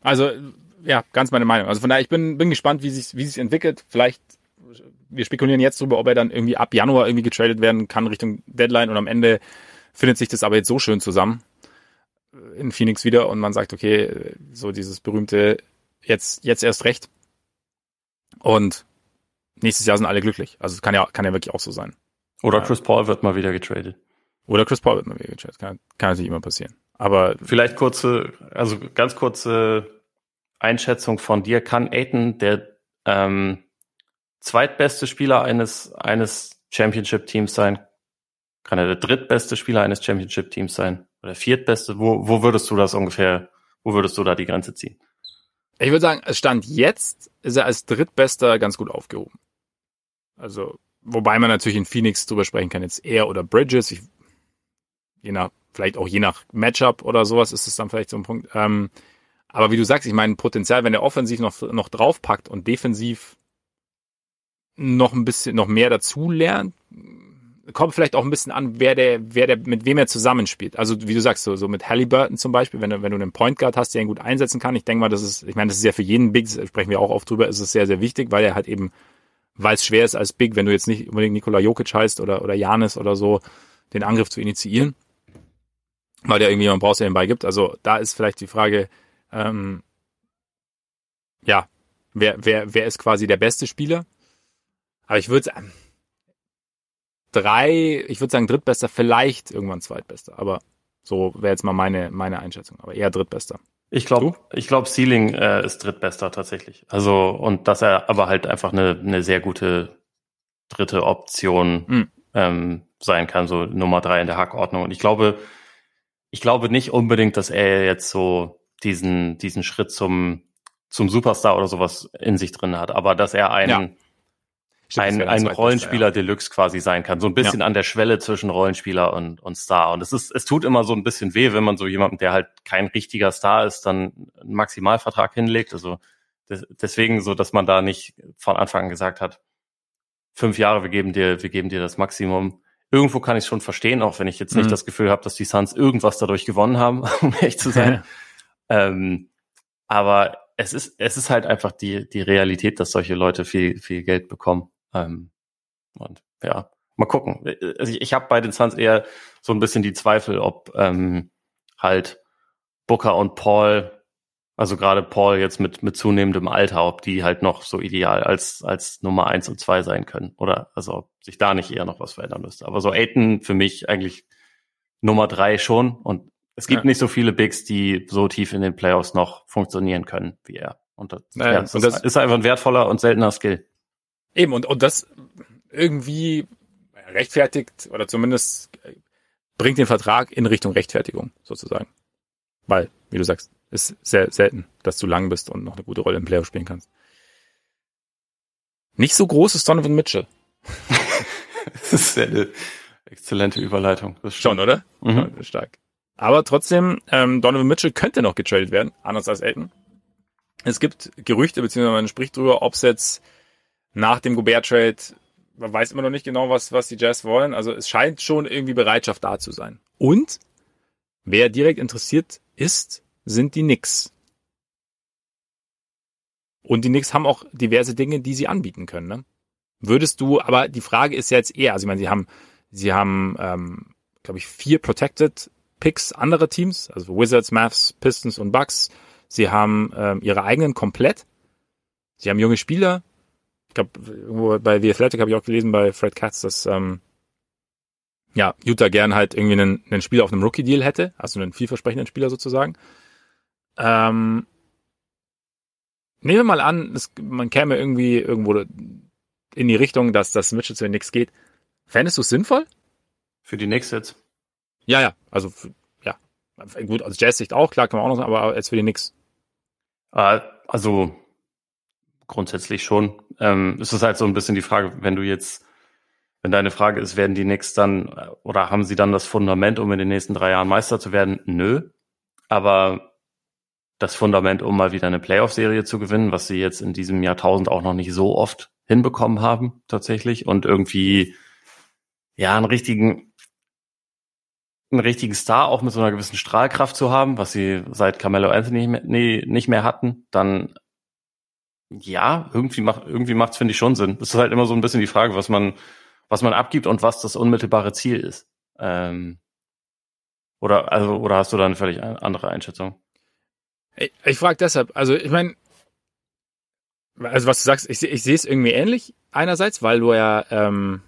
also, 0.00 0.30
ja, 0.84 1.02
ganz 1.12 1.32
meine 1.32 1.44
Meinung. 1.44 1.68
Also 1.68 1.80
von 1.80 1.90
daher, 1.90 2.02
ich 2.02 2.08
bin, 2.08 2.38
bin 2.38 2.50
gespannt, 2.50 2.82
wie 2.82 2.90
sich, 2.90 3.16
wie 3.16 3.24
sich 3.24 3.38
entwickelt. 3.38 3.84
Vielleicht, 3.88 4.22
wir 5.08 5.24
spekulieren 5.24 5.60
jetzt 5.60 5.80
drüber, 5.80 5.98
ob 5.98 6.06
er 6.06 6.14
dann 6.14 6.30
irgendwie 6.30 6.56
ab 6.56 6.74
Januar 6.74 7.06
irgendwie 7.06 7.22
getradet 7.22 7.60
werden 7.60 7.88
kann 7.88 8.06
Richtung 8.06 8.42
Deadline 8.46 8.90
und 8.90 8.96
am 8.96 9.06
Ende 9.06 9.40
findet 9.92 10.18
sich 10.18 10.28
das 10.28 10.42
aber 10.42 10.56
jetzt 10.56 10.68
so 10.68 10.78
schön 10.78 11.00
zusammen 11.00 11.42
äh, 12.32 12.60
in 12.60 12.72
Phoenix 12.72 13.04
wieder 13.04 13.28
und 13.28 13.38
man 13.38 13.52
sagt, 13.52 13.72
okay, 13.72 14.34
so 14.52 14.72
dieses 14.72 15.00
berühmte 15.00 15.58
jetzt, 16.02 16.44
jetzt 16.44 16.62
erst 16.62 16.84
recht. 16.84 17.08
Und 18.40 18.86
nächstes 19.60 19.86
Jahr 19.86 19.96
sind 19.96 20.06
alle 20.06 20.20
glücklich. 20.20 20.56
Also 20.60 20.74
es 20.74 20.82
kann 20.82 20.94
ja, 20.94 21.06
kann 21.12 21.24
ja 21.24 21.32
wirklich 21.32 21.54
auch 21.54 21.60
so 21.60 21.70
sein. 21.70 21.94
Oder. 22.42 22.60
Chris 22.60 22.80
Paul 22.80 23.06
wird 23.06 23.22
mal 23.22 23.34
wieder 23.34 23.52
getradet. 23.52 23.96
Oder 24.46 24.64
Chris 24.64 24.80
Paul 24.80 24.96
wird 24.96 25.06
mal 25.06 25.18
wieder 25.18 25.30
getradet. 25.30 25.58
Kann, 25.58 25.80
kann 25.98 26.10
natürlich 26.10 26.28
immer 26.28 26.40
passieren. 26.40 26.74
Aber 26.94 27.36
Vielleicht 27.42 27.76
kurze, 27.76 28.32
also 28.52 28.78
ganz 28.94 29.16
kurze 29.16 30.02
Einschätzung 30.58 31.18
von 31.18 31.42
dir. 31.42 31.60
Kann 31.60 31.88
Aiton 31.92 32.38
der 32.38 32.76
ähm, 33.04 33.62
zweitbeste 34.46 35.06
Spieler 35.06 35.42
eines, 35.42 35.92
eines 35.92 36.62
Championship-Teams 36.70 37.52
sein? 37.52 37.80
Kann 38.62 38.78
er 38.78 38.86
der 38.86 38.96
drittbeste 38.96 39.56
Spieler 39.56 39.82
eines 39.82 40.04
Championship-Teams 40.04 40.74
sein? 40.74 41.06
Oder 41.22 41.32
der 41.32 41.36
viertbeste? 41.36 41.98
Wo, 41.98 42.28
wo 42.28 42.42
würdest 42.42 42.70
du 42.70 42.76
das 42.76 42.94
ungefähr, 42.94 43.50
wo 43.82 43.92
würdest 43.92 44.16
du 44.16 44.24
da 44.24 44.34
die 44.34 44.46
Grenze 44.46 44.72
ziehen? 44.72 44.98
Ich 45.78 45.90
würde 45.90 46.00
sagen, 46.00 46.22
es 46.24 46.38
stand 46.38 46.64
jetzt, 46.64 47.30
ist 47.42 47.56
er 47.56 47.66
als 47.66 47.84
Drittbester 47.86 48.58
ganz 48.58 48.78
gut 48.78 48.90
aufgehoben. 48.90 49.38
Also, 50.36 50.78
wobei 51.02 51.38
man 51.38 51.50
natürlich 51.50 51.76
in 51.76 51.84
Phoenix 51.84 52.26
drüber 52.26 52.44
sprechen 52.44 52.70
kann, 52.70 52.82
jetzt 52.82 53.04
er 53.04 53.28
oder 53.28 53.42
Bridges, 53.42 53.90
ich, 53.90 54.00
je 55.22 55.32
nach, 55.32 55.50
vielleicht 55.74 55.96
auch 55.96 56.08
je 56.08 56.20
nach 56.20 56.44
Matchup 56.52 57.02
oder 57.02 57.24
sowas 57.24 57.52
ist 57.52 57.66
es 57.66 57.76
dann 57.76 57.90
vielleicht 57.90 58.10
so 58.10 58.16
ein 58.16 58.22
Punkt. 58.22 58.48
Ähm, 58.54 58.90
aber 59.48 59.70
wie 59.70 59.76
du 59.76 59.84
sagst, 59.84 60.06
ich 60.06 60.12
meine, 60.12 60.36
Potenzial, 60.36 60.84
wenn 60.84 60.94
er 60.94 61.02
offensiv 61.02 61.40
noch, 61.40 61.60
noch 61.62 61.88
draufpackt 61.88 62.48
und 62.48 62.66
defensiv 62.66 63.36
noch 64.76 65.12
ein 65.12 65.24
bisschen, 65.24 65.56
noch 65.56 65.66
mehr 65.66 65.90
dazu 65.90 66.30
lernt, 66.30 66.74
kommt 67.72 67.94
vielleicht 67.94 68.14
auch 68.14 68.24
ein 68.24 68.30
bisschen 68.30 68.52
an, 68.52 68.78
wer 68.78 68.94
der, 68.94 69.34
wer 69.34 69.46
der, 69.46 69.56
mit 69.56 69.84
wem 69.84 69.98
er 69.98 70.06
zusammenspielt. 70.06 70.78
Also 70.78 71.08
wie 71.08 71.14
du 71.14 71.20
sagst, 71.20 71.44
so, 71.44 71.56
so 71.56 71.68
mit 71.68 71.88
Halliburton 71.88 72.36
zum 72.36 72.52
Beispiel, 72.52 72.80
wenn 72.80 72.90
du, 72.90 73.02
wenn 73.02 73.10
du 73.10 73.16
einen 73.16 73.32
Point 73.32 73.58
Guard 73.58 73.76
hast, 73.76 73.94
der 73.94 74.02
ihn 74.02 74.08
gut 74.08 74.20
einsetzen 74.20 74.60
kann. 74.60 74.76
Ich 74.76 74.84
denke 74.84 75.00
mal, 75.00 75.08
das 75.08 75.22
ist, 75.22 75.42
ich 75.42 75.56
meine, 75.56 75.68
das 75.68 75.78
ist 75.78 75.84
ja 75.84 75.92
für 75.92 76.02
jeden 76.02 76.32
Big, 76.32 76.48
sprechen 76.48 76.90
wir 76.90 77.00
auch 77.00 77.10
oft 77.10 77.28
drüber, 77.28 77.48
ist 77.48 77.60
es 77.60 77.72
sehr, 77.72 77.86
sehr 77.86 78.00
wichtig, 78.00 78.30
weil 78.30 78.44
er 78.44 78.54
halt 78.54 78.68
eben, 78.68 78.92
weil 79.56 79.74
es 79.74 79.84
schwer 79.84 80.04
ist 80.04 80.14
als 80.14 80.32
Big, 80.32 80.54
wenn 80.54 80.66
du 80.66 80.72
jetzt 80.72 80.86
nicht 80.86 81.08
unbedingt 81.08 81.32
Nikola 81.32 81.58
Jokic 81.58 81.92
heißt 81.92 82.20
oder, 82.20 82.42
oder 82.42 82.54
Janis 82.54 82.96
oder 82.96 83.16
so, 83.16 83.40
den 83.92 84.02
Angriff 84.02 84.28
zu 84.28 84.40
initiieren. 84.40 84.94
Weil 86.22 86.38
der 86.38 86.50
irgendwie 86.50 86.64
jemand 86.64 86.82
brauchst, 86.82 87.00
der 87.00 87.08
den 87.08 87.14
Ball 87.14 87.26
gibt. 87.26 87.44
Also 87.44 87.76
da 87.82 87.96
ist 87.96 88.14
vielleicht 88.14 88.40
die 88.40 88.46
Frage, 88.46 88.88
ähm, 89.32 89.82
ja, 91.44 91.68
wer, 92.14 92.36
wer, 92.38 92.74
wer 92.74 92.86
ist 92.86 92.98
quasi 92.98 93.26
der 93.26 93.36
beste 93.36 93.66
Spieler? 93.66 94.04
Aber 95.06 95.18
ich 95.18 95.28
würde 95.28 95.50
drei, 97.32 98.04
ich 98.08 98.20
würde 98.20 98.32
sagen 98.32 98.46
drittbester, 98.46 98.88
vielleicht 98.88 99.50
irgendwann 99.50 99.80
zweitbester. 99.80 100.38
Aber 100.38 100.60
so 101.02 101.32
wäre 101.36 101.52
jetzt 101.52 101.64
mal 101.64 101.72
meine, 101.72 102.10
meine 102.10 102.40
Einschätzung. 102.40 102.78
Aber 102.80 102.94
eher 102.94 103.10
drittbester. 103.10 103.60
Ich 103.90 104.06
glaube, 104.06 104.34
ich 104.52 104.66
glaube, 104.66 104.88
Ceiling 104.88 105.32
äh, 105.34 105.64
ist 105.64 105.78
drittbester 105.78 106.32
tatsächlich. 106.32 106.84
Also 106.88 107.30
und 107.30 107.68
dass 107.68 107.82
er 107.82 108.10
aber 108.10 108.26
halt 108.26 108.46
einfach 108.46 108.72
eine, 108.72 108.98
eine 108.98 109.22
sehr 109.22 109.40
gute 109.40 109.96
dritte 110.68 111.04
Option 111.04 111.84
mhm. 111.86 112.08
ähm, 112.34 112.82
sein 113.00 113.28
kann, 113.28 113.46
so 113.46 113.64
Nummer 113.64 114.00
drei 114.00 114.20
in 114.20 114.26
der 114.26 114.36
Hackordnung. 114.36 114.82
Und 114.82 114.90
ich 114.90 114.98
glaube, 114.98 115.38
ich 116.30 116.40
glaube 116.40 116.68
nicht 116.68 116.90
unbedingt, 116.90 117.36
dass 117.36 117.50
er 117.50 117.84
jetzt 117.84 118.10
so 118.10 118.60
diesen 118.82 119.38
diesen 119.38 119.62
Schritt 119.62 119.92
zum 119.92 120.42
zum 120.88 121.08
Superstar 121.08 121.56
oder 121.56 121.68
sowas 121.68 122.10
in 122.18 122.38
sich 122.38 122.50
drin 122.50 122.76
hat, 122.76 122.90
aber 122.90 123.14
dass 123.14 123.34
er 123.34 123.52
ein 123.52 123.70
ja. 123.70 123.88
Stimmt, 124.88 125.22
ein, 125.22 125.28
ein 125.28 125.46
Rollenspieler 125.48 126.06
ja. 126.06 126.10
Deluxe 126.12 126.50
quasi 126.50 126.78
sein 126.78 127.02
kann. 127.02 127.18
So 127.20 127.26
ein 127.26 127.34
bisschen 127.34 127.60
ja. 127.60 127.66
an 127.66 127.74
der 127.74 127.82
Schwelle 127.82 128.18
zwischen 128.20 128.50
Rollenspieler 128.50 129.12
und, 129.12 129.42
und 129.42 129.56
Star. 129.56 129.92
Und 129.92 130.00
es 130.00 130.12
ist, 130.12 130.32
es 130.34 130.44
tut 130.44 130.64
immer 130.64 130.84
so 130.84 130.92
ein 130.92 131.02
bisschen 131.02 131.34
weh, 131.34 131.52
wenn 131.52 131.64
man 131.64 131.76
so 131.76 131.86
jemanden, 131.88 132.18
der 132.18 132.32
halt 132.32 132.48
kein 132.64 132.86
richtiger 132.86 133.32
Star 133.32 133.66
ist, 133.66 133.84
dann 133.84 134.12
einen 134.40 134.54
Maximalvertrag 134.54 135.34
hinlegt. 135.34 135.72
Also 135.72 135.98
des, 136.48 136.64
deswegen 136.70 137.20
so, 137.20 137.34
dass 137.34 137.52
man 137.52 137.66
da 137.66 137.82
nicht 137.82 138.14
von 138.36 138.56
Anfang 138.56 138.84
an 138.84 138.90
gesagt 138.90 139.20
hat, 139.20 139.40
fünf 140.34 140.58
Jahre, 140.58 140.82
wir 140.82 140.90
geben 140.90 141.12
dir, 141.12 141.42
wir 141.42 141.50
geben 141.50 141.68
dir 141.68 141.80
das 141.80 141.98
Maximum. 141.98 142.60
Irgendwo 142.92 143.18
kann 143.18 143.36
ich 143.36 143.44
es 143.44 143.48
schon 143.48 143.60
verstehen, 143.60 144.02
auch 144.02 144.20
wenn 144.20 144.28
ich 144.28 144.38
jetzt 144.38 144.54
nicht 144.54 144.66
mhm. 144.66 144.70
das 144.70 144.84
Gefühl 144.86 145.10
habe, 145.10 145.22
dass 145.22 145.34
die 145.34 145.44
Suns 145.44 145.72
irgendwas 145.72 146.18
dadurch 146.18 146.44
gewonnen 146.44 146.78
haben, 146.78 147.02
um 147.20 147.34
echt 147.40 147.58
zu 147.58 147.70
sein. 147.70 148.04
ähm, 148.68 149.30
aber 149.88 150.38
es 150.56 150.72
ist, 150.72 150.94
es 150.98 151.16
ist 151.16 151.30
halt 151.30 151.46
einfach 151.46 151.72
die, 151.72 152.08
die 152.08 152.22
Realität, 152.22 152.80
dass 152.80 152.92
solche 152.92 153.14
Leute 153.14 153.44
viel, 153.44 153.78
viel 153.78 154.02
Geld 154.02 154.28
bekommen. 154.28 154.70
Ähm, 155.04 155.30
und 155.98 156.22
ja, 156.42 156.70
mal 156.96 157.06
gucken. 157.06 157.44
Also 157.78 157.92
ich, 157.92 158.00
ich 158.00 158.14
habe 158.14 158.26
bei 158.28 158.40
den 158.40 158.52
Suns 158.52 158.74
eher 158.74 159.04
so 159.40 159.52
ein 159.52 159.60
bisschen 159.60 159.82
die 159.82 159.92
Zweifel, 159.92 160.38
ob 160.38 160.72
ähm, 160.74 161.30
halt 161.78 162.20
Booker 162.86 163.16
und 163.16 163.34
Paul, 163.34 163.92
also 164.56 164.76
gerade 164.76 165.02
Paul 165.02 165.38
jetzt 165.38 165.60
mit, 165.60 165.82
mit 165.82 165.96
zunehmendem 165.96 166.48
Alter, 166.48 166.84
ob 166.84 167.02
die 167.02 167.24
halt 167.24 167.42
noch 167.42 167.62
so 167.62 167.80
ideal 167.80 168.22
als, 168.22 168.62
als 168.62 169.02
Nummer 169.02 169.26
eins 169.26 169.48
und 169.48 169.60
zwei 169.60 169.82
sein 169.82 170.06
können. 170.06 170.34
Oder 170.38 170.70
also 170.74 170.94
ob 170.94 171.10
sich 171.22 171.38
da 171.38 171.54
nicht 171.54 171.70
eher 171.70 171.84
noch 171.84 172.00
was 172.00 172.14
verändern 172.14 172.42
müsste. 172.42 172.66
Aber 172.66 172.80
so 172.80 172.90
Aiton 172.90 173.42
für 173.42 173.54
mich 173.54 173.88
eigentlich 173.88 174.26
Nummer 175.00 175.28
drei 175.28 175.58
schon. 175.58 175.96
Und 175.96 176.30
es 176.54 176.66
gibt 176.66 176.84
ja. 176.84 176.86
nicht 176.86 176.98
so 176.98 177.08
viele 177.08 177.32
Bigs, 177.32 177.64
die 177.64 178.06
so 178.08 178.28
tief 178.28 178.52
in 178.52 178.62
den 178.62 178.76
Playoffs 178.76 179.14
noch 179.14 179.46
funktionieren 179.46 180.06
können 180.06 180.38
wie 180.44 180.56
er. 180.56 180.80
Und 180.94 181.12
das, 181.12 181.22
naja, 181.34 181.52
ja, 181.52 181.60
das, 181.60 181.74
und 181.74 181.84
das 181.84 182.02
ist 182.02 182.16
einfach 182.16 182.36
ein 182.36 182.44
wertvoller 182.44 182.88
und 182.88 183.00
seltener 183.00 183.30
Skill. 183.30 183.66
Eben, 184.36 184.52
und, 184.52 184.66
und 184.66 184.82
das 184.82 185.06
irgendwie 185.70 186.46
rechtfertigt 187.08 187.88
oder 187.90 188.06
zumindest 188.06 188.70
bringt 189.56 189.78
den 189.78 189.86
Vertrag 189.86 190.30
in 190.30 190.44
Richtung 190.46 190.72
Rechtfertigung 190.72 191.32
sozusagen. 191.42 191.88
Weil, 192.66 192.90
wie 193.10 193.18
du 193.18 193.24
sagst, 193.24 193.50
ist 193.70 193.96
sehr 194.02 194.30
selten, 194.30 194.66
dass 194.82 194.98
du 194.98 195.06
lang 195.06 195.30
bist 195.30 195.50
und 195.50 195.64
noch 195.64 195.76
eine 195.76 195.84
gute 195.84 196.02
Rolle 196.02 196.18
im 196.18 196.26
Playoff 196.26 196.46
spielen 196.46 196.66
kannst. 196.66 196.90
Nicht 198.94 199.14
so 199.14 199.26
groß 199.26 199.54
ist 199.54 199.68
Donovan 199.68 199.94
Mitchell. 199.94 200.26
das 201.72 201.92
ist 201.92 202.18
eine 202.18 202.48
exzellente 203.06 203.60
Überleitung. 203.60 204.16
Schon, 204.28 204.60
oder? 204.60 204.84
Mhm. 205.00 205.32
Ja, 205.36 205.42
stark. 205.42 205.78
Aber 206.16 206.44
trotzdem, 206.44 207.00
ähm, 207.10 207.40
Donovan 207.40 207.66
Mitchell 207.66 207.92
könnte 207.92 208.20
noch 208.20 208.34
getradet 208.34 208.70
werden, 208.70 208.92
anders 209.02 209.28
als 209.28 209.40
Elton. 209.40 209.70
Es 210.64 210.80
gibt 210.80 211.12
Gerüchte, 211.16 211.62
beziehungsweise 211.62 211.92
man 211.92 212.08
spricht 212.08 212.36
drüber, 212.36 212.62
ob 212.62 212.74
es 212.74 212.82
jetzt 212.82 213.22
nach 213.96 214.20
dem 214.20 214.34
Gobert-Trade, 214.34 214.96
man 215.56 215.72
weiß 215.72 215.92
immer 215.92 216.02
noch 216.02 216.10
nicht 216.10 216.24
genau, 216.24 216.50
was, 216.50 216.70
was 216.70 216.88
die 216.88 216.96
Jazz 216.96 217.24
wollen. 217.24 217.54
Also 217.54 217.72
es 217.72 217.88
scheint 217.88 218.20
schon 218.20 218.44
irgendwie 218.44 218.74
Bereitschaft 218.74 219.24
da 219.24 219.38
zu 219.38 219.52
sein. 219.52 219.80
Und 219.96 220.38
wer 221.24 221.48
direkt 221.48 221.80
interessiert 221.80 222.42
ist, 222.56 223.02
sind 223.24 223.54
die 223.54 223.62
Knicks. 223.62 224.12
Und 226.62 226.84
die 226.84 226.90
Knicks 226.90 227.14
haben 227.14 227.26
auch 227.26 227.44
diverse 227.52 227.94
Dinge, 227.94 228.20
die 228.20 228.34
sie 228.34 228.48
anbieten 228.48 228.84
können. 228.84 229.08
Ne? 229.08 229.24
Würdest 229.80 230.20
du, 230.20 230.42
aber 230.42 230.68
die 230.68 230.82
Frage 230.82 231.16
ist 231.16 231.30
jetzt 231.30 231.56
eher, 231.56 231.72
also 231.72 231.84
ich 231.84 231.88
meine, 231.88 232.00
sie 232.00 232.10
haben, 232.10 232.26
sie 232.70 232.92
haben, 232.92 233.34
ähm, 233.38 233.94
glaube 234.22 234.38
ich, 234.38 234.46
vier 234.46 234.78
Protected 234.78 235.50
Picks 235.80 236.12
anderer 236.12 236.50
Teams, 236.50 236.90
also 236.90 237.16
Wizards, 237.16 237.50
Mavs, 237.50 237.94
Pistons 237.94 238.38
und 238.38 238.52
Bucks. 238.52 238.90
Sie 239.28 239.48
haben 239.48 239.90
ähm, 239.96 240.20
ihre 240.22 240.44
eigenen 240.44 240.74
komplett. 240.74 241.24
Sie 242.18 242.28
haben 242.28 242.38
junge 242.38 242.58
Spieler, 242.58 243.02
glaube, 243.76 244.00
irgendwo 244.04 244.58
bei 244.58 244.80
The 244.80 244.90
Athletic 244.90 245.20
habe 245.20 245.30
ich 245.30 245.36
auch 245.36 245.44
gelesen 245.44 245.70
bei 245.70 245.92
Fred 245.92 246.16
Katz, 246.16 246.40
dass 246.40 246.66
ähm, 246.66 247.00
ja, 248.34 248.54
Utah 248.64 248.88
gern 248.88 249.14
halt 249.14 249.34
irgendwie 249.34 249.54
einen, 249.54 249.84
einen 249.90 250.02
Spieler 250.02 250.24
auf 250.24 250.32
einem 250.32 250.42
Rookie-Deal 250.42 250.84
hätte, 250.84 251.14
also 251.16 251.40
einen 251.40 251.52
vielversprechenden 251.52 252.06
Spieler 252.06 252.28
sozusagen. 252.28 252.76
Ähm, 253.78 254.46
nehmen 256.20 256.38
wir 256.40 256.44
mal 256.44 256.60
an, 256.60 256.94
es, 256.94 257.10
man 257.20 257.48
käme 257.48 257.76
irgendwie 257.78 258.18
irgendwo 258.18 258.54
in 258.54 259.68
die 259.68 259.76
Richtung, 259.76 260.12
dass 260.12 260.32
das 260.32 260.52
Mitchell 260.52 260.76
zu 260.76 260.84
den 260.84 260.92
Knicks 260.92 261.12
geht. 261.12 261.32
Fändest 261.86 262.18
du 262.18 262.20
es 262.20 262.28
sinnvoll? 262.28 262.66
Für 263.42 263.56
die 263.56 263.66
Knicks 263.66 263.90
jetzt? 263.90 264.16
Ja, 264.84 265.00
ja, 265.00 265.14
also 265.30 265.52
ja. 266.02 266.18
Gut, 266.86 267.02
aus 267.02 267.18
Jazz-Sicht 267.18 267.54
auch, 267.54 267.70
klar, 267.70 267.88
kann 267.88 267.98
man 267.98 268.04
auch 268.04 268.10
noch 268.10 268.22
sagen, 268.22 268.34
aber 268.34 268.54
jetzt 268.54 268.68
für 268.68 268.76
die 268.76 268.82
Knicks. 268.82 269.14
Äh, 270.12 270.40
also 270.68 271.16
grundsätzlich 272.26 272.82
schon. 272.82 273.20
Ähm, 273.40 273.78
es 273.80 273.92
ist 273.92 274.02
halt 274.02 274.16
so 274.16 274.24
ein 274.24 274.34
bisschen 274.34 274.54
die 274.54 274.62
Frage, 274.62 274.92
wenn 275.00 275.16
du 275.16 275.22
jetzt, 275.22 275.64
wenn 276.42 276.50
deine 276.50 276.70
Frage 276.70 277.00
ist, 277.00 277.16
werden 277.16 277.34
die 277.34 277.44
Knicks 277.44 277.74
dann 277.74 278.08
oder 278.42 278.70
haben 278.70 278.84
sie 278.84 278.96
dann 278.96 279.12
das 279.12 279.26
Fundament, 279.26 279.78
um 279.78 279.92
in 279.92 279.98
den 279.98 280.08
nächsten 280.08 280.34
drei 280.34 280.50
Jahren 280.50 280.68
Meister 280.68 281.00
zu 281.00 281.12
werden? 281.12 281.40
Nö. 281.44 281.90
Aber 282.48 283.12
das 283.98 284.14
Fundament, 284.14 284.62
um 284.62 284.76
mal 284.76 284.92
wieder 284.92 285.06
eine 285.06 285.18
Playoff-Serie 285.18 285.84
zu 285.84 285.98
gewinnen, 285.98 286.32
was 286.32 286.46
sie 286.46 286.58
jetzt 286.60 286.82
in 286.82 286.92
diesem 286.92 287.22
Jahrtausend 287.22 287.68
auch 287.68 287.82
noch 287.82 287.94
nicht 287.94 288.12
so 288.12 288.36
oft 288.36 288.70
hinbekommen 288.86 289.40
haben, 289.40 289.82
tatsächlich. 289.88 290.46
Und 290.46 290.64
irgendwie, 290.64 291.34
ja, 292.36 292.56
einen 292.56 292.66
richtigen, 292.66 293.32
einen 294.90 295.00
richtigen 295.00 295.34
Star 295.34 295.68
auch 295.68 295.82
mit 295.82 295.92
so 295.92 296.00
einer 296.00 296.10
gewissen 296.10 296.36
Strahlkraft 296.36 296.94
zu 296.94 297.10
haben, 297.10 297.38
was 297.38 297.52
sie 297.52 297.82
seit 297.90 298.18
Carmelo 298.18 298.50
Anthony 298.50 298.86
nicht 299.46 299.68
mehr 299.68 299.82
hatten, 299.82 300.26
dann 300.30 300.74
ja, 301.90 302.50
irgendwie 302.52 302.80
macht 302.80 303.06
irgendwie 303.06 303.34
macht's 303.34 303.56
finde 303.56 303.72
ich 303.72 303.78
schon 303.78 303.94
Sinn. 303.94 304.18
Es 304.20 304.30
ist 304.30 304.40
halt 304.40 304.52
immer 304.52 304.66
so 304.66 304.74
ein 304.74 304.80
bisschen 304.80 305.00
die 305.00 305.06
Frage, 305.06 305.34
was 305.34 305.48
man 305.48 305.74
was 306.28 306.42
man 306.42 306.52
abgibt 306.52 306.86
und 306.86 307.02
was 307.02 307.20
das 307.20 307.36
unmittelbare 307.36 307.92
Ziel 307.92 308.18
ist. 308.20 308.48
Ähm, 308.78 309.38
oder 310.60 310.92
also 310.92 311.16
oder 311.16 311.36
hast 311.36 311.52
du 311.52 311.56
da 311.56 311.66
eine 311.66 311.76
völlig 311.76 312.02
andere 312.02 312.48
Einschätzung? 312.48 313.00
Ich, 313.96 314.12
ich 314.24 314.38
frage 314.38 314.56
deshalb, 314.56 314.96
also 314.96 315.14
ich 315.14 315.30
meine, 315.30 315.54
also 317.18 317.46
was 317.46 317.62
du 317.62 317.64
sagst, 317.64 317.88
ich, 317.88 318.02
ich 318.02 318.22
sehe 318.22 318.34
es 318.34 318.44
irgendwie 318.44 318.72
ähnlich 318.72 319.14
einerseits, 319.30 319.82
weil 319.82 320.00
du 320.00 320.12
ja 320.12 320.44
ähm, 320.50 321.02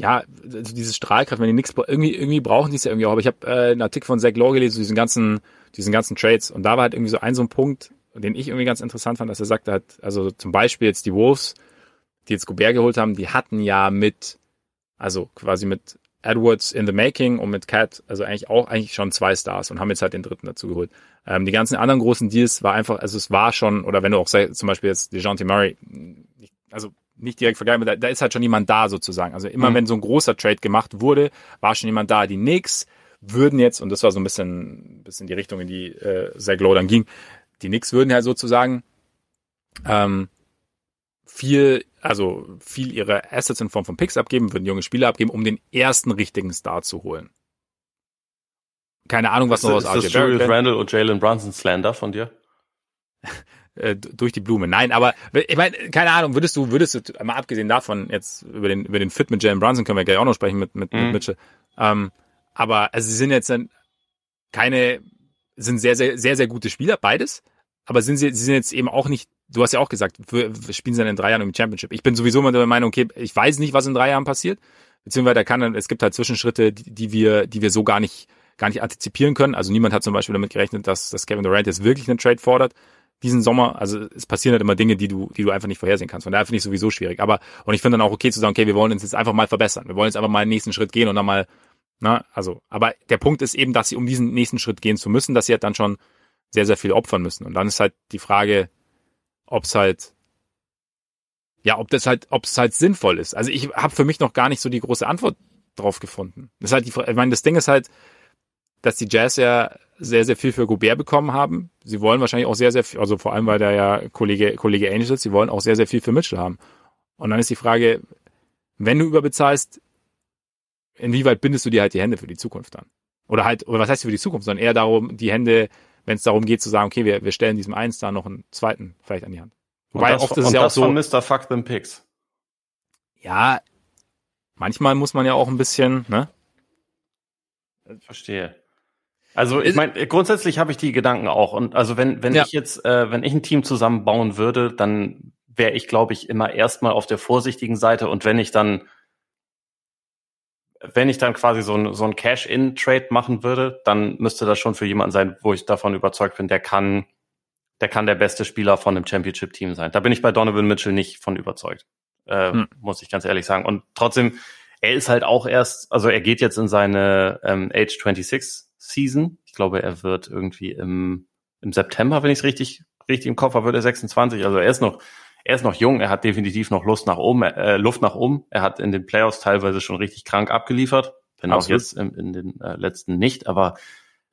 ja, 0.00 0.24
also 0.42 0.74
diese 0.74 0.94
Strahlkraft, 0.94 1.40
wenn 1.40 1.46
die 1.46 1.52
nichts 1.52 1.74
irgendwie 1.86 2.14
irgendwie 2.14 2.40
brauchen 2.40 2.70
die 2.70 2.76
es 2.76 2.84
ja 2.84 2.90
irgendwie 2.90 3.06
auch. 3.06 3.12
Aber 3.12 3.20
ich 3.20 3.26
habe 3.26 3.46
äh, 3.46 3.72
einen 3.72 3.82
Artikel 3.82 4.06
von 4.06 4.18
Zach 4.18 4.34
Lowe 4.34 4.54
gelesen, 4.54 4.78
diesen 4.78 4.96
ganzen 4.96 5.40
diesen 5.76 5.92
ganzen 5.92 6.16
Trades 6.16 6.50
und 6.50 6.64
da 6.64 6.76
war 6.76 6.82
halt 6.82 6.94
irgendwie 6.94 7.10
so 7.10 7.20
ein 7.20 7.34
so 7.34 7.42
ein 7.42 7.48
Punkt, 7.48 7.92
den 8.14 8.34
ich 8.34 8.48
irgendwie 8.48 8.64
ganz 8.64 8.80
interessant 8.80 9.18
fand, 9.18 9.30
dass 9.30 9.40
er 9.40 9.46
sagte 9.46 9.72
hat, 9.72 9.98
also 10.02 10.30
zum 10.30 10.52
Beispiel 10.52 10.88
jetzt 10.88 11.06
die 11.06 11.14
Wolves, 11.14 11.54
die 12.28 12.32
jetzt 12.34 12.46
Gobert 12.46 12.74
geholt 12.74 12.96
haben, 12.96 13.14
die 13.14 13.28
hatten 13.28 13.60
ja 13.60 13.90
mit, 13.90 14.38
also 14.98 15.30
quasi 15.34 15.66
mit 15.66 15.98
Edwards 16.22 16.72
in 16.72 16.86
the 16.86 16.92
Making 16.92 17.38
und 17.38 17.50
mit 17.50 17.66
Cat, 17.66 18.02
also 18.06 18.24
eigentlich 18.24 18.48
auch 18.48 18.68
eigentlich 18.68 18.94
schon 18.94 19.10
zwei 19.10 19.34
Stars 19.34 19.70
und 19.70 19.80
haben 19.80 19.90
jetzt 19.90 20.02
halt 20.02 20.12
den 20.12 20.22
dritten 20.22 20.46
dazu 20.46 20.68
geholt. 20.68 20.90
Ähm, 21.26 21.44
die 21.44 21.52
ganzen 21.52 21.76
anderen 21.76 22.00
großen 22.00 22.30
Deals 22.30 22.62
war 22.62 22.74
einfach, 22.74 23.00
also 23.00 23.16
es 23.16 23.30
war 23.30 23.52
schon, 23.52 23.84
oder 23.84 24.02
wenn 24.02 24.12
du 24.12 24.18
auch 24.18 24.28
sagst, 24.28 24.56
zum 24.56 24.68
Beispiel 24.68 24.88
jetzt 24.88 25.12
DeJounte 25.12 25.44
Murray, 25.44 25.76
also 26.70 26.90
nicht 27.16 27.40
direkt 27.40 27.56
vergleichen, 27.56 27.84
da, 27.84 27.96
da 27.96 28.08
ist 28.08 28.22
halt 28.22 28.32
schon 28.32 28.42
jemand 28.42 28.70
da 28.70 28.88
sozusagen. 28.88 29.34
Also 29.34 29.48
immer 29.48 29.70
mhm. 29.70 29.74
wenn 29.74 29.86
so 29.86 29.94
ein 29.94 30.00
großer 30.00 30.36
Trade 30.36 30.56
gemacht 30.56 31.00
wurde, 31.00 31.30
war 31.60 31.74
schon 31.74 31.88
jemand 31.88 32.10
da. 32.10 32.26
Die 32.26 32.36
Knicks 32.36 32.86
würden 33.20 33.58
jetzt, 33.58 33.80
und 33.80 33.90
das 33.90 34.02
war 34.02 34.10
so 34.10 34.18
ein 34.18 34.24
bisschen, 34.24 35.02
bisschen 35.04 35.26
die 35.26 35.34
Richtung, 35.34 35.60
in 35.60 35.68
die 35.68 35.88
äh, 35.88 36.36
Zach 36.38 36.58
Lowe 36.58 36.74
dann 36.74 36.88
ging, 36.88 37.06
die 37.62 37.68
Knicks 37.68 37.92
würden 37.92 38.10
ja 38.10 38.22
sozusagen 38.22 38.82
ähm, 39.86 40.28
viel, 41.24 41.84
also 42.00 42.46
viel 42.60 42.92
ihre 42.92 43.32
Assets 43.32 43.60
in 43.60 43.70
Form 43.70 43.84
von 43.84 43.96
Picks 43.96 44.16
abgeben, 44.16 44.52
würden 44.52 44.66
junge 44.66 44.82
Spieler 44.82 45.08
abgeben, 45.08 45.30
um 45.30 45.44
den 45.44 45.60
ersten 45.72 46.10
richtigen 46.10 46.52
Star 46.52 46.82
zu 46.82 47.02
holen. 47.02 47.30
Keine 49.08 49.30
Ahnung, 49.30 49.50
was 49.50 49.60
ist, 49.60 49.68
noch 49.68 49.76
aus 49.76 49.86
RJ 49.86 49.98
Ist 49.98 50.04
das 50.06 50.12
Julius 50.12 50.48
Randall 50.48 50.74
und 50.74 50.92
Jalen 50.92 51.18
Brunson 51.18 51.52
Slander 51.52 51.94
von 51.94 52.12
dir? 52.12 52.30
Äh, 53.74 53.96
durch 53.96 54.32
die 54.32 54.40
Blume. 54.40 54.68
Nein, 54.68 54.92
aber 54.92 55.14
ich 55.32 55.56
meine, 55.56 55.74
keine 55.90 56.10
Ahnung, 56.10 56.34
würdest 56.34 56.54
du, 56.56 56.70
würdest 56.70 56.94
du, 56.94 57.24
mal 57.24 57.36
abgesehen 57.36 57.68
davon, 57.68 58.10
jetzt 58.10 58.42
über 58.42 58.68
den, 58.68 58.84
über 58.84 58.98
den 58.98 59.08
Fit 59.08 59.30
mit 59.30 59.42
Jalen 59.42 59.60
Brunson 59.60 59.86
können 59.86 59.96
wir 59.96 60.04
gleich 60.04 60.18
auch 60.18 60.26
noch 60.26 60.34
sprechen 60.34 60.58
mit, 60.58 60.74
mit, 60.74 60.92
mhm. 60.92 61.04
mit 61.04 61.12
Mitchell. 61.14 61.36
Ähm, 61.78 62.12
aber 62.52 62.92
also 62.92 63.08
sie 63.08 63.16
sind 63.16 63.30
jetzt 63.30 63.50
keine, 64.52 65.00
sind 65.56 65.78
sehr, 65.78 65.96
sehr, 65.96 66.18
sehr, 66.18 66.36
sehr 66.36 66.48
gute 66.48 66.68
Spieler, 66.68 66.98
beides 66.98 67.42
aber 67.86 68.02
sind 68.02 68.16
sie, 68.16 68.32
sie 68.32 68.44
sind 68.44 68.54
jetzt 68.54 68.72
eben 68.72 68.88
auch 68.88 69.08
nicht, 69.08 69.28
du 69.48 69.62
hast 69.62 69.72
ja 69.72 69.80
auch 69.80 69.88
gesagt, 69.88 70.16
für, 70.26 70.54
für 70.54 70.72
spielen 70.72 70.94
sie 70.94 71.00
dann 71.00 71.08
in 71.08 71.16
drei 71.16 71.30
Jahren 71.30 71.42
im 71.42 71.54
Championship. 71.54 71.92
Ich 71.92 72.02
bin 72.02 72.14
sowieso 72.14 72.40
immer 72.40 72.52
der 72.52 72.66
Meinung, 72.66 72.88
okay, 72.88 73.08
ich 73.16 73.34
weiß 73.34 73.58
nicht, 73.58 73.72
was 73.72 73.86
in 73.86 73.94
drei 73.94 74.10
Jahren 74.10 74.24
passiert. 74.24 74.58
beziehungsweise 75.04 75.40
er 75.40 75.44
kann 75.44 75.60
dann, 75.60 75.74
es 75.74 75.88
gibt 75.88 76.02
halt 76.02 76.14
Zwischenschritte, 76.14 76.72
die, 76.72 76.94
die 76.94 77.12
wir, 77.12 77.46
die 77.46 77.62
wir 77.62 77.70
so 77.70 77.84
gar 77.84 78.00
nicht, 78.00 78.28
gar 78.56 78.68
nicht 78.68 78.82
antizipieren 78.82 79.34
können. 79.34 79.54
Also 79.54 79.72
niemand 79.72 79.94
hat 79.94 80.04
zum 80.04 80.12
Beispiel 80.12 80.32
damit 80.32 80.52
gerechnet, 80.52 80.86
dass, 80.86 81.10
dass 81.10 81.26
Kevin 81.26 81.42
Durant 81.42 81.66
jetzt 81.66 81.82
wirklich 81.82 82.08
einen 82.08 82.18
Trade 82.18 82.38
fordert 82.38 82.74
diesen 83.22 83.42
Sommer. 83.42 83.80
Also 83.80 84.06
es 84.14 84.26
passieren 84.26 84.52
halt 84.52 84.62
immer 84.62 84.74
Dinge, 84.74 84.96
die 84.96 85.08
du, 85.08 85.30
die 85.36 85.42
du 85.42 85.50
einfach 85.50 85.68
nicht 85.68 85.78
vorhersehen 85.78 86.08
kannst. 86.08 86.24
Von 86.24 86.32
daher 86.32 86.46
finde 86.46 86.56
ich 86.56 86.62
sowieso 86.62 86.90
schwierig. 86.90 87.20
Aber 87.20 87.40
und 87.64 87.74
ich 87.74 87.80
finde 87.80 87.98
dann 87.98 88.06
auch 88.06 88.12
okay 88.12 88.30
zu 88.30 88.40
sagen, 88.40 88.50
okay, 88.50 88.66
wir 88.66 88.74
wollen 88.74 88.92
uns 88.92 89.02
jetzt 89.02 89.14
einfach 89.14 89.32
mal 89.32 89.48
verbessern. 89.48 89.84
Wir 89.86 89.94
wollen 89.94 90.08
jetzt 90.08 90.16
einfach 90.16 90.28
mal 90.28 90.40
einen 90.40 90.48
nächsten 90.48 90.72
Schritt 90.72 90.92
gehen 90.92 91.08
und 91.08 91.14
dann 91.14 91.26
mal, 91.26 91.46
na, 92.00 92.24
also, 92.32 92.62
aber 92.68 92.94
der 93.08 93.18
Punkt 93.18 93.42
ist 93.42 93.54
eben, 93.54 93.72
dass 93.72 93.88
sie 93.88 93.96
um 93.96 94.06
diesen 94.06 94.32
nächsten 94.32 94.58
Schritt 94.58 94.82
gehen 94.82 94.96
zu 94.96 95.08
müssen, 95.08 95.34
dass 95.34 95.46
sie 95.46 95.52
halt 95.52 95.64
dann 95.64 95.74
schon 95.74 95.98
sehr, 96.52 96.66
sehr 96.66 96.76
viel 96.76 96.92
opfern 96.92 97.22
müssen. 97.22 97.46
Und 97.46 97.54
dann 97.54 97.68
ist 97.68 97.80
halt 97.80 97.94
die 98.12 98.18
Frage, 98.18 98.68
ob 99.46 99.64
es 99.64 99.74
halt 99.74 100.14
ja, 101.64 101.78
ob 101.78 101.88
das 101.90 102.06
halt, 102.06 102.26
ob 102.30 102.44
es 102.44 102.58
halt 102.58 102.74
sinnvoll 102.74 103.18
ist. 103.18 103.34
Also 103.34 103.50
ich 103.50 103.68
habe 103.70 103.94
für 103.94 104.04
mich 104.04 104.20
noch 104.20 104.32
gar 104.32 104.48
nicht 104.48 104.60
so 104.60 104.68
die 104.68 104.80
große 104.80 105.06
Antwort 105.06 105.36
drauf 105.76 106.00
gefunden. 106.00 106.50
Das 106.60 106.70
ist 106.70 106.74
halt 106.74 106.86
die, 106.86 107.10
ich 107.10 107.16
meine, 107.16 107.30
das 107.30 107.42
Ding 107.42 107.56
ist 107.56 107.68
halt, 107.68 107.88
dass 108.82 108.96
die 108.96 109.06
Jazz 109.08 109.36
ja 109.36 109.76
sehr, 109.98 110.24
sehr 110.24 110.36
viel 110.36 110.52
für 110.52 110.66
Gobert 110.66 110.98
bekommen 110.98 111.32
haben. 111.32 111.70
Sie 111.84 112.00
wollen 112.00 112.20
wahrscheinlich 112.20 112.46
auch 112.46 112.54
sehr, 112.54 112.72
sehr 112.72 112.82
viel, 112.82 112.98
also 112.98 113.16
vor 113.16 113.32
allem, 113.32 113.46
weil 113.46 113.60
da 113.60 113.70
ja 113.70 114.08
Kollege, 114.08 114.56
Kollege 114.56 114.90
Ainge 114.90 115.04
sitzt, 115.04 115.22
sie 115.22 115.32
wollen 115.32 115.50
auch 115.50 115.60
sehr, 115.60 115.76
sehr 115.76 115.86
viel 115.86 116.00
für 116.00 116.10
Mitchell 116.10 116.38
haben. 116.38 116.58
Und 117.16 117.30
dann 117.30 117.38
ist 117.38 117.50
die 117.50 117.56
Frage, 117.56 118.00
wenn 118.78 118.98
du 118.98 119.04
überbezahlst, 119.04 119.80
inwieweit 120.96 121.40
bindest 121.40 121.64
du 121.64 121.70
dir 121.70 121.82
halt 121.82 121.94
die 121.94 122.00
Hände 122.00 122.16
für 122.16 122.26
die 122.26 122.36
Zukunft 122.36 122.74
dann? 122.74 122.86
Oder 123.28 123.44
halt, 123.44 123.68
oder 123.68 123.78
was 123.78 123.88
heißt 123.88 124.02
für 124.02 124.10
die 124.10 124.18
Zukunft, 124.18 124.44
sondern 124.44 124.64
eher 124.64 124.74
darum, 124.74 125.16
die 125.16 125.30
Hände, 125.30 125.68
wenn 126.04 126.16
es 126.16 126.22
darum 126.22 126.44
geht 126.44 126.60
zu 126.62 126.70
sagen, 126.70 126.86
okay, 126.86 127.04
wir, 127.04 127.22
wir 127.22 127.32
stellen 127.32 127.56
diesem 127.56 127.74
einen 127.74 127.92
Star 127.92 128.12
noch 128.12 128.26
einen 128.26 128.44
zweiten 128.50 128.94
vielleicht 129.02 129.24
an 129.24 129.32
die 129.32 129.40
Hand. 129.40 129.52
Wobei 129.92 130.12
das, 130.12 130.22
oft 130.22 130.36
ist 130.36 130.46
es 130.46 130.52
ja 130.52 130.66
auch 130.66 130.70
so. 130.70 130.88
Mr. 130.88 131.22
Fuck 131.22 131.48
them 131.48 131.64
Picks. 131.64 132.06
Ja, 133.20 133.60
manchmal 134.56 134.94
muss 134.94 135.14
man 135.14 135.26
ja 135.26 135.34
auch 135.34 135.48
ein 135.48 135.58
bisschen, 135.58 136.04
ne? 136.08 136.28
Verstehe. 138.00 138.56
Also 139.34 139.62
ich 139.62 139.74
meine, 139.74 140.06
grundsätzlich 140.06 140.58
habe 140.58 140.72
ich 140.72 140.76
die 140.76 140.92
Gedanken 140.92 141.28
auch. 141.28 141.52
Und 141.52 141.74
also 141.74 141.96
wenn, 141.96 142.22
wenn 142.22 142.34
ja. 142.34 142.44
ich 142.44 142.52
jetzt, 142.52 142.84
äh, 142.84 143.10
wenn 143.10 143.24
ich 143.24 143.32
ein 143.32 143.42
Team 143.42 143.64
zusammenbauen 143.64 144.36
würde, 144.36 144.72
dann 144.72 145.32
wäre 145.46 145.72
ich, 145.72 145.88
glaube 145.88 146.12
ich, 146.12 146.28
immer 146.28 146.52
erstmal 146.52 146.92
auf 146.92 147.06
der 147.06 147.18
vorsichtigen 147.18 147.76
Seite. 147.76 148.08
Und 148.08 148.24
wenn 148.24 148.38
ich 148.38 148.50
dann, 148.50 148.82
wenn 150.94 151.08
ich 151.08 151.18
dann 151.18 151.34
quasi 151.34 151.62
so 151.62 151.74
ein, 151.74 151.94
so 151.94 152.04
ein 152.04 152.16
Cash-In-Trade 152.16 153.06
machen 153.10 153.42
würde, 153.42 153.80
dann 153.84 154.16
müsste 154.18 154.46
das 154.46 154.58
schon 154.58 154.74
für 154.74 154.86
jemanden 154.86 155.12
sein, 155.12 155.36
wo 155.42 155.52
ich 155.52 155.66
davon 155.66 155.94
überzeugt 155.94 156.36
bin, 156.36 156.48
der 156.48 156.60
kann 156.60 157.06
der 157.82 157.88
kann 157.88 158.06
der 158.06 158.14
beste 158.14 158.44
Spieler 158.44 158.76
von 158.76 158.96
einem 158.96 159.06
Championship-Team 159.06 159.74
sein. 159.74 159.90
Da 159.90 159.98
bin 159.98 160.12
ich 160.12 160.22
bei 160.22 160.30
Donovan 160.30 160.66
Mitchell 160.66 160.92
nicht 160.92 161.20
von 161.20 161.34
überzeugt, 161.34 161.84
äh, 162.26 162.52
hm. 162.52 162.68
muss 162.80 163.02
ich 163.02 163.10
ganz 163.10 163.24
ehrlich 163.24 163.44
sagen. 163.44 163.66
Und 163.66 163.82
trotzdem, 163.94 164.38
er 164.80 164.94
ist 164.94 165.08
halt 165.08 165.24
auch 165.24 165.46
erst, 165.46 165.90
also 165.90 166.08
er 166.08 166.20
geht 166.20 166.40
jetzt 166.40 166.58
in 166.58 166.68
seine 166.68 167.40
ähm, 167.42 167.72
Age 167.74 167.90
26 167.90 168.68
Season. 168.78 169.38
Ich 169.44 169.52
glaube, 169.52 169.82
er 169.82 170.04
wird 170.04 170.28
irgendwie 170.28 170.70
im, 170.70 171.26
im 171.60 171.72
September, 171.72 172.22
wenn 172.22 172.30
ich 172.30 172.38
es 172.38 172.44
richtig, 172.44 172.84
richtig 173.08 173.26
im 173.26 173.36
Kopf 173.36 173.54
habe, 173.54 173.66
wird 173.66 173.74
er 173.74 173.82
26. 173.82 174.44
Also 174.44 174.58
er 174.58 174.70
ist 174.70 174.80
noch, 174.80 175.02
er 175.44 175.54
ist 175.54 175.64
noch 175.64 175.74
jung, 175.74 176.00
er 176.00 176.08
hat 176.08 176.24
definitiv 176.24 176.70
noch 176.70 176.84
Lust 176.84 177.06
nach 177.06 177.16
oben, 177.16 177.42
äh, 177.42 177.76
Luft 177.76 178.02
nach 178.02 178.14
oben. 178.14 178.44
Er 178.50 178.62
hat 178.62 178.80
in 178.80 178.92
den 178.92 179.06
Playoffs 179.06 179.40
teilweise 179.40 179.80
schon 179.80 179.96
richtig 179.96 180.24
krank 180.24 180.50
abgeliefert, 180.50 181.14
wenn 181.40 181.52
auch 181.52 181.66
jetzt 181.68 181.94
in, 181.94 182.14
in 182.14 182.32
den 182.32 182.60
äh, 182.60 182.76
letzten 182.76 183.18
nicht, 183.18 183.46
aber 183.46 183.74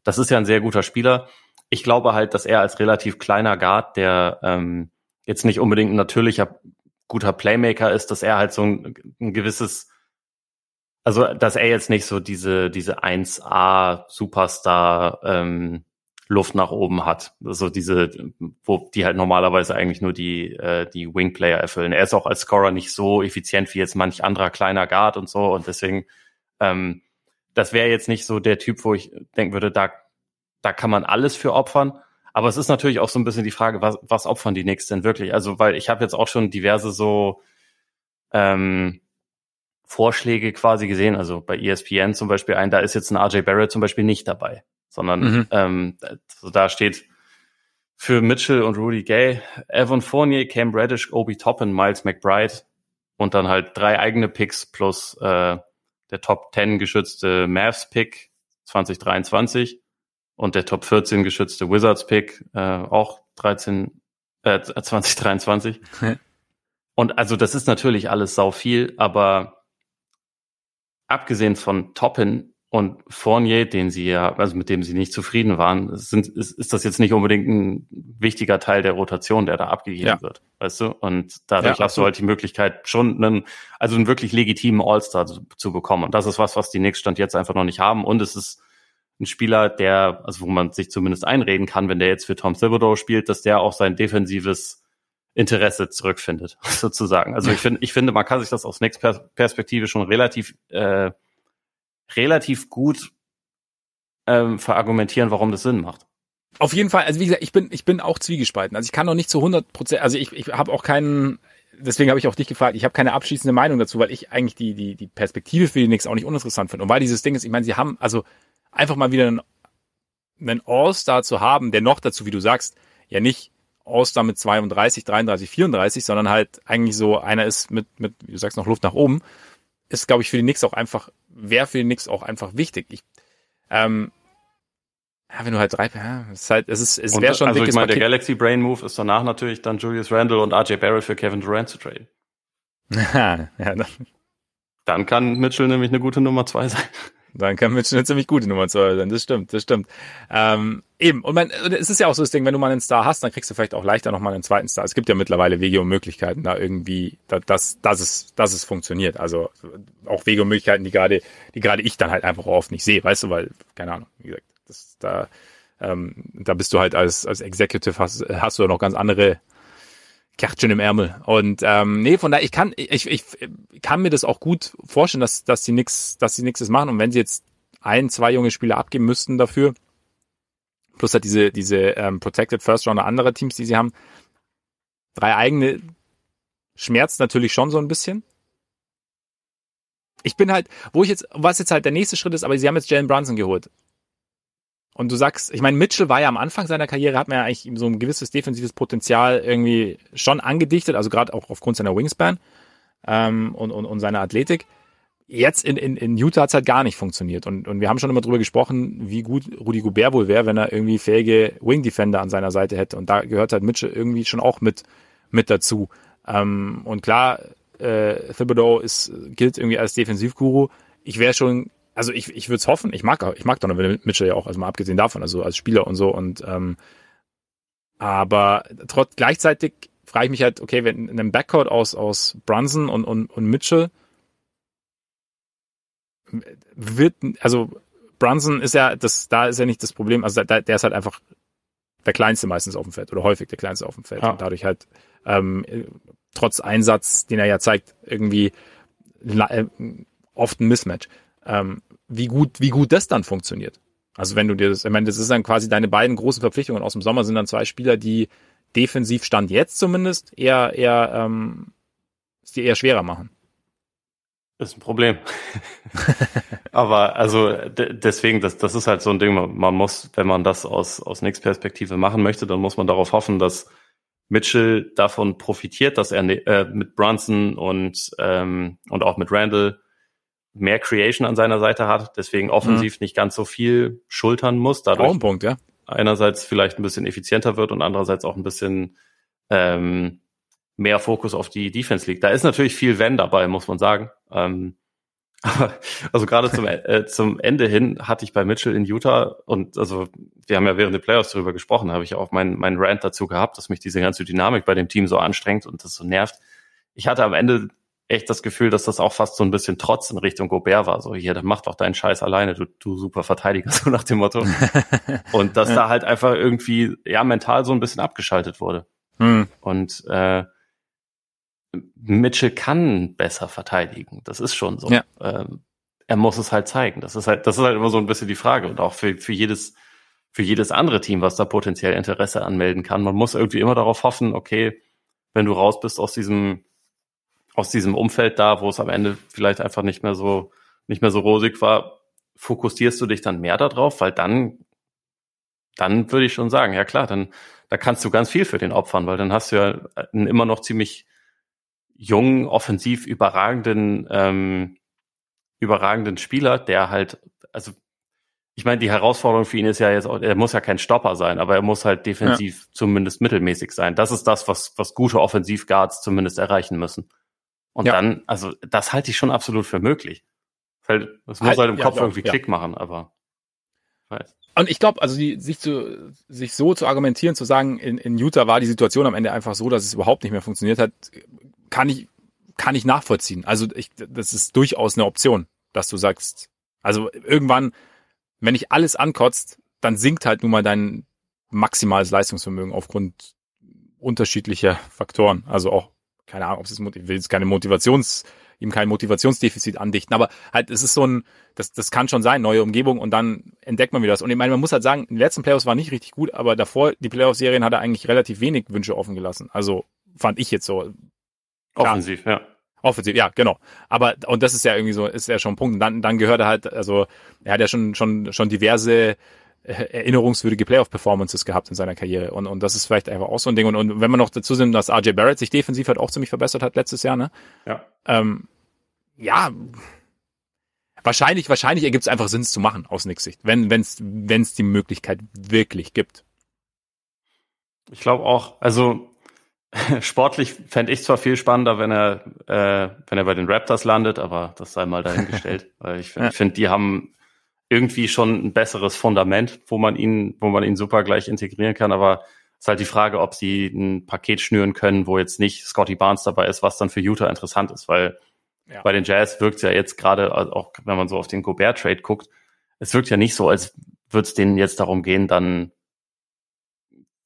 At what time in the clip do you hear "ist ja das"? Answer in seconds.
238.61-239.27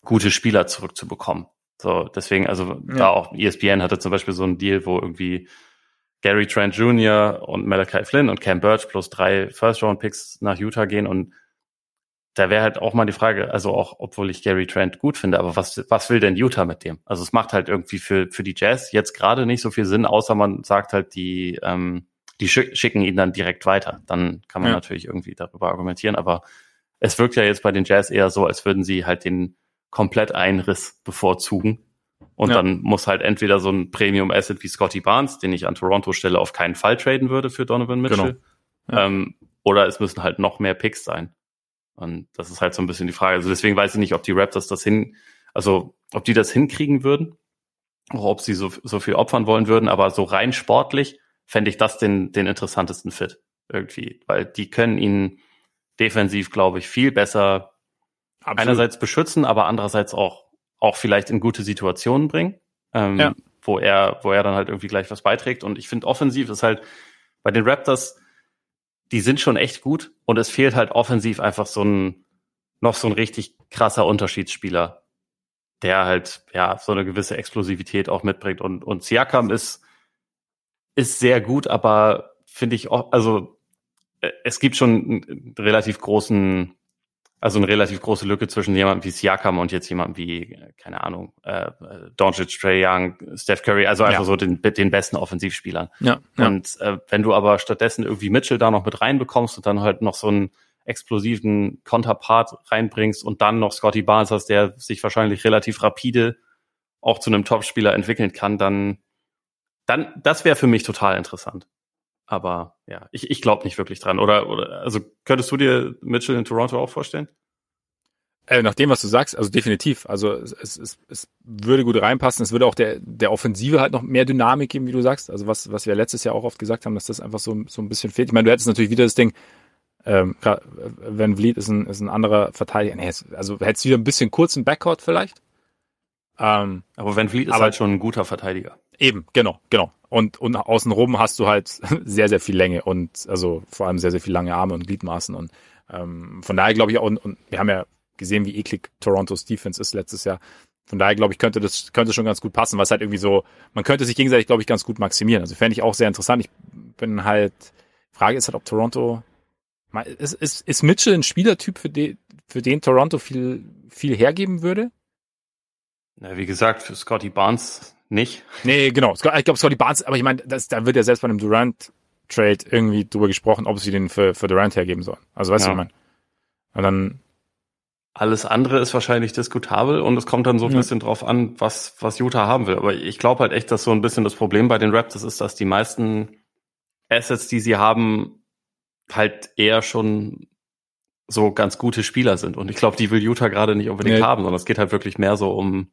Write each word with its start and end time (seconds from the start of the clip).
gute 0.03 0.31
Spieler 0.31 0.67
zurückzubekommen. 0.67 1.47
So, 1.81 2.03
deswegen, 2.03 2.47
also 2.47 2.81
ja. 2.87 2.95
da 2.95 3.09
auch 3.09 3.33
ESPN 3.33 3.81
hatte 3.81 3.99
zum 3.99 4.11
Beispiel 4.11 4.33
so 4.33 4.43
einen 4.43 4.57
Deal, 4.57 4.85
wo 4.85 4.99
irgendwie 4.99 5.47
Gary 6.23 6.47
Trent 6.47 6.75
Jr. 6.75 7.43
und 7.47 7.67
Malachi 7.67 8.05
Flynn 8.05 8.29
und 8.29 8.39
Cam 8.41 8.61
Birch 8.61 8.87
plus 8.87 9.09
drei 9.09 9.49
First-Round-Picks 9.49 10.41
nach 10.41 10.57
Utah 10.57 10.85
gehen 10.85 11.05
und 11.05 11.33
da 12.33 12.49
wäre 12.49 12.63
halt 12.63 12.79
auch 12.79 12.95
mal 12.95 13.05
die 13.05 13.11
Frage, 13.11 13.53
also 13.53 13.75
auch, 13.75 13.97
obwohl 13.99 14.31
ich 14.31 14.41
Gary 14.41 14.65
Trent 14.65 14.97
gut 14.97 15.17
finde, 15.17 15.37
aber 15.37 15.55
was, 15.55 15.85
was 15.89 16.09
will 16.09 16.19
denn 16.19 16.35
Utah 16.35 16.65
mit 16.65 16.83
dem? 16.83 16.99
Also 17.05 17.21
es 17.21 17.33
macht 17.33 17.53
halt 17.53 17.69
irgendwie 17.69 17.99
für, 17.99 18.31
für 18.31 18.41
die 18.41 18.55
Jazz 18.57 18.91
jetzt 18.91 19.13
gerade 19.13 19.45
nicht 19.45 19.61
so 19.61 19.69
viel 19.69 19.85
Sinn, 19.85 20.05
außer 20.05 20.33
man 20.33 20.63
sagt 20.63 20.93
halt, 20.93 21.13
die, 21.13 21.59
ähm, 21.61 22.07
die 22.39 22.47
schicken 22.47 23.01
ihn 23.01 23.15
dann 23.15 23.33
direkt 23.33 23.65
weiter. 23.67 24.01
Dann 24.07 24.41
kann 24.47 24.63
man 24.63 24.71
ja. 24.71 24.77
natürlich 24.77 25.05
irgendwie 25.05 25.35
darüber 25.35 25.67
argumentieren, 25.67 26.15
aber 26.15 26.41
es 26.99 27.19
wirkt 27.19 27.35
ja 27.35 27.43
jetzt 27.43 27.61
bei 27.61 27.71
den 27.71 27.83
Jazz 27.83 28.09
eher 28.09 28.29
so, 28.31 28.47
als 28.47 28.65
würden 28.65 28.83
sie 28.83 29.05
halt 29.05 29.25
den 29.25 29.55
komplett 29.91 30.33
Einriss 30.33 30.99
bevorzugen. 31.03 31.85
Und 32.35 32.49
ja. 32.49 32.55
dann 32.55 32.81
muss 32.81 33.07
halt 33.07 33.21
entweder 33.21 33.59
so 33.59 33.69
ein 33.69 33.91
Premium 33.91 34.31
Asset 34.31 34.63
wie 34.63 34.67
Scotty 34.67 35.01
Barnes, 35.01 35.39
den 35.39 35.53
ich 35.53 35.67
an 35.67 35.75
Toronto 35.75 36.13
stelle, 36.13 36.39
auf 36.39 36.53
keinen 36.53 36.75
Fall 36.75 36.97
traden 36.97 37.29
würde 37.29 37.49
für 37.49 37.65
Donovan 37.65 38.01
Mitchell. 38.01 38.39
Genau. 38.87 38.99
Ja. 38.99 39.05
Ähm, 39.05 39.35
oder 39.63 39.87
es 39.87 39.99
müssen 39.99 40.23
halt 40.23 40.39
noch 40.39 40.59
mehr 40.59 40.73
Picks 40.73 41.03
sein. 41.03 41.33
Und 41.95 42.27
das 42.35 42.49
ist 42.49 42.61
halt 42.61 42.73
so 42.73 42.81
ein 42.81 42.87
bisschen 42.87 43.07
die 43.07 43.13
Frage. 43.13 43.35
Also 43.35 43.49
deswegen 43.49 43.75
weiß 43.75 43.93
ich 43.93 43.99
nicht, 43.99 44.13
ob 44.13 44.23
die 44.23 44.31
Raptors 44.31 44.67
das 44.67 44.83
hin, 44.83 45.15
also 45.53 45.95
ob 46.13 46.25
die 46.25 46.33
das 46.33 46.51
hinkriegen 46.51 47.03
würden, 47.03 47.37
auch 48.09 48.25
ob 48.25 48.41
sie 48.41 48.53
so, 48.53 48.71
so 48.83 48.99
viel 48.99 49.15
opfern 49.15 49.45
wollen 49.45 49.67
würden, 49.67 49.87
aber 49.87 50.09
so 50.11 50.23
rein 50.23 50.53
sportlich 50.53 51.19
fände 51.45 51.69
ich 51.69 51.77
das 51.77 51.97
den, 51.97 52.31
den 52.31 52.47
interessantesten 52.47 53.11
Fit 53.11 53.41
irgendwie, 53.71 54.21
weil 54.27 54.45
die 54.45 54.69
können 54.69 54.97
ihn 54.97 55.39
defensiv, 55.99 56.49
glaube 56.49 56.79
ich, 56.79 56.87
viel 56.87 57.11
besser 57.11 57.73
Absolut. 58.39 58.59
einerseits 58.59 58.99
beschützen, 58.99 59.45
aber 59.45 59.65
andererseits 59.65 60.13
auch, 60.13 60.42
auch 60.83 60.97
vielleicht 60.97 61.29
in 61.29 61.39
gute 61.39 61.63
Situationen 61.63 62.27
bringen, 62.27 62.59
ähm, 62.93 63.17
ja. 63.17 63.33
wo 63.61 63.79
er, 63.79 64.19
wo 64.21 64.33
er 64.33 64.43
dann 64.43 64.53
halt 64.53 64.67
irgendwie 64.67 64.87
gleich 64.87 65.09
was 65.09 65.21
beiträgt. 65.21 65.63
Und 65.63 65.79
ich 65.79 65.87
finde, 65.87 66.05
offensiv 66.05 66.49
ist 66.49 66.61
halt 66.61 66.81
bei 67.41 67.51
den 67.51 67.63
Raptors, 67.63 68.19
die 69.13 69.21
sind 69.21 69.39
schon 69.39 69.55
echt 69.55 69.81
gut 69.81 70.11
und 70.25 70.37
es 70.37 70.49
fehlt 70.49 70.75
halt 70.75 70.91
offensiv 70.91 71.39
einfach 71.39 71.67
so 71.67 71.83
ein, 71.83 72.25
noch 72.81 72.95
so 72.95 73.07
ein 73.07 73.13
richtig 73.13 73.55
krasser 73.69 74.05
Unterschiedsspieler, 74.05 75.03
der 75.83 76.03
halt, 76.03 76.45
ja, 76.53 76.77
so 76.77 76.91
eine 76.91 77.05
gewisse 77.05 77.37
Explosivität 77.37 78.09
auch 78.09 78.23
mitbringt. 78.23 78.59
Und, 78.59 78.83
und 78.83 79.03
Siakam 79.03 79.51
ist, 79.51 79.85
ist 80.95 81.19
sehr 81.19 81.39
gut, 81.39 81.67
aber 81.67 82.33
finde 82.45 82.75
ich 82.75 82.91
auch, 82.91 83.13
also 83.13 83.57
äh, 84.19 84.31
es 84.43 84.59
gibt 84.59 84.75
schon 84.75 84.89
einen 84.89 85.55
relativ 85.57 86.01
großen, 86.01 86.75
also 87.43 87.59
eine 87.59 87.67
relativ 87.67 87.99
große 87.99 88.25
Lücke 88.25 88.47
zwischen 88.47 88.73
jemandem 88.73 89.03
wie 89.03 89.11
Siakam 89.11 89.57
und 89.57 89.73
jetzt 89.73 89.89
jemandem 89.89 90.15
wie, 90.15 90.57
keine 90.77 91.03
Ahnung, 91.03 91.33
äh, 91.43 91.71
Doncic, 92.15 92.57
Trey 92.57 92.85
Young, 92.85 93.17
Steph 93.35 93.63
Curry, 93.63 93.85
also 93.85 94.05
einfach 94.05 94.21
ja. 94.21 94.25
so 94.25 94.37
den, 94.37 94.61
den 94.61 94.89
besten 94.89 95.17
Offensivspielern. 95.17 95.89
Ja, 95.99 96.21
ja. 96.37 96.47
Und 96.47 96.79
äh, 96.79 96.99
wenn 97.09 97.21
du 97.21 97.33
aber 97.33 97.59
stattdessen 97.59 98.05
irgendwie 98.05 98.29
Mitchell 98.29 98.59
da 98.59 98.71
noch 98.71 98.85
mit 98.85 99.01
reinbekommst 99.01 99.57
und 99.57 99.65
dann 99.65 99.81
halt 99.81 100.01
noch 100.01 100.13
so 100.15 100.29
einen 100.29 100.51
explosiven 100.85 101.81
Konterpart 101.83 102.53
reinbringst 102.71 103.25
und 103.25 103.41
dann 103.41 103.59
noch 103.59 103.73
Scotty 103.73 104.03
Barnes 104.03 104.31
hast, 104.31 104.45
der 104.45 104.75
sich 104.77 105.03
wahrscheinlich 105.03 105.43
relativ 105.43 105.83
rapide 105.83 106.37
auch 107.01 107.19
zu 107.19 107.29
einem 107.29 107.43
Topspieler 107.43 107.93
entwickeln 107.93 108.31
kann, 108.31 108.57
dann, 108.57 108.99
dann, 109.85 110.13
das 110.23 110.45
wäre 110.45 110.55
für 110.55 110.67
mich 110.67 110.83
total 110.83 111.17
interessant. 111.17 111.67
Aber 112.25 112.75
ja, 112.87 113.07
ich, 113.11 113.29
ich 113.29 113.41
glaube 113.41 113.63
nicht 113.65 113.77
wirklich 113.77 113.99
dran. 113.99 114.19
Oder, 114.19 114.47
oder, 114.47 114.81
also 114.81 114.99
könntest 115.25 115.51
du 115.51 115.57
dir 115.57 115.95
Mitchell 116.01 116.35
in 116.35 116.45
Toronto 116.45 116.79
auch 116.79 116.89
vorstellen? 116.89 117.27
Äh, 118.45 118.61
nach 118.61 118.73
dem, 118.73 118.89
was 118.89 119.01
du 119.01 119.07
sagst, 119.07 119.37
also 119.37 119.49
definitiv. 119.49 120.05
Also 120.05 120.33
es, 120.33 120.77
es, 120.77 120.97
es 121.07 121.29
würde 121.43 121.85
gut 121.85 122.01
reinpassen. 122.01 122.43
Es 122.43 122.51
würde 122.51 122.65
auch 122.65 122.75
der, 122.75 122.99
der 122.99 123.31
Offensive 123.31 123.79
halt 123.79 123.93
noch 123.93 124.01
mehr 124.01 124.25
Dynamik 124.25 124.69
geben, 124.69 124.87
wie 124.87 124.91
du 124.91 125.01
sagst. 125.01 125.29
Also 125.29 125.47
was, 125.47 125.71
was 125.71 125.85
wir 125.85 125.95
letztes 125.95 126.23
Jahr 126.23 126.35
auch 126.35 126.43
oft 126.43 126.59
gesagt 126.59 126.85
haben, 126.85 126.95
dass 126.95 127.05
das 127.05 127.21
einfach 127.21 127.39
so, 127.39 127.63
so 127.67 127.81
ein 127.81 127.89
bisschen 127.89 128.11
fehlt. 128.11 128.29
Ich 128.29 128.33
meine, 128.33 128.45
du 128.45 128.51
hättest 128.51 128.67
natürlich 128.67 128.91
wieder 128.91 129.05
das 129.05 129.15
Ding, 129.15 129.33
ähm, 130.05 130.35
Van 130.41 131.37
Vliet 131.37 131.57
ist 131.57 131.69
ein, 131.69 131.85
ist 131.87 132.01
ein 132.01 132.09
anderer 132.09 132.51
Verteidiger. 132.51 132.95
Nee, 132.95 133.11
also 133.35 133.59
hättest 133.59 133.85
du 133.85 133.89
wieder 133.89 133.97
ein 133.97 134.03
bisschen 134.03 134.31
kurzen 134.31 134.63
Backcourt 134.63 135.01
vielleicht. 135.01 135.41
Ähm, 136.37 136.83
aber 136.95 137.15
Van 137.15 137.29
Vliet 137.29 137.47
ist 137.47 137.53
aber, 137.53 137.65
halt 137.65 137.75
schon 137.75 137.93
ein 137.93 137.99
guter 137.99 138.25
Verteidiger. 138.25 138.77
Eben, 138.99 139.25
genau, 139.33 139.59
genau. 139.69 139.91
Und, 140.13 140.39
und 140.39 140.55
außenrum 140.55 141.17
hast 141.17 141.39
du 141.39 141.47
halt 141.47 141.67
sehr, 142.05 142.29
sehr 142.29 142.39
viel 142.39 142.55
Länge 142.55 142.83
und 142.83 143.25
also 143.27 143.63
vor 143.67 143.87
allem 143.87 143.97
sehr, 143.97 144.11
sehr 144.11 144.21
viel 144.21 144.31
lange 144.31 144.53
Arme 144.53 144.75
und 144.75 144.85
Gliedmaßen. 144.85 145.33
Und 145.33 145.51
ähm, 145.89 146.43
von 146.43 146.55
daher 146.55 146.75
glaube 146.75 146.91
ich 146.91 146.99
auch, 146.99 147.03
und, 147.03 147.17
und 147.17 147.39
wir 147.49 147.57
haben 147.57 147.69
ja 147.69 147.87
gesehen, 148.17 148.45
wie 148.45 148.55
eklig 148.55 148.91
Torontos 148.99 149.43
Defense 149.43 149.81
ist 149.81 149.95
letztes 149.95 150.23
Jahr. 150.23 150.39
Von 150.85 150.99
daher 150.99 151.15
glaube 151.15 151.33
ich, 151.33 151.39
könnte 151.39 151.59
das 151.59 151.93
könnte 151.93 152.13
schon 152.13 152.25
ganz 152.25 152.41
gut 152.41 152.53
passen, 152.53 152.77
was 152.77 152.91
halt 152.91 153.01
irgendwie 153.01 153.17
so, 153.17 153.43
man 153.73 153.83
könnte 153.83 154.05
sich 154.05 154.15
gegenseitig, 154.15 154.45
glaube 154.45 154.61
ich, 154.61 154.67
ganz 154.67 154.83
gut 154.83 154.99
maximieren. 154.99 155.41
Also 155.41 155.55
fände 155.55 155.73
ich 155.73 155.81
auch 155.81 155.95
sehr 155.95 156.09
interessant. 156.09 156.45
Ich 156.45 156.49
bin 156.97 157.23
halt, 157.23 157.53
Frage 158.11 158.37
ist 158.37 158.47
halt, 158.47 158.53
ob 158.55 158.65
Toronto, 158.65 159.23
ist, 160.19 160.33
ist, 160.33 160.61
ist 160.61 160.83
Mitchell 160.83 161.15
ein 161.15 161.23
Spielertyp, 161.23 161.79
für 161.79 161.89
den, 161.89 162.19
für 162.47 162.61
den 162.61 162.81
Toronto 162.81 163.17
viel, 163.17 163.65
viel 163.89 164.15
hergeben 164.15 164.61
würde? 164.61 164.91
Na, 166.17 166.37
wie 166.37 166.45
gesagt, 166.45 166.83
für 166.83 166.95
Scotty 166.95 167.31
Barnes 167.31 167.92
nicht. 168.13 168.43
Nee, 168.63 168.91
genau. 168.91 169.13
Ich 169.13 169.21
glaube, 169.21 169.57
Scotty 169.57 169.75
Barnes, 169.75 170.03
aber 170.03 170.15
ich 170.15 170.23
meine, 170.23 170.41
da 170.45 170.85
wird 170.85 170.95
ja 170.95 171.03
selbst 171.03 171.21
bei 171.21 171.27
einem 171.27 171.39
Durant-Trade 171.39 172.65
irgendwie 172.69 173.05
drüber 173.05 173.27
gesprochen, 173.27 173.67
ob 173.67 173.79
sie 173.79 173.91
den 173.91 174.09
für, 174.09 174.33
für 174.33 174.47
Durant 174.47 174.75
hergeben 174.75 175.03
sollen. 175.03 175.19
Also 175.33 175.51
weißt 175.51 175.65
ja. 175.65 175.73
du, 175.73 175.73
ich 175.73 175.77
meine. 175.77 175.89
Und 176.73 176.83
dann. 176.83 177.19
Alles 178.15 178.45
andere 178.45 178.79
ist 178.79 178.93
wahrscheinlich 178.93 179.33
diskutabel 179.33 179.99
und 179.99 180.15
es 180.17 180.27
kommt 180.27 180.45
dann 180.45 180.59
so 180.59 180.67
ein 180.67 180.71
ja. 180.71 180.77
bisschen 180.77 180.99
drauf 180.99 181.23
an, 181.23 181.59
was, 181.59 181.95
was 181.99 182.19
Utah 182.19 182.45
haben 182.45 182.67
will. 182.67 182.75
Aber 182.75 182.93
ich 182.93 183.17
glaube 183.17 183.39
halt 183.39 183.53
echt, 183.53 183.71
dass 183.71 183.83
so 183.83 183.91
ein 183.91 184.01
bisschen 184.01 184.23
das 184.23 184.35
Problem 184.35 184.67
bei 184.67 184.77
den 184.77 184.93
Raptors 184.95 185.23
ist, 185.23 185.41
dass 185.41 185.55
die 185.55 185.65
meisten 185.65 186.37
Assets, 187.09 187.47
die 187.47 187.59
sie 187.59 187.75
haben, 187.75 188.43
halt 189.11 189.49
eher 189.55 189.81
schon 189.81 190.45
so 191.27 191.51
ganz 191.51 191.79
gute 191.79 192.03
Spieler 192.03 192.37
sind. 192.37 192.55
Und 192.55 192.69
ich 192.69 192.77
glaube, 192.77 192.97
die 192.97 193.09
will 193.09 193.23
Utah 193.23 193.47
gerade 193.47 193.75
nicht 193.75 193.89
unbedingt 193.89 194.17
nee. 194.19 194.23
haben, 194.23 194.43
sondern 194.43 194.57
es 194.57 194.65
geht 194.65 194.77
halt 194.77 194.91
wirklich 194.91 195.17
mehr 195.17 195.35
so 195.35 195.51
um 195.51 195.91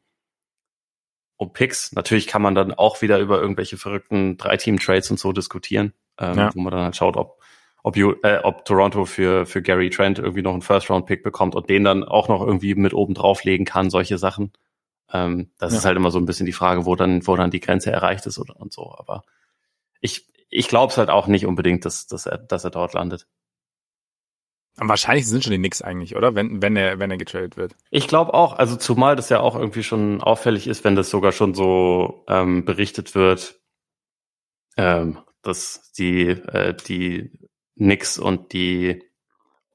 um 1.41 1.51
Picks. 1.53 1.91
Natürlich 1.93 2.27
kann 2.27 2.43
man 2.43 2.53
dann 2.53 2.71
auch 2.71 3.01
wieder 3.01 3.17
über 3.17 3.41
irgendwelche 3.41 3.75
verrückten 3.75 4.37
Drei-Team-Trades 4.37 5.09
und 5.09 5.19
so 5.19 5.31
diskutieren, 5.31 5.93
ähm, 6.19 6.37
ja. 6.37 6.49
wo 6.53 6.61
man 6.61 6.71
dann 6.71 6.83
halt 6.83 6.95
schaut, 6.95 7.17
ob, 7.17 7.41
ob, 7.81 7.97
you, 7.97 8.13
äh, 8.21 8.37
ob 8.43 8.63
Toronto 8.63 9.05
für, 9.05 9.47
für 9.47 9.63
Gary 9.63 9.89
Trent 9.89 10.19
irgendwie 10.19 10.43
noch 10.43 10.53
einen 10.53 10.61
First-Round-Pick 10.61 11.23
bekommt 11.23 11.55
und 11.55 11.67
den 11.67 11.83
dann 11.83 12.03
auch 12.03 12.27
noch 12.27 12.45
irgendwie 12.45 12.75
mit 12.75 12.93
oben 12.93 13.15
drauflegen 13.15 13.65
kann, 13.65 13.89
solche 13.89 14.19
Sachen. 14.19 14.53
Ähm, 15.11 15.49
das 15.57 15.73
ja. 15.73 15.79
ist 15.79 15.85
halt 15.85 15.97
immer 15.97 16.11
so 16.11 16.19
ein 16.19 16.25
bisschen 16.25 16.45
die 16.45 16.51
Frage, 16.51 16.85
wo 16.85 16.95
dann, 16.95 17.25
wo 17.25 17.35
dann 17.35 17.49
die 17.49 17.59
Grenze 17.59 17.91
erreicht 17.91 18.27
ist 18.27 18.37
oder, 18.37 18.55
und 18.57 18.71
so. 18.71 18.93
Aber 18.95 19.23
ich, 19.99 20.27
ich 20.51 20.67
glaube 20.67 20.91
es 20.91 20.99
halt 20.99 21.09
auch 21.09 21.25
nicht 21.25 21.47
unbedingt, 21.47 21.85
dass, 21.85 22.05
dass, 22.05 22.27
er, 22.27 22.37
dass 22.37 22.65
er 22.65 22.69
dort 22.69 22.93
landet. 22.93 23.25
Am 24.77 24.89
wahrscheinlichsten 24.89 25.33
sind 25.33 25.43
schon 25.43 25.51
die 25.51 25.57
Knicks 25.57 25.81
eigentlich, 25.81 26.15
oder? 26.15 26.33
Wenn, 26.33 26.61
wenn 26.61 26.75
er, 26.75 26.97
wenn 26.99 27.11
er 27.11 27.17
getradet 27.17 27.57
wird. 27.57 27.75
Ich 27.89 28.07
glaube 28.07 28.33
auch, 28.33 28.53
also 28.53 28.75
zumal 28.75 29.15
das 29.15 29.29
ja 29.29 29.39
auch 29.39 29.55
irgendwie 29.55 29.83
schon 29.83 30.21
auffällig 30.21 30.67
ist, 30.67 30.83
wenn 30.83 30.95
das 30.95 31.09
sogar 31.09 31.31
schon 31.31 31.53
so 31.53 32.23
ähm, 32.27 32.65
berichtet 32.65 33.13
wird, 33.13 33.59
ähm, 34.77 35.19
dass 35.41 35.91
die, 35.91 36.27
äh, 36.27 36.73
die 36.73 37.31
Knicks 37.75 38.17
und 38.17 38.53
die 38.53 39.03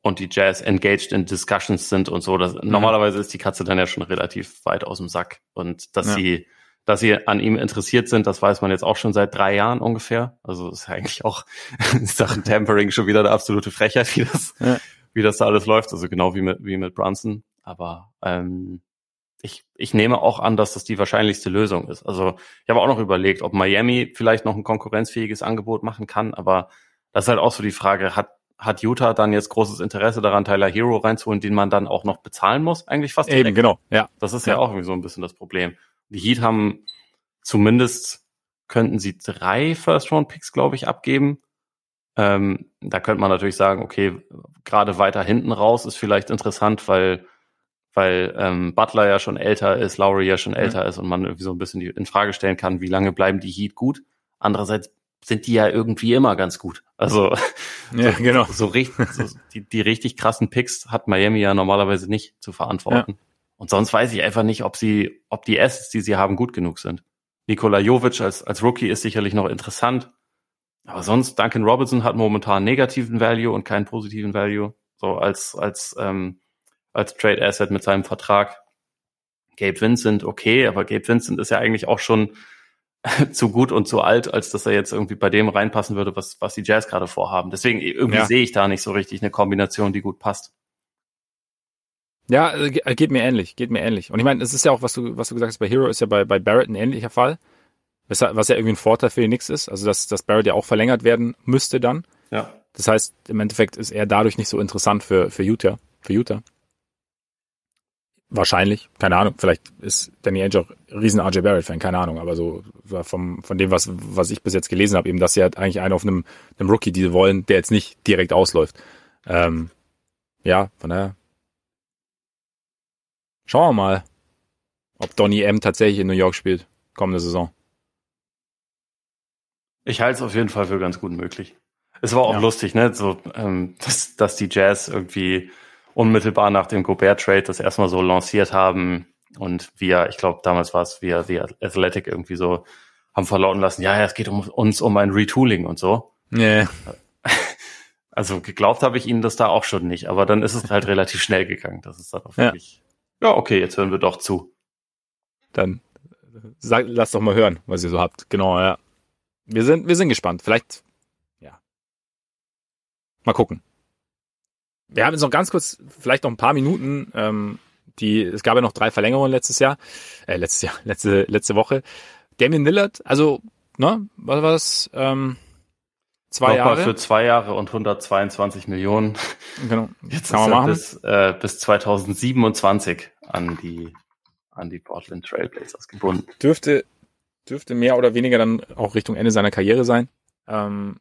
und 0.06 0.20
die 0.20 0.28
Jazz 0.30 0.60
engaged 0.60 1.12
in 1.12 1.26
Discussions 1.26 1.88
sind 1.88 2.08
und 2.08 2.20
so. 2.20 2.38
Das, 2.38 2.54
mhm. 2.54 2.60
Normalerweise 2.70 3.18
ist 3.18 3.34
die 3.34 3.38
Katze 3.38 3.64
dann 3.64 3.76
ja 3.76 3.86
schon 3.86 4.04
relativ 4.04 4.64
weit 4.64 4.84
aus 4.84 4.98
dem 4.98 5.08
Sack. 5.08 5.40
Und 5.52 5.96
dass 5.96 6.06
ja. 6.06 6.14
sie, 6.14 6.46
dass 6.86 7.00
sie 7.00 7.26
an 7.26 7.40
ihm 7.40 7.56
interessiert 7.56 8.08
sind, 8.08 8.26
das 8.26 8.40
weiß 8.40 8.62
man 8.62 8.70
jetzt 8.70 8.84
auch 8.84 8.96
schon 8.96 9.12
seit 9.12 9.34
drei 9.34 9.54
Jahren 9.54 9.80
ungefähr. 9.80 10.38
Also 10.42 10.70
ist 10.70 10.88
ja 10.88 10.94
eigentlich 10.94 11.24
auch 11.24 11.44
Sachen 12.02 12.44
Tampering 12.44 12.90
schon 12.90 13.06
wieder 13.06 13.20
eine 13.20 13.30
absolute 13.30 13.70
Frechheit, 13.70 14.16
wie 14.16 14.24
das, 14.24 14.54
ja 14.58 14.78
wie 15.16 15.22
das 15.22 15.38
da 15.38 15.46
alles 15.46 15.64
läuft, 15.64 15.90
also 15.92 16.10
genau 16.10 16.34
wie 16.34 16.42
mit, 16.42 16.58
wie 16.60 16.76
mit 16.76 16.94
Brunson. 16.94 17.42
Aber 17.62 18.12
ähm, 18.22 18.82
ich, 19.40 19.64
ich 19.74 19.94
nehme 19.94 20.20
auch 20.20 20.40
an, 20.40 20.58
dass 20.58 20.74
das 20.74 20.84
die 20.84 20.98
wahrscheinlichste 20.98 21.48
Lösung 21.48 21.88
ist. 21.88 22.02
Also 22.02 22.36
ich 22.64 22.68
habe 22.68 22.82
auch 22.82 22.86
noch 22.86 22.98
überlegt, 22.98 23.40
ob 23.40 23.54
Miami 23.54 24.12
vielleicht 24.14 24.44
noch 24.44 24.54
ein 24.54 24.62
konkurrenzfähiges 24.62 25.42
Angebot 25.42 25.82
machen 25.82 26.06
kann, 26.06 26.34
aber 26.34 26.68
das 27.12 27.24
ist 27.24 27.28
halt 27.28 27.38
auch 27.38 27.50
so 27.50 27.62
die 27.62 27.70
Frage, 27.70 28.14
hat, 28.14 28.28
hat 28.58 28.82
Utah 28.82 29.14
dann 29.14 29.32
jetzt 29.32 29.48
großes 29.48 29.80
Interesse 29.80 30.20
daran, 30.20 30.44
Tyler 30.44 30.68
Hero 30.68 30.98
reinzuholen, 30.98 31.40
den 31.40 31.54
man 31.54 31.70
dann 31.70 31.88
auch 31.88 32.04
noch 32.04 32.18
bezahlen 32.18 32.62
muss? 32.62 32.86
Eigentlich 32.86 33.14
fast 33.14 33.30
direkt. 33.30 33.46
Eben, 33.46 33.54
genau, 33.54 33.78
ja. 33.88 34.10
Das 34.18 34.34
ist 34.34 34.46
ja, 34.46 34.54
ja 34.54 34.58
auch 34.58 34.68
irgendwie 34.68 34.84
so 34.84 34.92
ein 34.92 35.00
bisschen 35.00 35.22
das 35.22 35.32
Problem. 35.32 35.76
Die 36.08 36.18
Heat 36.18 36.40
haben 36.40 36.86
zumindest 37.42 38.24
könnten 38.68 38.98
sie 38.98 39.18
drei 39.18 39.74
First-Round-Picks, 39.74 40.52
glaube 40.52 40.76
ich, 40.76 40.88
abgeben. 40.88 41.40
Ähm, 42.16 42.70
da 42.80 42.98
könnte 43.00 43.20
man 43.20 43.30
natürlich 43.30 43.56
sagen, 43.56 43.82
okay, 43.82 44.20
gerade 44.64 44.98
weiter 44.98 45.22
hinten 45.22 45.52
raus 45.52 45.86
ist 45.86 45.96
vielleicht 45.96 46.30
interessant, 46.30 46.88
weil 46.88 47.26
weil 47.96 48.34
ähm, 48.36 48.74
Butler 48.74 49.08
ja 49.08 49.18
schon 49.18 49.38
älter 49.38 49.78
ist, 49.78 49.96
Lowry 49.96 50.26
ja 50.26 50.36
schon 50.36 50.52
älter 50.52 50.82
mhm. 50.82 50.88
ist 50.90 50.98
und 50.98 51.08
man 51.08 51.24
irgendwie 51.24 51.44
so 51.44 51.52
ein 51.52 51.58
bisschen 51.58 51.80
die, 51.80 51.86
in 51.86 52.04
Frage 52.04 52.34
stellen 52.34 52.58
kann, 52.58 52.82
wie 52.82 52.88
lange 52.88 53.10
bleiben 53.10 53.40
die 53.40 53.50
Heat 53.50 53.74
gut. 53.74 54.02
Andererseits 54.38 54.90
sind 55.24 55.46
die 55.46 55.54
ja 55.54 55.66
irgendwie 55.66 56.12
immer 56.12 56.36
ganz 56.36 56.58
gut. 56.58 56.84
Also 56.98 57.34
ja, 57.96 58.12
so, 58.12 58.22
genau. 58.22 58.44
so, 58.44 58.66
richtig, 58.66 59.08
so 59.08 59.24
die, 59.54 59.62
die 59.62 59.80
richtig 59.80 60.18
krassen 60.18 60.50
Picks 60.50 60.88
hat 60.88 61.08
Miami 61.08 61.40
ja 61.40 61.54
normalerweise 61.54 62.06
nicht 62.08 62.34
zu 62.38 62.52
verantworten. 62.52 63.12
Ja. 63.12 63.18
Und 63.56 63.70
sonst 63.70 63.92
weiß 63.92 64.12
ich 64.12 64.22
einfach 64.22 64.42
nicht, 64.42 64.64
ob 64.64 64.76
sie, 64.76 65.24
ob 65.28 65.44
die 65.44 65.60
Assets, 65.60 65.90
die 65.90 66.00
sie 66.00 66.16
haben, 66.16 66.36
gut 66.36 66.52
genug 66.52 66.78
sind. 66.78 67.02
Nikola 67.46 67.78
Jovic 67.78 68.20
als, 68.20 68.42
als 68.42 68.62
Rookie 68.62 68.88
ist 68.88 69.02
sicherlich 69.02 69.34
noch 69.34 69.48
interessant. 69.48 70.12
Aber 70.84 71.02
sonst, 71.02 71.38
Duncan 71.38 71.64
Robinson 71.64 72.04
hat 72.04 72.16
momentan 72.16 72.64
negativen 72.64 73.18
Value 73.20 73.52
und 73.52 73.64
keinen 73.64 73.86
positiven 73.86 74.34
Value. 74.34 74.74
So 74.96 75.16
als, 75.16 75.54
als, 75.54 75.96
ähm, 75.98 76.40
als 76.92 77.14
Trade 77.14 77.44
Asset 77.44 77.70
mit 77.70 77.82
seinem 77.82 78.04
Vertrag. 78.04 78.62
Gabe 79.56 79.80
Vincent, 79.80 80.22
okay, 80.22 80.66
aber 80.66 80.84
Gabe 80.84 81.08
Vincent 81.08 81.40
ist 81.40 81.50
ja 81.50 81.58
eigentlich 81.58 81.88
auch 81.88 81.98
schon 81.98 82.36
zu 83.32 83.50
gut 83.50 83.72
und 83.72 83.88
zu 83.88 84.00
alt, 84.00 84.32
als 84.32 84.50
dass 84.50 84.66
er 84.66 84.72
jetzt 84.72 84.92
irgendwie 84.92 85.14
bei 85.14 85.30
dem 85.30 85.48
reinpassen 85.48 85.96
würde, 85.96 86.14
was, 86.14 86.40
was 86.40 86.54
die 86.54 86.62
Jazz 86.62 86.88
gerade 86.88 87.06
vorhaben. 87.06 87.50
Deswegen 87.50 87.80
irgendwie 87.80 88.18
ja. 88.18 88.26
sehe 88.26 88.42
ich 88.42 88.52
da 88.52 88.68
nicht 88.68 88.82
so 88.82 88.92
richtig 88.92 89.22
eine 89.22 89.30
Kombination, 89.30 89.92
die 89.92 90.02
gut 90.02 90.18
passt. 90.18 90.52
Ja, 92.28 92.50
äh, 92.50 92.68
äh, 92.84 92.94
geht 92.94 93.10
mir 93.10 93.22
ähnlich, 93.22 93.56
geht 93.56 93.70
mir 93.70 93.80
ähnlich. 93.80 94.10
Und 94.10 94.18
ich 94.18 94.24
meine, 94.24 94.42
es 94.42 94.52
ist 94.54 94.64
ja 94.64 94.72
auch, 94.72 94.82
was 94.82 94.92
du, 94.92 95.16
was 95.16 95.28
du 95.28 95.34
gesagt 95.34 95.50
hast, 95.50 95.58
bei 95.58 95.68
Hero 95.68 95.86
ist 95.86 96.00
ja 96.00 96.06
bei, 96.06 96.24
bei 96.24 96.38
Barrett 96.38 96.68
ein 96.68 96.74
ähnlicher 96.74 97.10
Fall. 97.10 97.38
Was, 98.08 98.20
ja 98.20 98.54
irgendwie 98.54 98.72
ein 98.72 98.76
Vorteil 98.76 99.10
für 99.10 99.20
die 99.20 99.28
Nix 99.28 99.48
ist. 99.48 99.68
Also, 99.68 99.84
dass, 99.84 100.06
dass 100.06 100.22
Barrett 100.22 100.46
ja 100.46 100.54
auch 100.54 100.64
verlängert 100.64 101.02
werden 101.02 101.34
müsste 101.44 101.80
dann. 101.80 102.04
Ja. 102.30 102.52
Das 102.72 102.86
heißt, 102.86 103.14
im 103.28 103.40
Endeffekt 103.40 103.76
ist 103.76 103.90
er 103.90 104.06
dadurch 104.06 104.38
nicht 104.38 104.48
so 104.48 104.60
interessant 104.60 105.02
für, 105.02 105.30
für 105.30 105.42
Utah, 105.42 105.78
für 106.00 106.12
Utah. 106.12 106.42
Wahrscheinlich, 108.28 108.90
keine 108.98 109.16
Ahnung. 109.16 109.34
Vielleicht 109.38 109.72
ist 109.80 110.12
Danny 110.22 110.42
Ainge 110.42 110.60
auch 110.60 110.70
riesen 110.90 111.20
RJ 111.20 111.40
Barrett-Fan, 111.40 111.78
keine 111.78 111.98
Ahnung. 111.98 112.18
Aber 112.18 112.36
so 112.36 112.64
vom, 113.02 113.42
von 113.42 113.58
dem, 113.58 113.70
was, 113.70 113.88
was 113.92 114.30
ich 114.30 114.42
bis 114.42 114.52
jetzt 114.52 114.68
gelesen 114.68 114.96
habe, 114.96 115.08
eben, 115.08 115.18
dass 115.18 115.34
sie 115.34 115.42
halt 115.42 115.56
eigentlich 115.56 115.80
einen 115.80 115.94
auf 115.94 116.02
einem, 116.02 116.24
einem 116.58 116.70
Rookie, 116.70 116.92
die 116.92 117.02
sie 117.02 117.12
wollen, 117.12 117.46
der 117.46 117.56
jetzt 117.56 117.70
nicht 117.70 118.04
direkt 118.06 118.32
ausläuft. 118.32 118.76
Ähm, 119.26 119.70
ja, 120.44 120.70
von 120.78 120.90
daher. 120.90 121.16
Schauen 123.46 123.68
wir 123.68 123.82
mal, 123.82 124.04
ob 124.98 125.14
Donny 125.16 125.42
M 125.42 125.60
tatsächlich 125.60 126.00
in 126.00 126.08
New 126.08 126.12
York 126.12 126.34
spielt, 126.34 126.66
kommende 126.94 127.20
Saison. 127.20 127.50
Ich 129.84 130.00
halte 130.00 130.16
es 130.16 130.22
auf 130.22 130.34
jeden 130.34 130.48
Fall 130.48 130.66
für 130.66 130.80
ganz 130.80 131.00
gut 131.00 131.12
möglich. 131.12 131.54
Es 132.02 132.14
war 132.14 132.22
auch 132.22 132.34
ja. 132.34 132.40
lustig, 132.40 132.74
ne? 132.74 132.92
So, 132.92 133.18
ähm, 133.34 133.76
dass, 133.84 134.16
dass 134.16 134.36
die 134.36 134.48
Jazz 134.50 134.88
irgendwie 134.88 135.50
unmittelbar 135.94 136.50
nach 136.50 136.66
dem 136.66 136.82
Gobert-Trade 136.82 137.44
das 137.44 137.60
erstmal 137.60 137.88
so 137.88 138.02
lanciert 138.02 138.52
haben 138.52 139.06
und 139.38 139.70
wir, 139.76 140.08
ich 140.10 140.16
glaube, 140.16 140.40
damals 140.42 140.74
war 140.74 140.82
es 140.82 141.00
wir, 141.00 141.28
wir 141.28 141.46
Athletic 141.60 142.06
irgendwie 142.06 142.36
so, 142.36 142.64
haben 143.14 143.26
verlauten 143.26 143.60
lassen, 143.60 143.82
ja, 143.82 143.96
ja, 143.96 144.04
es 144.04 144.14
geht 144.14 144.28
um 144.28 144.40
uns 144.40 144.80
um 144.80 144.96
ein 144.96 145.10
Retooling 145.10 145.66
und 145.66 145.78
so. 145.78 146.12
Yeah. 146.32 146.68
Also 148.10 148.40
geglaubt 148.40 148.82
habe 148.82 148.96
ich 148.96 149.06
ihnen 149.06 149.20
das 149.20 149.36
da 149.36 149.48
auch 149.48 149.64
schon 149.64 149.86
nicht, 149.86 150.08
aber 150.08 150.24
dann 150.24 150.42
ist 150.42 150.54
es 150.54 150.70
halt 150.70 150.86
relativ 150.86 151.20
schnell 151.20 151.44
gegangen. 151.44 151.82
Das 151.82 152.00
ist 152.00 152.14
dann 152.14 152.24
auch 152.24 152.34
wirklich, 152.38 152.82
ja. 153.22 153.36
okay, 153.36 153.58
jetzt 153.60 153.76
hören 153.76 153.90
wir 153.90 153.98
doch 153.98 154.16
zu. 154.16 154.52
Dann 155.52 155.80
sag, 156.58 156.86
lass 156.88 157.12
doch 157.12 157.20
mal 157.20 157.34
hören, 157.34 157.60
was 157.66 157.84
ihr 157.84 157.90
so 157.90 158.00
habt. 158.00 158.28
Genau, 158.30 158.58
ja. 158.58 158.78
Wir 159.46 159.64
sind, 159.64 159.88
wir 159.88 159.96
sind 159.96 160.08
gespannt. 160.08 160.42
Vielleicht, 160.42 160.82
ja. 161.40 161.60
Mal 163.24 163.32
gucken 163.32 163.62
wir 164.88 165.04
haben 165.04 165.14
jetzt 165.14 165.22
noch 165.22 165.30
ganz 165.30 165.50
kurz, 165.50 165.78
vielleicht 165.98 166.24
noch 166.24 166.30
ein 166.30 166.36
paar 166.36 166.54
Minuten. 166.54 167.10
Ähm, 167.14 167.58
die, 167.98 168.22
es 168.22 168.42
gab 168.42 168.56
ja 168.56 168.60
noch 168.60 168.72
drei 168.72 168.90
Verlängerungen 168.90 169.30
letztes 169.30 169.58
Jahr, 169.58 169.78
äh, 170.26 170.36
letztes 170.36 170.62
Jahr, 170.62 170.74
letzte, 170.84 171.22
letzte 171.28 171.54
Woche. 171.54 171.82
Damian 172.38 172.64
Lillard, 172.64 173.04
also, 173.06 173.40
ne, 173.78 174.06
was 174.16 174.42
war 174.42 174.52
das? 174.52 174.90
Ähm, 174.92 175.36
zwei 176.30 176.56
Nochmal 176.56 176.76
Jahre. 176.76 176.82
für 176.82 176.94
zwei 176.96 177.24
Jahre 177.24 177.54
und 177.54 177.68
122 177.68 178.68
Millionen. 178.68 179.14
Genau. 179.68 179.88
Jetzt 180.08 180.30
kann 180.30 180.40
man 180.42 180.50
machen. 180.50 180.66
Bis, 180.66 180.94
äh, 181.02 181.34
bis 181.40 181.58
2027 181.60 183.10
an 183.26 183.58
die, 183.62 183.92
an 184.50 184.70
die 184.70 184.78
Portland 184.78 185.24
Trailblazers 185.24 185.88
gebunden. 185.88 186.26
Dürfte, 186.42 186.84
dürfte 187.48 187.74
mehr 187.74 187.96
oder 187.96 188.14
weniger 188.14 188.38
dann 188.38 188.62
auch 188.74 188.94
Richtung 188.94 189.16
Ende 189.16 189.30
seiner 189.30 189.50
Karriere 189.50 189.84
sein. 189.84 190.08
Ähm, 190.46 190.96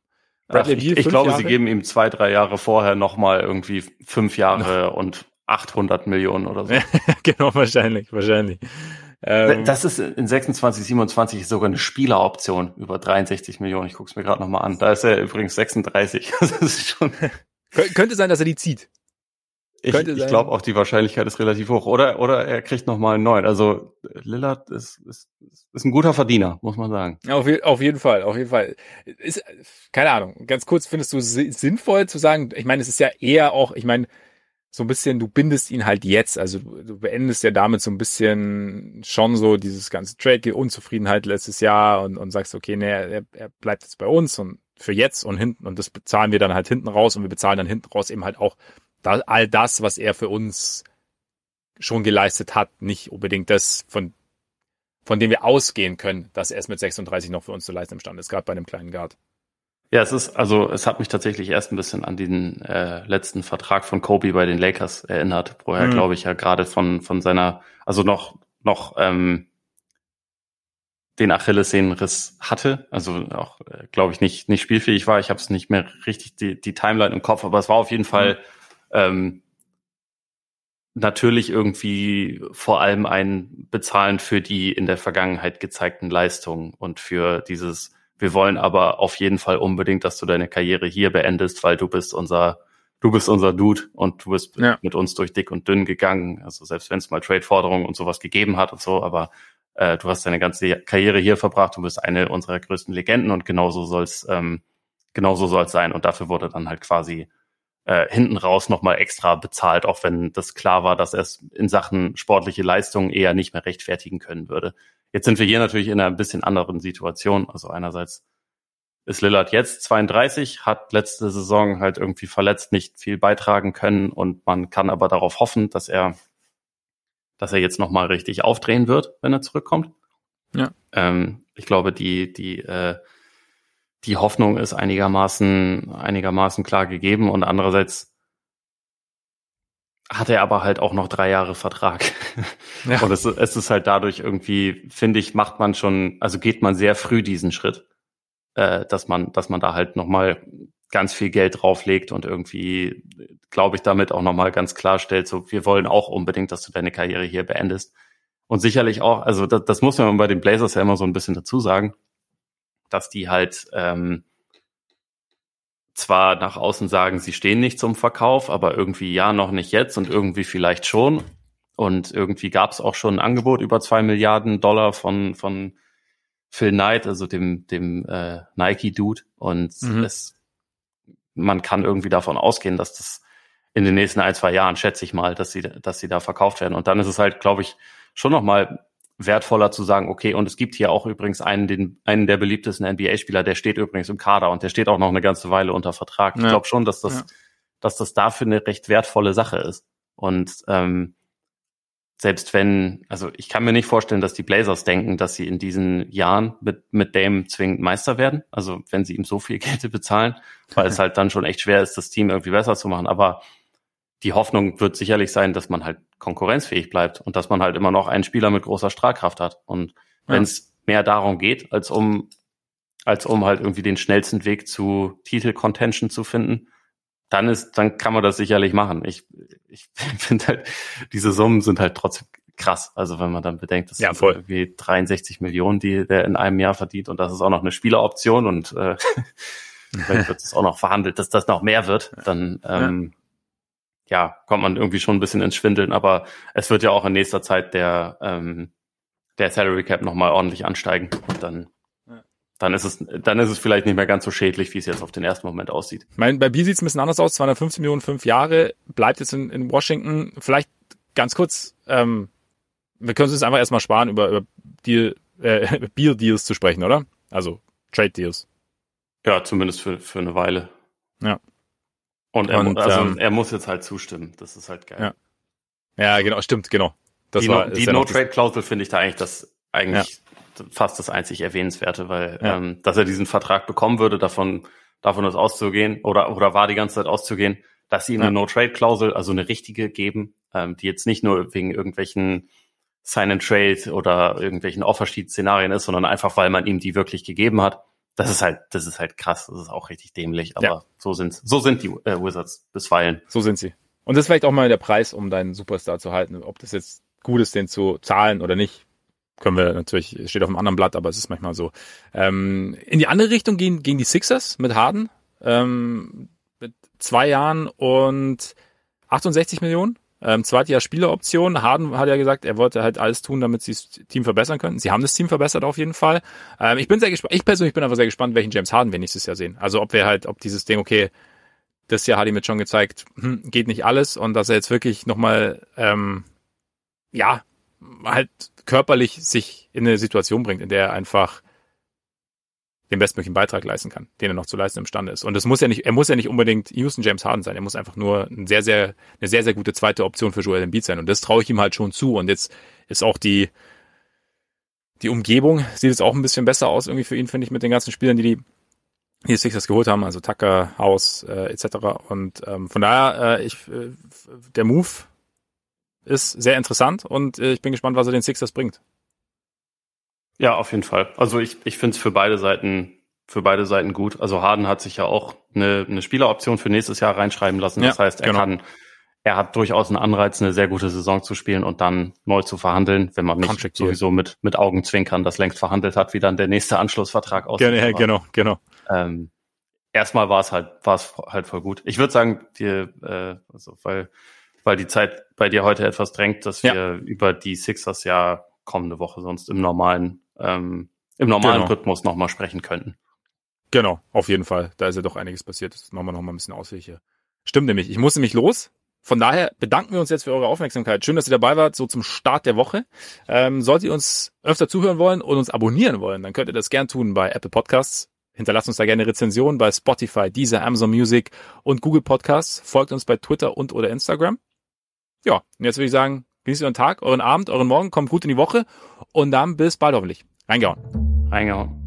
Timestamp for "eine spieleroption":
11.67-12.73, 237.61-238.47, 375.90-376.58